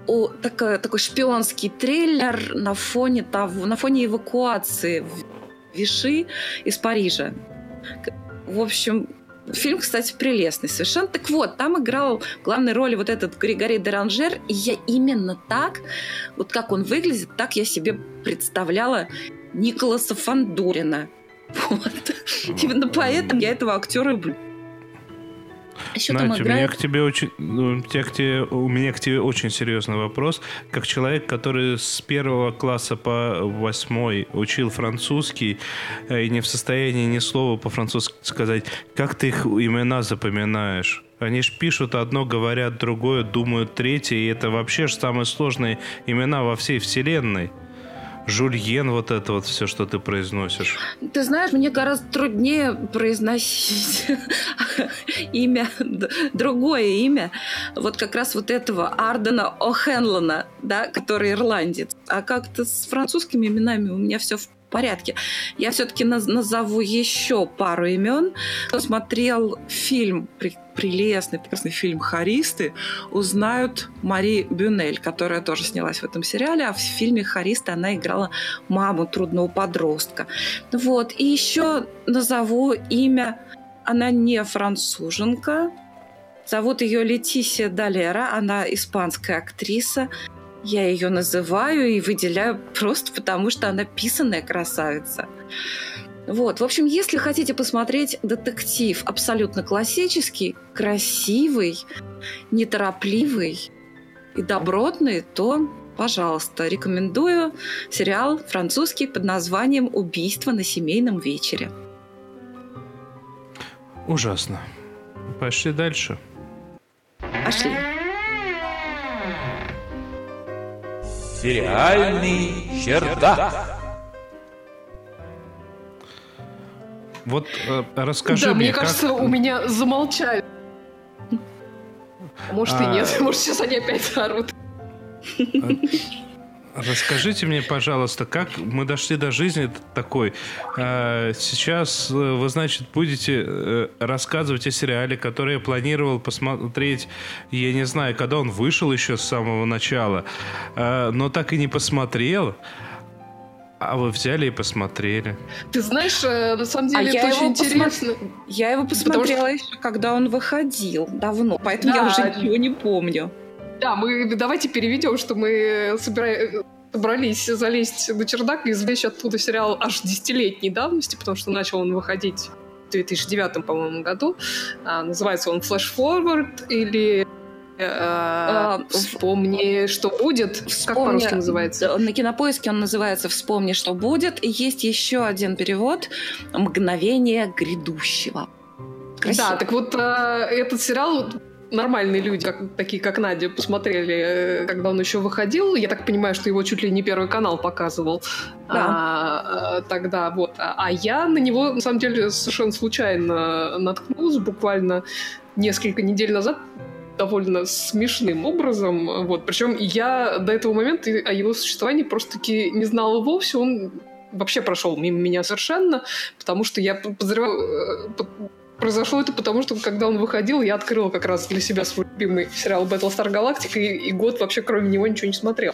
о, 0.07 0.28
такой, 0.28 0.78
такой 0.78 0.99
шпионский 0.99 1.70
триллер 1.70 2.55
на 2.55 2.74
фоне, 2.74 3.22
того, 3.22 3.66
на 3.66 3.76
фоне 3.76 4.07
эвакуации 4.07 5.05
Виши 5.74 6.26
из 6.64 6.78
Парижа. 6.78 7.32
В 8.47 8.61
общем, 8.61 9.09
фильм, 9.53 9.78
кстати, 9.78 10.14
прелестный 10.18 10.68
совершенно. 10.68 11.09
Так 11.09 11.30
вот, 11.30 11.57
там 11.57 11.82
играл 11.82 12.20
в 12.20 12.45
главной 12.45 12.72
роли 12.72 12.95
вот 12.95 13.09
этот 13.09 13.36
Григорий 13.38 13.78
Деранжер, 13.78 14.40
и 14.49 14.55
я 14.55 14.76
именно 14.86 15.40
так, 15.49 15.80
вот 16.36 16.53
как 16.53 16.72
он 16.72 16.84
выглядит, 16.84 17.36
так 17.36 17.57
я 17.57 17.64
себе 17.64 17.95
представляла 18.24 19.09
Николаса 19.53 20.14
Фандурина. 20.14 21.09
Вот. 21.70 22.12
Именно 22.62 22.88
поэтому 22.88 23.40
я 23.40 23.51
этого 23.51 23.76
актера 23.76 24.11
люблю. 24.11 24.34
Еще 25.95 26.12
у 26.12 26.16
меня 26.16 26.68
к 26.68 26.76
тебе 26.76 27.03
очень, 27.03 27.30
ну, 27.39 27.78
у, 27.78 27.82
к 27.82 28.12
тебе, 28.12 28.43
у 28.43 28.68
меня 28.68 28.93
к 28.93 29.01
тебе 29.01 29.20
очень 29.20 29.51
серьезный 29.51 29.97
вопрос. 29.97 30.41
Как 30.70 30.87
человек, 30.87 31.26
который 31.26 31.78
с 31.78 32.01
первого 32.01 32.53
класса 32.53 32.97
по 32.97 33.41
восьмой 33.43 34.28
учил 34.32 34.70
французский 34.70 35.59
э, 36.09 36.24
и 36.24 36.30
не 36.30 36.41
в 36.41 36.47
состоянии 36.47 37.07
ни 37.07 37.18
слова 37.18 37.57
по-французски 37.57 38.14
сказать, 38.22 38.64
как 38.95 39.14
ты 39.14 39.28
их 39.28 39.47
имена 39.47 40.03
запоминаешь? 40.03 41.05
Они 41.20 41.43
ж 41.43 41.53
пишут 41.59 41.95
одно, 41.95 42.24
говорят 42.24 42.78
другое, 42.78 43.22
думают 43.22 43.74
третье, 43.74 44.16
и 44.16 44.26
это 44.26 44.51
вообще 44.51 44.87
же 44.87 44.95
самые 44.95 45.24
сложные 45.24 45.78
имена 46.07 46.43
во 46.43 46.57
всей 46.57 46.78
вселенной. 46.78 47.51
Жульен, 48.26 48.90
вот 48.90 49.10
это 49.10 49.32
вот 49.32 49.44
все, 49.44 49.66
что 49.66 49.86
ты 49.86 49.98
произносишь. 49.98 50.78
Ты 51.12 51.22
знаешь, 51.24 51.52
мне 51.52 51.70
гораздо 51.70 52.06
труднее 52.10 52.74
произносить 52.74 54.06
имя, 55.32 55.68
другое 56.32 56.84
имя, 56.84 57.30
вот 57.76 57.96
как 57.96 58.14
раз 58.14 58.34
вот 58.34 58.50
этого 58.50 58.88
Ардена 58.88 59.54
О'Хенлона, 59.60 60.46
да, 60.62 60.88
который 60.88 61.32
ирландец. 61.32 61.90
А 62.08 62.22
как-то 62.22 62.64
с 62.64 62.86
французскими 62.86 63.46
именами 63.46 63.90
у 63.90 63.98
меня 63.98 64.18
все 64.18 64.36
в 64.36 64.48
порядке. 64.74 65.14
Я 65.56 65.70
все-таки 65.70 66.04
назову 66.04 66.80
еще 66.80 67.46
пару 67.46 67.86
имен. 67.86 68.34
Кто 68.68 68.80
смотрел 68.80 69.56
фильм, 69.68 70.28
прелестный, 70.74 71.38
прекрасный 71.38 71.70
фильм 71.70 72.00
«Харисты», 72.00 72.72
узнают 73.12 73.88
Мари 74.02 74.46
Бюнель, 74.50 74.98
которая 74.98 75.40
тоже 75.42 75.62
снялась 75.62 76.00
в 76.00 76.04
этом 76.04 76.24
сериале, 76.24 76.66
а 76.66 76.72
в 76.72 76.78
фильме 76.78 77.22
«Харисты» 77.22 77.70
она 77.70 77.94
играла 77.94 78.30
маму 78.68 79.06
трудного 79.06 79.46
подростка. 79.46 80.26
Вот. 80.72 81.14
И 81.16 81.24
еще 81.24 81.86
назову 82.06 82.72
имя, 82.72 83.38
она 83.84 84.10
не 84.10 84.42
француженка, 84.42 85.70
Зовут 86.46 86.82
ее 86.82 87.04
Летисия 87.04 87.70
Далера, 87.70 88.34
она 88.34 88.64
испанская 88.70 89.38
актриса. 89.38 90.08
Я 90.64 90.88
ее 90.88 91.10
называю 91.10 91.90
и 91.90 92.00
выделяю 92.00 92.58
просто 92.74 93.12
потому, 93.12 93.50
что 93.50 93.68
она 93.68 93.84
писанная 93.84 94.40
красавица. 94.40 95.28
Вот, 96.26 96.60
в 96.60 96.64
общем, 96.64 96.86
если 96.86 97.18
хотите 97.18 97.52
посмотреть 97.52 98.18
детектив 98.22 99.02
абсолютно 99.04 99.62
классический, 99.62 100.56
красивый, 100.72 101.76
неторопливый 102.50 103.70
и 104.34 104.40
добротный, 104.40 105.20
то, 105.20 105.68
пожалуйста, 105.98 106.66
рекомендую 106.66 107.52
сериал 107.90 108.38
французский 108.38 109.06
под 109.06 109.22
названием 109.24 109.90
«Убийство 109.92 110.52
на 110.52 110.64
семейном 110.64 111.18
вечере». 111.18 111.70
Ужасно. 114.08 114.60
Пошли 115.40 115.72
дальше. 115.72 116.18
Пошли. 117.44 117.93
Сериальный 121.45 122.55
чердак. 122.82 123.53
Вот 127.26 127.47
э, 127.68 127.84
расскажи 127.97 128.47
да, 128.47 128.55
мне, 128.55 128.64
мне 128.64 128.72
кажется, 128.72 129.09
как... 129.09 129.20
у 129.20 129.28
меня 129.28 129.68
замолчали. 129.68 130.42
Может 132.51 132.80
а... 132.80 132.84
и 132.84 132.86
нет, 132.95 133.14
может 133.20 133.42
сейчас 133.42 133.61
они 133.61 133.76
опять 133.76 134.16
орут. 134.16 134.55
Расскажите 136.74 137.46
мне, 137.46 137.62
пожалуйста, 137.62 138.24
как 138.24 138.56
мы 138.58 138.84
дошли 138.84 139.16
до 139.16 139.30
жизни 139.30 139.70
такой. 139.94 140.32
А, 140.76 141.32
сейчас 141.32 142.10
э, 142.10 142.14
вы, 142.14 142.48
значит, 142.48 142.88
будете 142.92 143.44
э, 143.46 143.88
рассказывать 144.00 144.66
о 144.66 144.72
сериале, 144.72 145.16
который 145.16 145.54
я 145.54 145.60
планировал 145.60 146.18
посмотреть, 146.18 147.06
я 147.52 147.72
не 147.72 147.86
знаю, 147.86 148.16
когда 148.16 148.38
он 148.38 148.50
вышел 148.50 148.90
еще 148.92 149.16
с 149.16 149.22
самого 149.22 149.64
начала, 149.66 150.24
а, 150.74 151.12
но 151.12 151.28
так 151.28 151.52
и 151.52 151.58
не 151.58 151.68
посмотрел. 151.68 152.56
А 153.78 153.96
вы 153.96 154.10
взяли 154.10 154.46
и 154.46 154.50
посмотрели. 154.50 155.36
Ты 155.70 155.80
знаешь, 155.80 156.24
э, 156.24 156.56
на 156.56 156.64
самом 156.64 156.88
деле 156.88 157.10
а 157.10 157.14
это 157.14 157.36
очень 157.36 157.46
интересно. 157.48 158.14
Посмотр... 158.14 158.34
Я 158.48 158.70
его 158.70 158.84
посмотрела 158.84 159.48
что... 159.48 159.48
еще, 159.48 159.80
когда 159.80 160.14
он 160.14 160.28
выходил 160.28 161.06
давно, 161.08 161.60
поэтому 161.62 161.92
да. 161.92 162.00
я 162.00 162.06
уже 162.06 162.40
ничего 162.40 162.56
не 162.56 162.70
помню. 162.70 163.30
Да, 163.85 163.97
мы 163.97 164.35
давайте 164.35 164.70
переведем, 164.70 165.18
что 165.18 165.35
мы 165.35 165.97
собира... 165.99 166.64
собрались 166.91 167.45
залезть 167.45 168.09
на 168.14 168.24
чердак 168.24 168.66
и 168.66 168.70
извлечь 168.70 169.05
оттуда 169.05 169.37
сериал 169.37 169.76
аж 169.78 170.01
десятилетней 170.01 170.70
давности, 170.70 171.16
потому 171.16 171.37
что 171.37 171.51
начал 171.51 171.80
он 171.80 171.93
выходить 171.93 172.49
в 172.89 172.93
2009, 172.93 173.66
по-моему, 173.66 174.03
году. 174.03 174.37
А, 174.87 175.03
называется 175.03 175.51
он 175.51 175.59
Flash 175.59 175.95
Forward 175.95 176.66
или 176.70 177.26
э, 177.76 178.78
вспомни, 178.89 179.87
что 179.87 180.09
будет. 180.09 180.57
Вспомни, 180.57 180.87
как 180.87 181.05
по-русски 181.05 181.35
называется? 181.35 181.99
На 181.99 182.12
кинопоиске 182.12 182.70
он 182.70 182.80
называется 182.80 183.28
Вспомни, 183.28 183.74
что 183.74 183.93
будет. 183.93 184.43
И 184.43 184.49
есть 184.49 184.82
еще 184.82 185.26
один 185.26 185.57
перевод 185.57 186.09
Мгновение 186.55 187.53
грядущего. 187.55 188.49
Красиво. 189.20 189.51
Да, 189.51 189.57
так 189.57 189.72
вот, 189.72 189.95
э, 189.95 189.99
этот 189.99 190.80
сериал 190.80 191.28
нормальные 191.74 192.22
люди, 192.22 192.44
как, 192.44 192.76
такие 192.76 193.02
как 193.02 193.18
Надя, 193.18 193.50
посмотрели, 193.50 194.14
э, 194.14 194.66
когда 194.66 194.90
он 194.90 195.00
еще 195.00 195.18
выходил. 195.18 195.74
Я 195.74 195.88
так 195.88 196.06
понимаю, 196.06 196.34
что 196.34 196.48
его 196.48 196.62
чуть 196.62 196.82
ли 196.82 196.90
не 196.90 197.02
первый 197.02 197.28
канал 197.28 197.58
показывал 197.58 198.22
да. 198.68 198.74
а, 198.76 199.80
тогда. 199.82 200.30
Вот. 200.30 200.54
А, 200.58 200.74
а 200.76 200.90
я 200.90 201.26
на 201.28 201.38
него, 201.38 201.72
на 201.72 201.80
самом 201.80 201.98
деле, 201.98 202.30
совершенно 202.30 202.72
случайно 202.72 203.78
наткнулась 203.78 204.38
буквально 204.38 205.04
несколько 205.56 206.02
недель 206.02 206.32
назад 206.32 206.58
довольно 207.18 207.64
смешным 207.64 208.44
образом. 208.44 209.26
Вот. 209.26 209.46
Причем 209.46 209.76
я 209.78 210.38
до 210.38 210.52
этого 210.52 210.72
момента 210.72 211.10
о 211.10 211.32
его 211.32 211.54
существовании 211.54 212.02
просто-таки 212.02 212.70
не 212.70 212.84
знала 212.84 213.22
вовсе. 213.22 213.58
Он 213.58 213.92
вообще 214.32 214.62
прошел 214.62 214.96
мимо 214.96 215.18
меня 215.18 215.42
совершенно, 215.42 216.04
потому 216.38 216.64
что 216.64 216.80
я 216.80 216.94
подозреваю 216.94 218.08
э, 218.18 218.24
Произошло 218.78 219.20
это 219.20 219.32
потому, 219.32 219.62
что 219.62 219.76
когда 219.76 220.08
он 220.08 220.18
выходил, 220.18 220.60
я 220.60 220.74
открыла 220.74 221.08
как 221.08 221.24
раз 221.26 221.46
для 221.46 221.60
себя 221.60 221.84
свой 221.84 222.06
любимый 222.06 222.48
сериал 222.52 222.84
Battlestar 222.86 223.30
Galactica, 223.30 223.78
и, 223.78 224.08
и 224.08 224.12
год 224.12 224.40
вообще 224.40 224.62
кроме 224.62 224.88
него 224.88 225.06
ничего 225.06 225.28
не 225.28 225.32
смотрел. 225.32 225.72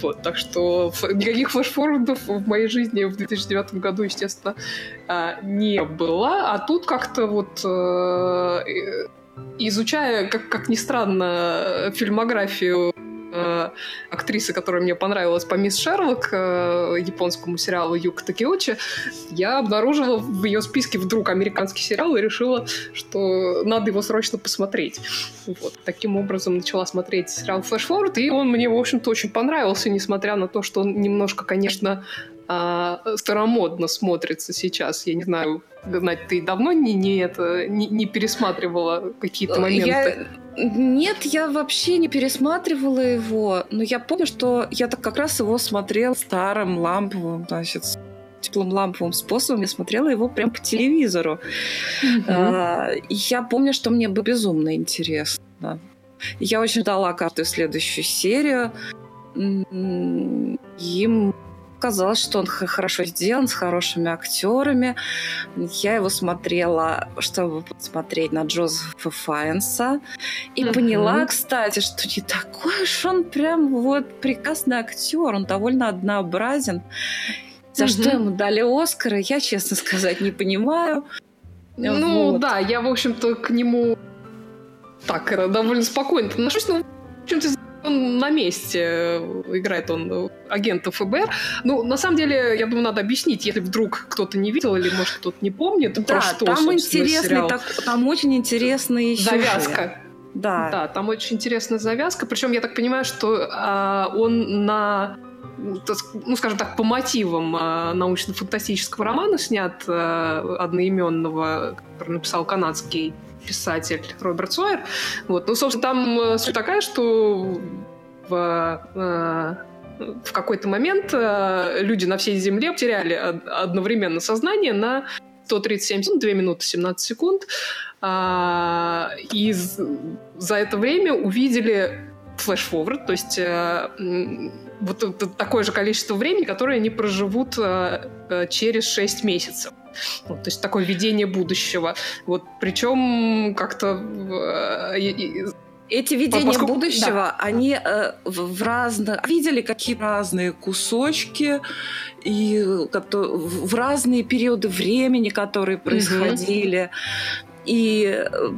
Вот, 0.00 0.22
так 0.22 0.36
что 0.36 0.92
никаких 1.12 1.50
флешфорвардов 1.50 2.26
в 2.26 2.46
моей 2.46 2.68
жизни 2.68 3.04
в 3.04 3.16
2009 3.16 3.74
году, 3.74 4.02
естественно, 4.02 4.54
а, 5.08 5.40
не 5.42 5.82
было. 5.82 6.52
А 6.52 6.58
тут 6.58 6.86
как-то 6.86 7.26
вот 7.26 7.60
э, 7.64 9.08
изучая, 9.58 10.28
как, 10.28 10.48
как 10.48 10.68
ни 10.68 10.76
странно, 10.76 11.90
фильмографию 11.94 12.92
э, 13.32 13.70
актрисы, 14.10 14.52
которая 14.52 14.82
мне 14.82 14.94
понравилась 14.94 15.44
по 15.44 15.54
«Мисс 15.54 15.78
Шерлок», 15.78 16.28
э, 16.32 16.96
японскому 17.00 17.56
сериалу 17.56 17.94
Юка 17.94 18.24
Такеучи, 18.24 18.76
я 19.30 19.58
обнаружила 19.58 20.18
в 20.18 20.44
ее 20.44 20.62
списке 20.62 20.98
вдруг 20.98 21.28
американский 21.28 21.82
сериал 21.82 22.16
и 22.16 22.20
решила, 22.20 22.66
что 22.92 23.62
надо 23.64 23.90
его 23.90 24.02
срочно 24.02 24.38
посмотреть. 24.38 25.00
Вот. 25.46 25.74
Таким 25.84 26.16
образом 26.16 26.56
начала 26.56 26.86
смотреть 26.86 27.30
сериал 27.30 27.62
«Флэш 27.62 27.88
и 28.16 28.30
он 28.30 28.48
мне, 28.48 28.68
в 28.68 28.76
общем-то, 28.76 29.10
очень 29.10 29.30
понравился, 29.30 29.90
несмотря 29.90 30.36
на 30.36 30.48
то, 30.48 30.62
что 30.62 30.82
он 30.82 31.00
немножко, 31.00 31.44
конечно, 31.44 32.04
а, 32.48 33.00
старомодно 33.16 33.88
смотрится 33.88 34.52
сейчас. 34.52 35.06
Я 35.06 35.14
не 35.14 35.24
знаю, 35.24 35.62
Надь, 35.84 36.28
ты 36.28 36.42
давно 36.42 36.72
не, 36.72 36.94
не, 36.94 37.18
это, 37.18 37.66
не, 37.68 37.86
не 37.86 38.06
пересматривала 38.06 39.12
какие-то 39.20 39.60
моменты? 39.60 40.26
Я... 40.56 40.56
Нет, 40.56 41.22
я 41.22 41.48
вообще 41.48 41.98
не 41.98 42.08
пересматривала 42.08 43.00
его, 43.00 43.64
но 43.70 43.82
я 43.82 43.98
помню, 43.98 44.26
что 44.26 44.66
я 44.70 44.86
так 44.86 45.00
как 45.00 45.16
раз 45.16 45.40
его 45.40 45.56
смотрел 45.58 46.14
старым 46.14 46.78
ламповым, 46.78 47.46
значит, 47.48 47.84
теплым 48.40 48.70
ламповым 48.70 49.12
способом. 49.12 49.62
Я 49.62 49.68
смотрела 49.68 50.08
его 50.08 50.28
прям 50.28 50.50
по 50.50 50.60
телевизору. 50.60 51.40
Mm-hmm. 52.04 52.24
А, 52.28 52.90
я 53.08 53.42
помню, 53.42 53.72
что 53.72 53.90
мне 53.90 54.08
было 54.08 54.24
безумно 54.24 54.74
интересно. 54.74 55.80
Я 56.38 56.60
очень 56.60 56.82
ждала 56.82 57.12
каждую 57.14 57.46
следующую 57.46 58.04
серию. 58.04 58.72
Им 59.34 61.34
казалось, 61.82 62.22
что 62.22 62.38
он 62.38 62.46
хорошо 62.46 63.04
сделан, 63.04 63.48
с 63.48 63.52
хорошими 63.52 64.08
актерами. 64.08 64.94
Я 65.56 65.96
его 65.96 66.08
смотрела, 66.08 67.08
чтобы 67.18 67.62
посмотреть 67.62 68.32
на 68.32 68.44
Джозефа 68.44 69.10
Файнса. 69.10 70.00
И 70.54 70.62
uh-huh. 70.62 70.72
поняла, 70.72 71.26
кстати, 71.26 71.80
что 71.80 72.06
не 72.08 72.22
такой 72.22 72.82
уж 72.82 73.04
он 73.04 73.24
прям 73.24 73.74
вот 73.82 74.20
прекрасный 74.20 74.76
актер. 74.76 75.34
Он 75.34 75.44
довольно 75.44 75.88
однообразен. 75.88 76.82
За 77.72 77.84
uh-huh. 77.84 77.88
что 77.88 78.10
ему 78.10 78.30
дали 78.30 78.60
Оскара, 78.60 79.18
я, 79.18 79.40
честно 79.40 79.76
сказать, 79.76 80.20
не 80.20 80.30
понимаю. 80.30 81.04
Ну 81.76 82.32
вот. 82.32 82.40
да, 82.40 82.58
я, 82.58 82.80
в 82.80 82.86
общем-то, 82.86 83.34
к 83.34 83.50
нему 83.50 83.98
так 85.06 85.50
довольно 85.50 85.82
спокойно 85.82 86.28
отношусь. 86.28 86.68
Ну, 86.68 86.84
в 86.84 87.24
общем-то, 87.24 87.48
он 87.84 88.18
на 88.18 88.30
месте 88.30 88.80
э, 88.80 89.42
играет 89.54 89.90
он 89.90 90.10
э, 90.12 90.28
агента 90.48 90.90
ФБР. 90.90 91.30
Ну, 91.64 91.82
на 91.82 91.96
самом 91.96 92.16
деле, 92.16 92.56
я 92.58 92.66
думаю, 92.66 92.84
надо 92.84 93.00
объяснить, 93.00 93.46
если 93.46 93.60
вдруг 93.60 94.06
кто-то 94.08 94.38
не 94.38 94.52
видел 94.52 94.76
или, 94.76 94.90
может, 94.90 95.16
кто-то 95.18 95.38
не 95.40 95.50
помнит, 95.50 95.94
да, 95.94 96.02
про 96.02 96.20
что, 96.20 96.44
там 96.44 96.72
интересный, 96.72 97.48
так, 97.48 97.62
там 97.84 98.06
очень 98.08 98.34
интересный 98.34 99.16
Завязка. 99.16 99.98
Да. 100.34 100.70
Да, 100.70 100.88
там 100.88 101.08
очень 101.08 101.36
интересная 101.36 101.78
завязка. 101.78 102.24
Причем 102.24 102.52
я 102.52 102.60
так 102.60 102.74
понимаю, 102.74 103.04
что 103.04 103.48
а, 103.52 104.10
он 104.14 104.64
на 104.64 105.18
ну, 105.58 106.36
скажем 106.36 106.58
так, 106.58 106.76
по 106.76 106.84
мотивам 106.84 107.54
а, 107.54 107.92
научно-фантастического 107.94 109.04
романа 109.04 109.38
снят 109.38 109.84
а, 109.86 110.56
одноименного, 110.58 111.76
который 111.98 112.14
написал 112.14 112.44
канадский 112.44 113.12
писатель 113.46 114.04
Роберт 114.20 114.52
Сойер. 114.52 114.80
Вот. 115.28 115.48
Ну, 115.48 115.54
собственно, 115.54 115.82
там 115.82 116.20
э, 116.20 116.38
суть 116.38 116.54
такая, 116.54 116.80
что 116.80 117.60
в, 118.28 118.88
э, 118.94 120.04
в 120.24 120.32
какой-то 120.32 120.68
момент 120.68 121.10
э, 121.12 121.78
люди 121.80 122.06
на 122.06 122.16
всей 122.16 122.38
Земле 122.38 122.72
потеряли 122.72 123.14
одновременно 123.14 124.20
сознание 124.20 124.72
на 124.72 125.06
137 125.46 126.02
секунд, 126.02 126.20
2 126.22 126.32
минуты 126.32 126.64
17 126.64 127.00
секунд. 127.00 127.42
И 129.32 129.52
за 129.52 130.56
это 130.56 130.76
время 130.76 131.12
увидели 131.12 132.00
флеш-форвард, 132.36 133.06
то 133.06 133.12
есть 133.12 133.38
вот 134.80 135.36
такое 135.36 135.62
же 135.62 135.70
количество 135.70 136.14
времени, 136.14 136.44
которое 136.44 136.78
они 136.78 136.90
проживут 136.90 137.54
через 138.48 138.88
6 138.88 139.22
месяцев. 139.22 139.72
Вот, 140.26 140.42
то 140.42 140.48
есть 140.48 140.60
такое 140.60 140.84
видение 140.84 141.26
будущего. 141.26 141.94
Вот, 142.26 142.44
причем 142.60 143.54
как-то 143.54 144.00
э, 144.94 145.52
эти 145.92 146.14
видения 146.14 146.46
Поскольку... 146.46 146.74
будущего, 146.74 147.10
да. 147.12 147.36
они 147.38 147.78
э, 147.82 148.12
в, 148.24 148.54
в 148.54 148.62
разных... 148.62 149.28
Видели 149.28 149.60
какие 149.60 149.94
разные 149.94 150.52
кусочки 150.52 151.60
и 152.24 152.64
в 152.64 153.74
разные 153.74 154.22
периоды 154.22 154.68
времени, 154.68 155.28
которые 155.28 155.76
происходили. 155.76 156.84
Угу. 156.84 157.52
И 157.66 158.26
э, 158.26 158.50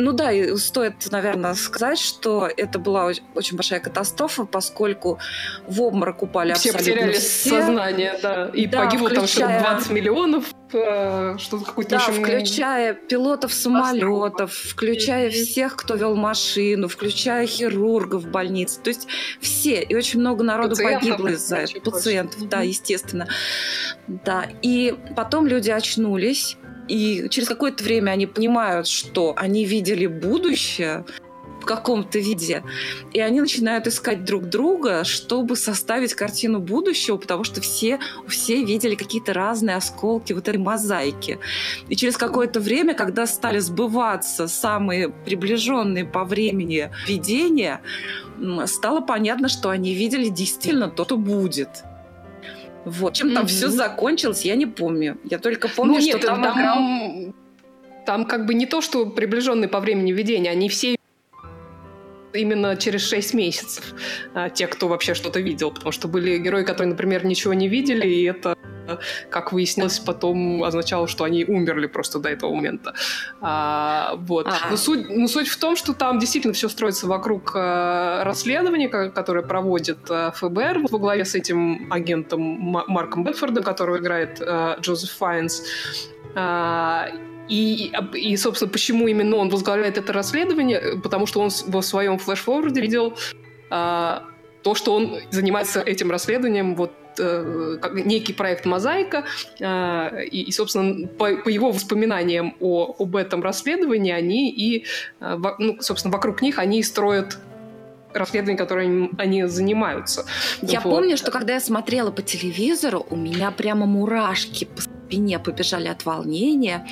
ну 0.00 0.12
да, 0.12 0.32
и 0.32 0.56
стоит, 0.56 0.94
наверное, 1.10 1.54
сказать, 1.54 1.98
что 1.98 2.48
это 2.56 2.78
была 2.78 3.12
очень 3.34 3.56
большая 3.56 3.80
катастрофа, 3.80 4.44
поскольку 4.44 5.18
в 5.66 5.80
обморок 5.82 6.22
упали 6.22 6.52
все 6.54 6.70
абсолютно 6.70 7.02
потеряли 7.02 7.18
все. 7.18 7.50
сознание, 7.50 8.18
да, 8.22 8.50
и 8.52 8.66
да, 8.66 8.84
погибло 8.84 9.08
включая... 9.10 9.62
там 9.62 9.74
20 9.74 9.90
миллионов, 9.90 10.44
э, 10.72 11.36
что-то 11.38 11.64
какой-то 11.64 11.90
Да, 11.90 11.96
еще... 11.96 12.12
включая 12.12 12.94
пилотов 12.94 13.52
самолетов, 13.52 14.52
включая 14.52 15.28
mm-hmm. 15.28 15.44
всех, 15.44 15.76
кто 15.76 15.94
вел 15.94 16.16
машину, 16.16 16.88
включая 16.88 17.46
хирургов 17.46 18.24
в 18.24 18.30
больнице, 18.30 18.80
то 18.80 18.88
есть 18.88 19.06
все, 19.40 19.82
и 19.82 19.94
очень 19.94 20.20
много 20.20 20.42
народу 20.42 20.70
пациентов, 20.70 21.00
погибло 21.00 21.28
из-за 21.28 21.56
этого, 21.58 21.80
пациентов, 21.90 22.42
mm-hmm. 22.42 22.48
да, 22.48 22.60
естественно. 22.62 23.28
Да, 24.06 24.46
и 24.62 24.94
потом 25.14 25.46
люди 25.46 25.70
очнулись, 25.70 26.56
и 26.90 27.28
через 27.28 27.48
какое-то 27.48 27.84
время 27.84 28.10
они 28.10 28.26
понимают, 28.26 28.88
что 28.88 29.32
они 29.36 29.64
видели 29.64 30.06
будущее 30.06 31.04
в 31.60 31.64
каком-то 31.66 32.18
виде, 32.18 32.64
и 33.12 33.20
они 33.20 33.40
начинают 33.40 33.86
искать 33.86 34.24
друг 34.24 34.44
друга, 34.48 35.04
чтобы 35.04 35.56
составить 35.56 36.14
картину 36.14 36.58
будущего, 36.58 37.16
потому 37.16 37.44
что 37.44 37.60
все, 37.60 38.00
все 38.26 38.64
видели 38.64 38.94
какие-то 38.94 39.34
разные 39.34 39.76
осколки 39.76 40.32
вот 40.32 40.48
этой 40.48 40.58
мозаики. 40.58 41.38
И 41.88 41.96
через 41.96 42.16
какое-то 42.16 42.60
время, 42.60 42.94
когда 42.94 43.26
стали 43.26 43.58
сбываться 43.58 44.48
самые 44.48 45.10
приближенные 45.10 46.06
по 46.06 46.24
времени 46.24 46.90
видения, 47.06 47.82
стало 48.64 49.00
понятно, 49.00 49.48
что 49.48 49.68
они 49.68 49.94
видели 49.94 50.28
действительно 50.28 50.88
то, 50.88 51.04
что 51.04 51.18
будет. 51.18 51.84
Вот. 52.84 53.14
Чем 53.14 53.34
там 53.34 53.44
mm-hmm. 53.44 53.48
все 53.48 53.68
закончилось, 53.68 54.44
я 54.44 54.56
не 54.56 54.66
помню. 54.66 55.18
Я 55.24 55.38
только 55.38 55.68
помню, 55.68 55.94
ну, 55.94 56.00
нет, 56.00 56.18
что 56.18 56.26
там, 56.26 56.42
там 56.42 56.58
играл... 56.58 57.34
Там 58.06 58.24
как 58.24 58.46
бы 58.46 58.54
не 58.54 58.66
то, 58.66 58.80
что 58.80 59.06
приближенные 59.06 59.68
по 59.68 59.80
времени 59.80 60.12
видения, 60.12 60.50
они 60.50 60.68
все 60.68 60.96
именно 62.32 62.76
через 62.76 63.06
6 63.08 63.34
месяцев. 63.34 63.94
А, 64.34 64.48
те, 64.50 64.66
кто 64.66 64.88
вообще 64.88 65.14
что-то 65.14 65.40
видел. 65.40 65.70
Потому 65.70 65.92
что 65.92 66.08
были 66.08 66.38
герои, 66.38 66.64
которые, 66.64 66.90
например, 66.90 67.24
ничего 67.24 67.54
не 67.54 67.68
видели, 67.68 68.06
и 68.06 68.24
это 68.24 68.56
как 69.28 69.52
выяснилось, 69.52 69.98
потом 69.98 70.62
означало, 70.64 71.06
что 71.08 71.24
они 71.24 71.44
умерли 71.44 71.86
просто 71.86 72.18
до 72.18 72.28
этого 72.28 72.54
момента. 72.54 72.94
А, 73.40 74.14
вот. 74.16 74.48
Но 74.70 74.76
суть, 74.76 75.08
но 75.08 75.26
суть 75.26 75.48
в 75.48 75.58
том, 75.58 75.76
что 75.76 75.92
там 75.94 76.18
действительно 76.18 76.54
все 76.54 76.68
строится 76.68 77.06
вокруг 77.06 77.52
а, 77.54 78.24
расследования, 78.24 78.88
которое 78.88 79.42
проводит 79.42 79.98
а, 80.10 80.32
ФБР 80.32 80.86
во 80.90 80.98
главе 80.98 81.24
с 81.24 81.34
этим 81.34 81.92
агентом 81.92 82.40
Марком 82.40 83.24
Бетфордом, 83.24 83.64
которого 83.64 83.98
играет 83.98 84.40
а, 84.40 84.76
Джозеф 84.80 85.10
Файнс. 85.12 85.62
А, 86.34 87.08
и, 87.48 87.92
и, 88.14 88.36
собственно, 88.36 88.70
почему 88.70 89.08
именно 89.08 89.36
он 89.36 89.48
возглавляет 89.48 89.98
это 89.98 90.12
расследование? 90.12 91.00
Потому 91.02 91.26
что 91.26 91.40
он 91.40 91.50
в 91.50 91.82
своем 91.82 92.18
флеш-форварде 92.18 92.80
видел 92.80 93.18
а, 93.70 94.22
то, 94.62 94.74
что 94.74 94.94
он 94.94 95.18
занимается 95.30 95.80
этим 95.80 96.10
расследованием 96.10 96.76
вот 96.76 96.92
э, 96.92 96.99
некий 97.18 98.32
проект 98.32 98.66
«Мозаика», 98.66 99.24
э, 99.58 100.24
и, 100.24 100.42
и, 100.42 100.52
собственно, 100.52 101.06
по, 101.06 101.36
по 101.36 101.48
его 101.48 101.70
воспоминаниям 101.70 102.54
о, 102.60 102.94
об 102.98 103.16
этом 103.16 103.42
расследовании, 103.42 104.12
они 104.12 104.50
и, 104.50 104.84
э, 105.20 105.38
ну, 105.58 105.78
собственно, 105.80 106.12
вокруг 106.12 106.42
них 106.42 106.58
они 106.58 106.82
строят 106.82 107.38
расследование, 108.12 108.58
которым 108.58 109.12
они 109.18 109.44
занимаются. 109.46 110.26
Я 110.62 110.80
вот. 110.80 110.90
помню, 110.90 111.16
что 111.16 111.30
когда 111.30 111.54
я 111.54 111.60
смотрела 111.60 112.10
по 112.10 112.22
телевизору, 112.22 113.06
у 113.10 113.16
меня 113.16 113.50
прямо 113.50 113.86
мурашки 113.86 114.68
спине 115.10 115.38
побежали 115.40 115.88
от 115.88 116.04
волнения, 116.04 116.86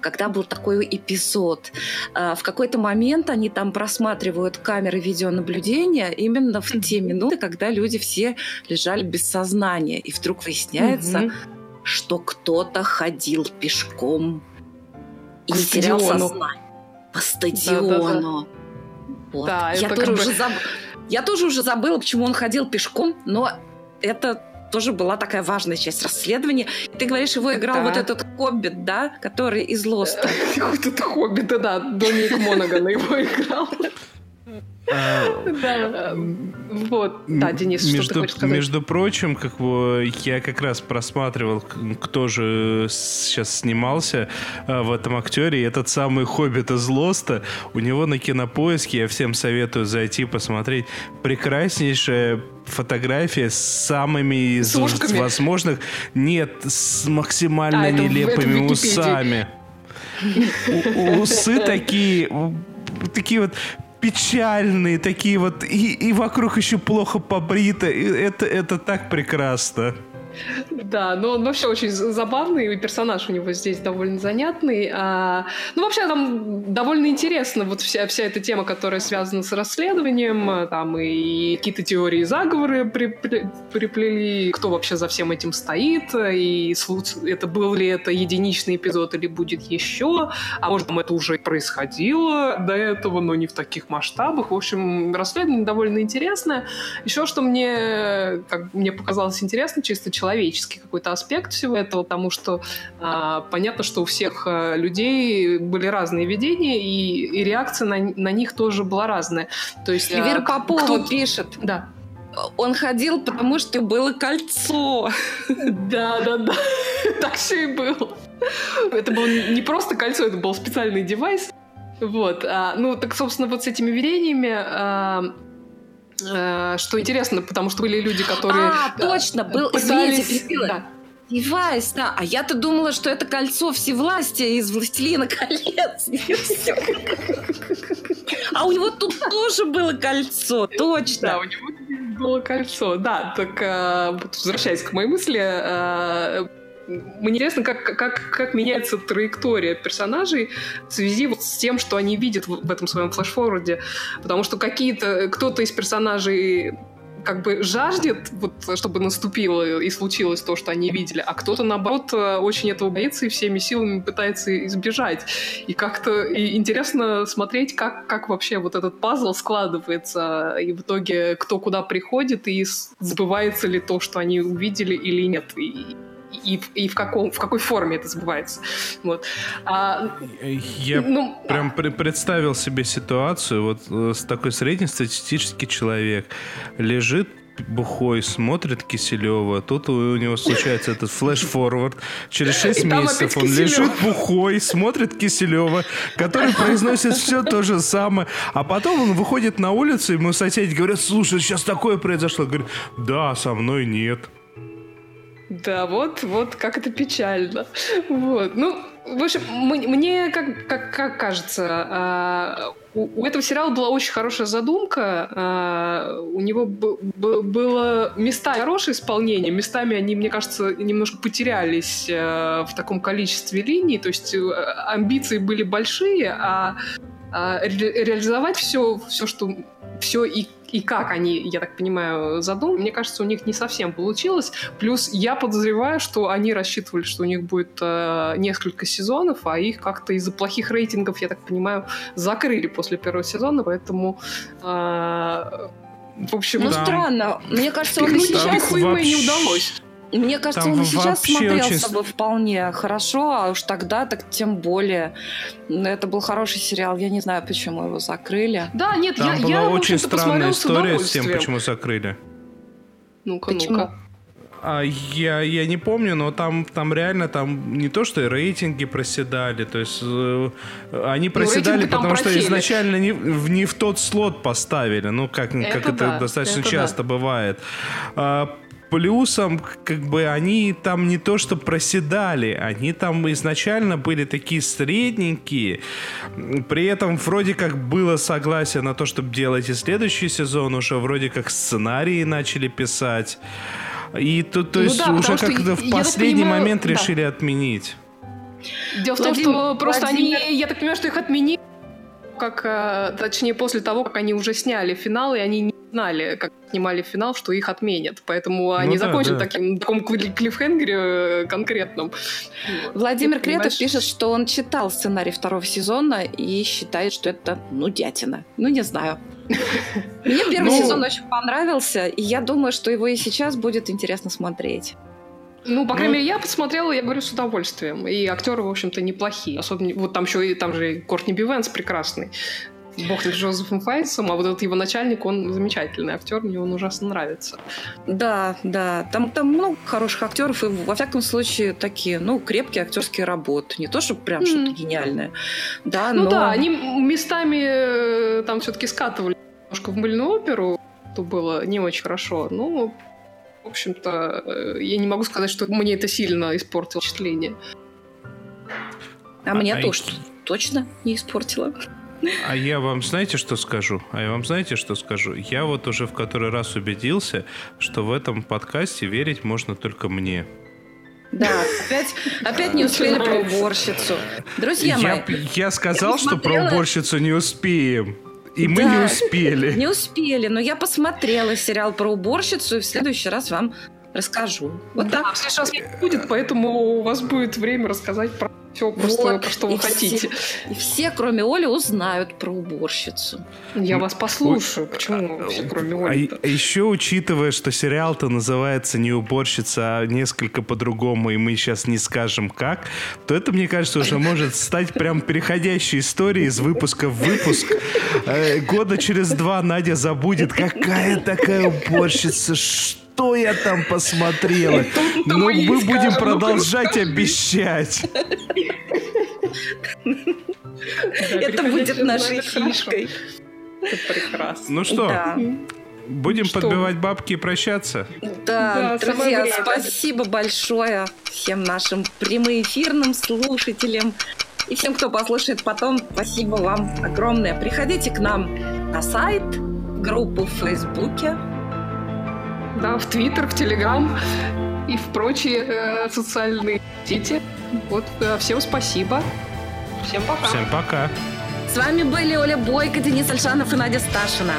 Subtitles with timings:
[0.00, 1.72] когда был такой эпизод.
[2.14, 8.36] В какой-то момент они там просматривают камеры видеонаблюдения именно в те минуты, когда люди все
[8.68, 9.98] лежали без сознания.
[9.98, 11.32] И вдруг выясняется,
[11.82, 14.42] что кто-то ходил пешком
[15.48, 16.62] и по терял сознание.
[17.12, 17.88] По стадиону.
[17.88, 18.46] Да, да, да.
[19.32, 19.46] Вот.
[19.46, 20.36] Да, я, тоже уже бы...
[20.36, 20.52] заб...
[21.08, 23.50] я тоже уже забыла, почему он ходил пешком, но
[24.00, 24.42] это
[24.74, 26.66] тоже была такая важная часть расследования.
[26.98, 27.82] Ты говоришь, его играл да.
[27.84, 30.28] вот этот хоббит, да, который из Лоста.
[30.56, 33.68] Этот хоббит, да, Доминик Монаган его играл.
[34.86, 37.22] Да, вот.
[37.26, 38.54] Да, Денис, что ты хочешь сказать?
[38.54, 44.28] Между прочим, как бы я как раз просматривал, кто же сейчас снимался
[44.66, 45.60] а, в этом актере.
[45.60, 50.86] И этот самый Хоббит из Лоста, у него на кинопоиске, я всем советую зайти посмотреть,
[51.22, 55.80] прекраснейшая фотография с самыми из возможных,
[56.14, 59.48] нет, с максимально а, нелепыми усами.
[61.20, 62.28] Усы такие
[63.12, 63.54] такие вот
[64.04, 67.88] печальные, такие вот, и, и вокруг еще плохо побрито.
[67.88, 69.94] И это, это так прекрасно.
[70.70, 74.90] Да, но он вообще очень забавный, и персонаж у него здесь довольно занятный.
[74.92, 80.68] А, ну, вообще, там довольно интересно вот вся, вся эта тема, которая связана с расследованием,
[80.68, 86.74] там и какие-то теории заговоры приплели, приплели, кто вообще за всем этим стоит, и
[87.26, 90.30] это был ли это единичный эпизод или будет еще,
[90.60, 94.50] а может, там это уже происходило до этого, но не в таких масштабах.
[94.50, 96.66] В общем, расследование довольно интересное.
[97.04, 102.30] Еще что мне, как мне показалось интересно, чисто человек человеческий какой-то аспект всего этого, потому
[102.30, 102.60] что
[103.00, 108.32] а, понятно, что у всех а, людей были разные видения, и, и реакция на, на
[108.32, 109.48] них тоже была разная.
[109.84, 111.06] То есть, и Вера а, Попова кто...
[111.06, 111.46] пишет.
[111.62, 111.88] Да.
[112.56, 115.10] Он ходил, потому что было кольцо.
[115.48, 116.54] Да, да, да.
[117.20, 118.16] Так все и было.
[118.92, 121.50] Это было не просто кольцо, это был специальный девайс.
[122.00, 122.44] Вот.
[122.44, 125.53] А, ну, так, собственно, вот с этими видениями а, Э,
[126.16, 128.70] что интересно, потому что были люди, которые...
[128.70, 129.70] А, точно, был...
[129.70, 130.20] Пытались...
[130.20, 130.86] Извините, да.
[131.30, 132.14] Девайс, да.
[132.16, 136.08] А я-то думала, что это кольцо всевластия из «Властелина колец».
[138.54, 141.28] А у него тут тоже было кольцо, точно.
[141.28, 143.32] Да, у него было кольцо, да.
[143.36, 146.46] Так, э, возвращаясь к моей мысли, э,
[146.86, 150.50] мне интересно, как, как, как меняется траектория персонажей
[150.88, 153.80] в связи вот с тем, что они видят в, этом своем флешфорварде.
[154.22, 156.78] Потому что какие-то, кто-то из персонажей
[157.24, 162.12] как бы жаждет, вот, чтобы наступило и случилось то, что они видели, а кто-то, наоборот,
[162.12, 165.24] очень этого боится и всеми силами пытается избежать.
[165.66, 171.36] И как-то и интересно смотреть, как, как вообще вот этот пазл складывается, и в итоге
[171.36, 172.64] кто куда приходит, и
[173.00, 175.52] сбывается ли то, что они увидели или нет.
[175.56, 175.96] И,
[176.44, 178.60] и, и в, каком, в какой форме это сбывается.
[179.02, 179.24] Вот.
[179.64, 181.90] А, Я ну, прям а...
[181.90, 186.26] представил себе ситуацию, вот э, с такой среднестатистический человек
[186.78, 187.28] лежит
[187.68, 191.96] бухой, смотрит Киселева, тут у него случается этот флеш-форвард.
[192.28, 195.84] Через 6 месяцев он лежит бухой, смотрит Киселева,
[196.16, 198.28] который произносит все то же самое.
[198.52, 202.44] А потом он выходит на улицу, ему соседи говорят, слушай, сейчас такое произошло.
[202.44, 202.66] Говорит,
[202.96, 204.28] да, со мной нет.
[205.62, 207.66] Да, вот, вот как это печально.
[208.08, 208.54] Вот.
[208.54, 208.76] Ну,
[209.06, 215.28] в общем, мне, как, как, как кажется, а, у, этого сериала была очень хорошая задумка.
[215.30, 222.74] А, у него было места хорошее исполнение, местами они, мне кажется, немножко потерялись а, в
[222.74, 223.98] таком количестве линий.
[223.98, 224.52] То есть э,
[224.86, 226.76] амбиции были большие, а
[227.32, 229.50] реализовать все, все, что
[230.00, 233.92] все и и как они, я так понимаю, задумали, мне кажется, у них не совсем
[233.92, 234.52] получилось.
[234.78, 239.80] Плюс я подозреваю, что они рассчитывали, что у них будет э, несколько сезонов, а их
[239.80, 244.18] как-то из-за плохих рейтингов, я так понимаю, закрыли после первого сезона, поэтому
[244.62, 244.64] э,
[246.16, 246.84] в общем, ну да.
[246.84, 247.40] странно.
[247.50, 249.82] Мне кажется, он сейчас им не удалось.
[250.18, 251.94] Мне кажется, Там он и сейчас смотрелся очень...
[251.94, 255.14] бы вполне хорошо, а уж тогда так тем более.
[255.68, 258.70] Это был хороший сериал, я не знаю, почему его закрыли.
[258.74, 262.16] Да, нет, Там я, была я очень странная история с, с тем, почему закрыли.
[263.24, 263.94] Ну-ка, ну-ка.
[264.66, 268.86] А я, я не помню, но там, там реально там не то, что и рейтинги
[268.86, 270.50] проседали, то есть э,
[271.04, 275.28] они ну, проседали, ну, потому что изначально не, в, не в тот слот поставили, ну
[275.28, 277.08] как это, как это да, достаточно это часто да.
[277.08, 277.58] бывает.
[278.16, 278.56] А,
[278.94, 285.80] плюсом, как бы они там не то что проседали, они там изначально были такие средненькие.
[286.68, 291.28] При этом вроде как было согласие на то, чтобы делать и следующий сезон, уже вроде
[291.28, 293.38] как сценарии начали писать.
[294.16, 296.90] И то, то ну, есть да, уже как-то в последний понимаю, момент да.
[296.90, 297.96] решили отменить.
[299.04, 300.38] Дело Владимир, в том, что просто Владимир...
[300.40, 301.60] они, я так понимаю, что их отменили,
[302.38, 306.52] как, э, точнее, после того, как они уже сняли финал, и они не знали, как
[306.70, 308.22] снимали финал, что их отменят.
[308.26, 309.44] Поэтому ну, они да, закончат да.
[309.44, 312.10] таким таком клиффхенгере э, конкретном.
[312.94, 318.44] Владимир Кретов пишет, что он читал сценарий второго сезона и считает, что это ну дятина.
[318.56, 319.18] Ну не знаю.
[320.24, 320.82] Мне первый ну...
[320.82, 324.96] сезон очень понравился, и я думаю, что его и сейчас будет интересно смотреть.
[325.66, 328.06] Ну, по крайней ну, мере, я посмотрела, я говорю, с удовольствием.
[328.06, 329.58] И актеры, в общем-то, неплохие.
[329.58, 332.30] Особенно, вот там еще и там же Кортни Бивенс прекрасный.
[333.08, 337.08] Бог с Джозефом Файнсом, а вот этот его начальник, он замечательный актер, мне он ужасно
[337.08, 337.58] нравится.
[338.06, 343.26] Да, да, там, там много хороших актеров, и во всяком случае такие, ну, крепкие актерские
[343.26, 343.76] работы.
[343.78, 344.46] Не то, чтобы прям mm.
[344.46, 345.32] что-то гениальное.
[345.84, 346.30] Да, ну но...
[346.30, 350.80] да, они местами э, там все-таки скатывали немножко в мыльную оперу,
[351.16, 352.48] то было не очень хорошо.
[352.50, 352.94] Ну,
[353.64, 357.56] в общем-то, э, я не могу сказать, что мне это сильно испортило впечатление.
[359.44, 360.04] А, а мне а тоже
[360.44, 361.74] точно не испортило.
[362.48, 364.02] А я вам знаете, что скажу?
[364.12, 365.34] А я вам знаете, что скажу?
[365.34, 367.44] Я вот уже в который раз убедился,
[367.78, 370.46] что в этом подкасте верить можно только мне.
[371.32, 371.50] Да,
[371.86, 372.14] опять,
[372.44, 374.14] опять не успели про уборщицу.
[374.56, 375.46] Друзья я, мои.
[375.54, 378.16] Я сказал, я что про уборщицу не успеем.
[378.56, 379.72] И мы да, не успели.
[379.72, 383.74] Не успели, но я посмотрела сериал про уборщицу и в следующий раз вам
[384.12, 384.80] расскажу.
[384.94, 385.34] Вот да, так.
[385.34, 389.42] в следующий раз не будет, поэтому у вас будет время рассказать про все просто, вот.
[389.42, 390.28] про что вы и хотите.
[390.28, 393.40] Все, и все, кроме Оли, узнают про уборщицу.
[393.74, 394.86] Я вас послушаю.
[394.86, 396.28] Почему все, кроме Оли?
[396.32, 401.86] А, а еще учитывая, что сериал-то называется не уборщица, а несколько по-другому, и мы сейчас
[401.86, 402.86] не скажем как,
[403.26, 407.66] то это, мне кажется, уже может стать прям переходящей историей из выпуска в выпуск.
[408.26, 414.84] Э, года через два Надя забудет, какая такая уборщица, что что я там посмотрела.
[415.26, 418.02] Но ну, мы будем ну, продолжать обещать.
[421.30, 423.08] Это будет нашей фишкой.
[423.80, 424.66] Прекрасно.
[424.68, 425.36] Ну что,
[426.06, 426.60] Будем что?
[426.60, 428.06] подбивать бабки и прощаться?
[428.44, 434.12] Да, да друзья, спасибо большое всем нашим прямоэфирным слушателям
[434.68, 435.98] и всем, кто послушает потом.
[436.12, 437.58] Спасибо вам огромное.
[437.58, 438.54] Приходите к нам
[438.90, 439.42] на сайт,
[440.02, 441.38] группу в Фейсбуке,
[442.80, 444.16] да, в Твиттер, в Телеграм
[444.88, 447.40] и в прочие э, социальные сети.
[447.90, 449.22] Вот, э, всем спасибо.
[450.04, 450.46] Всем пока.
[450.46, 451.08] Всем пока.
[451.72, 454.54] С вами были Оля Бойко, Денис Альшанов и Надя Сташина.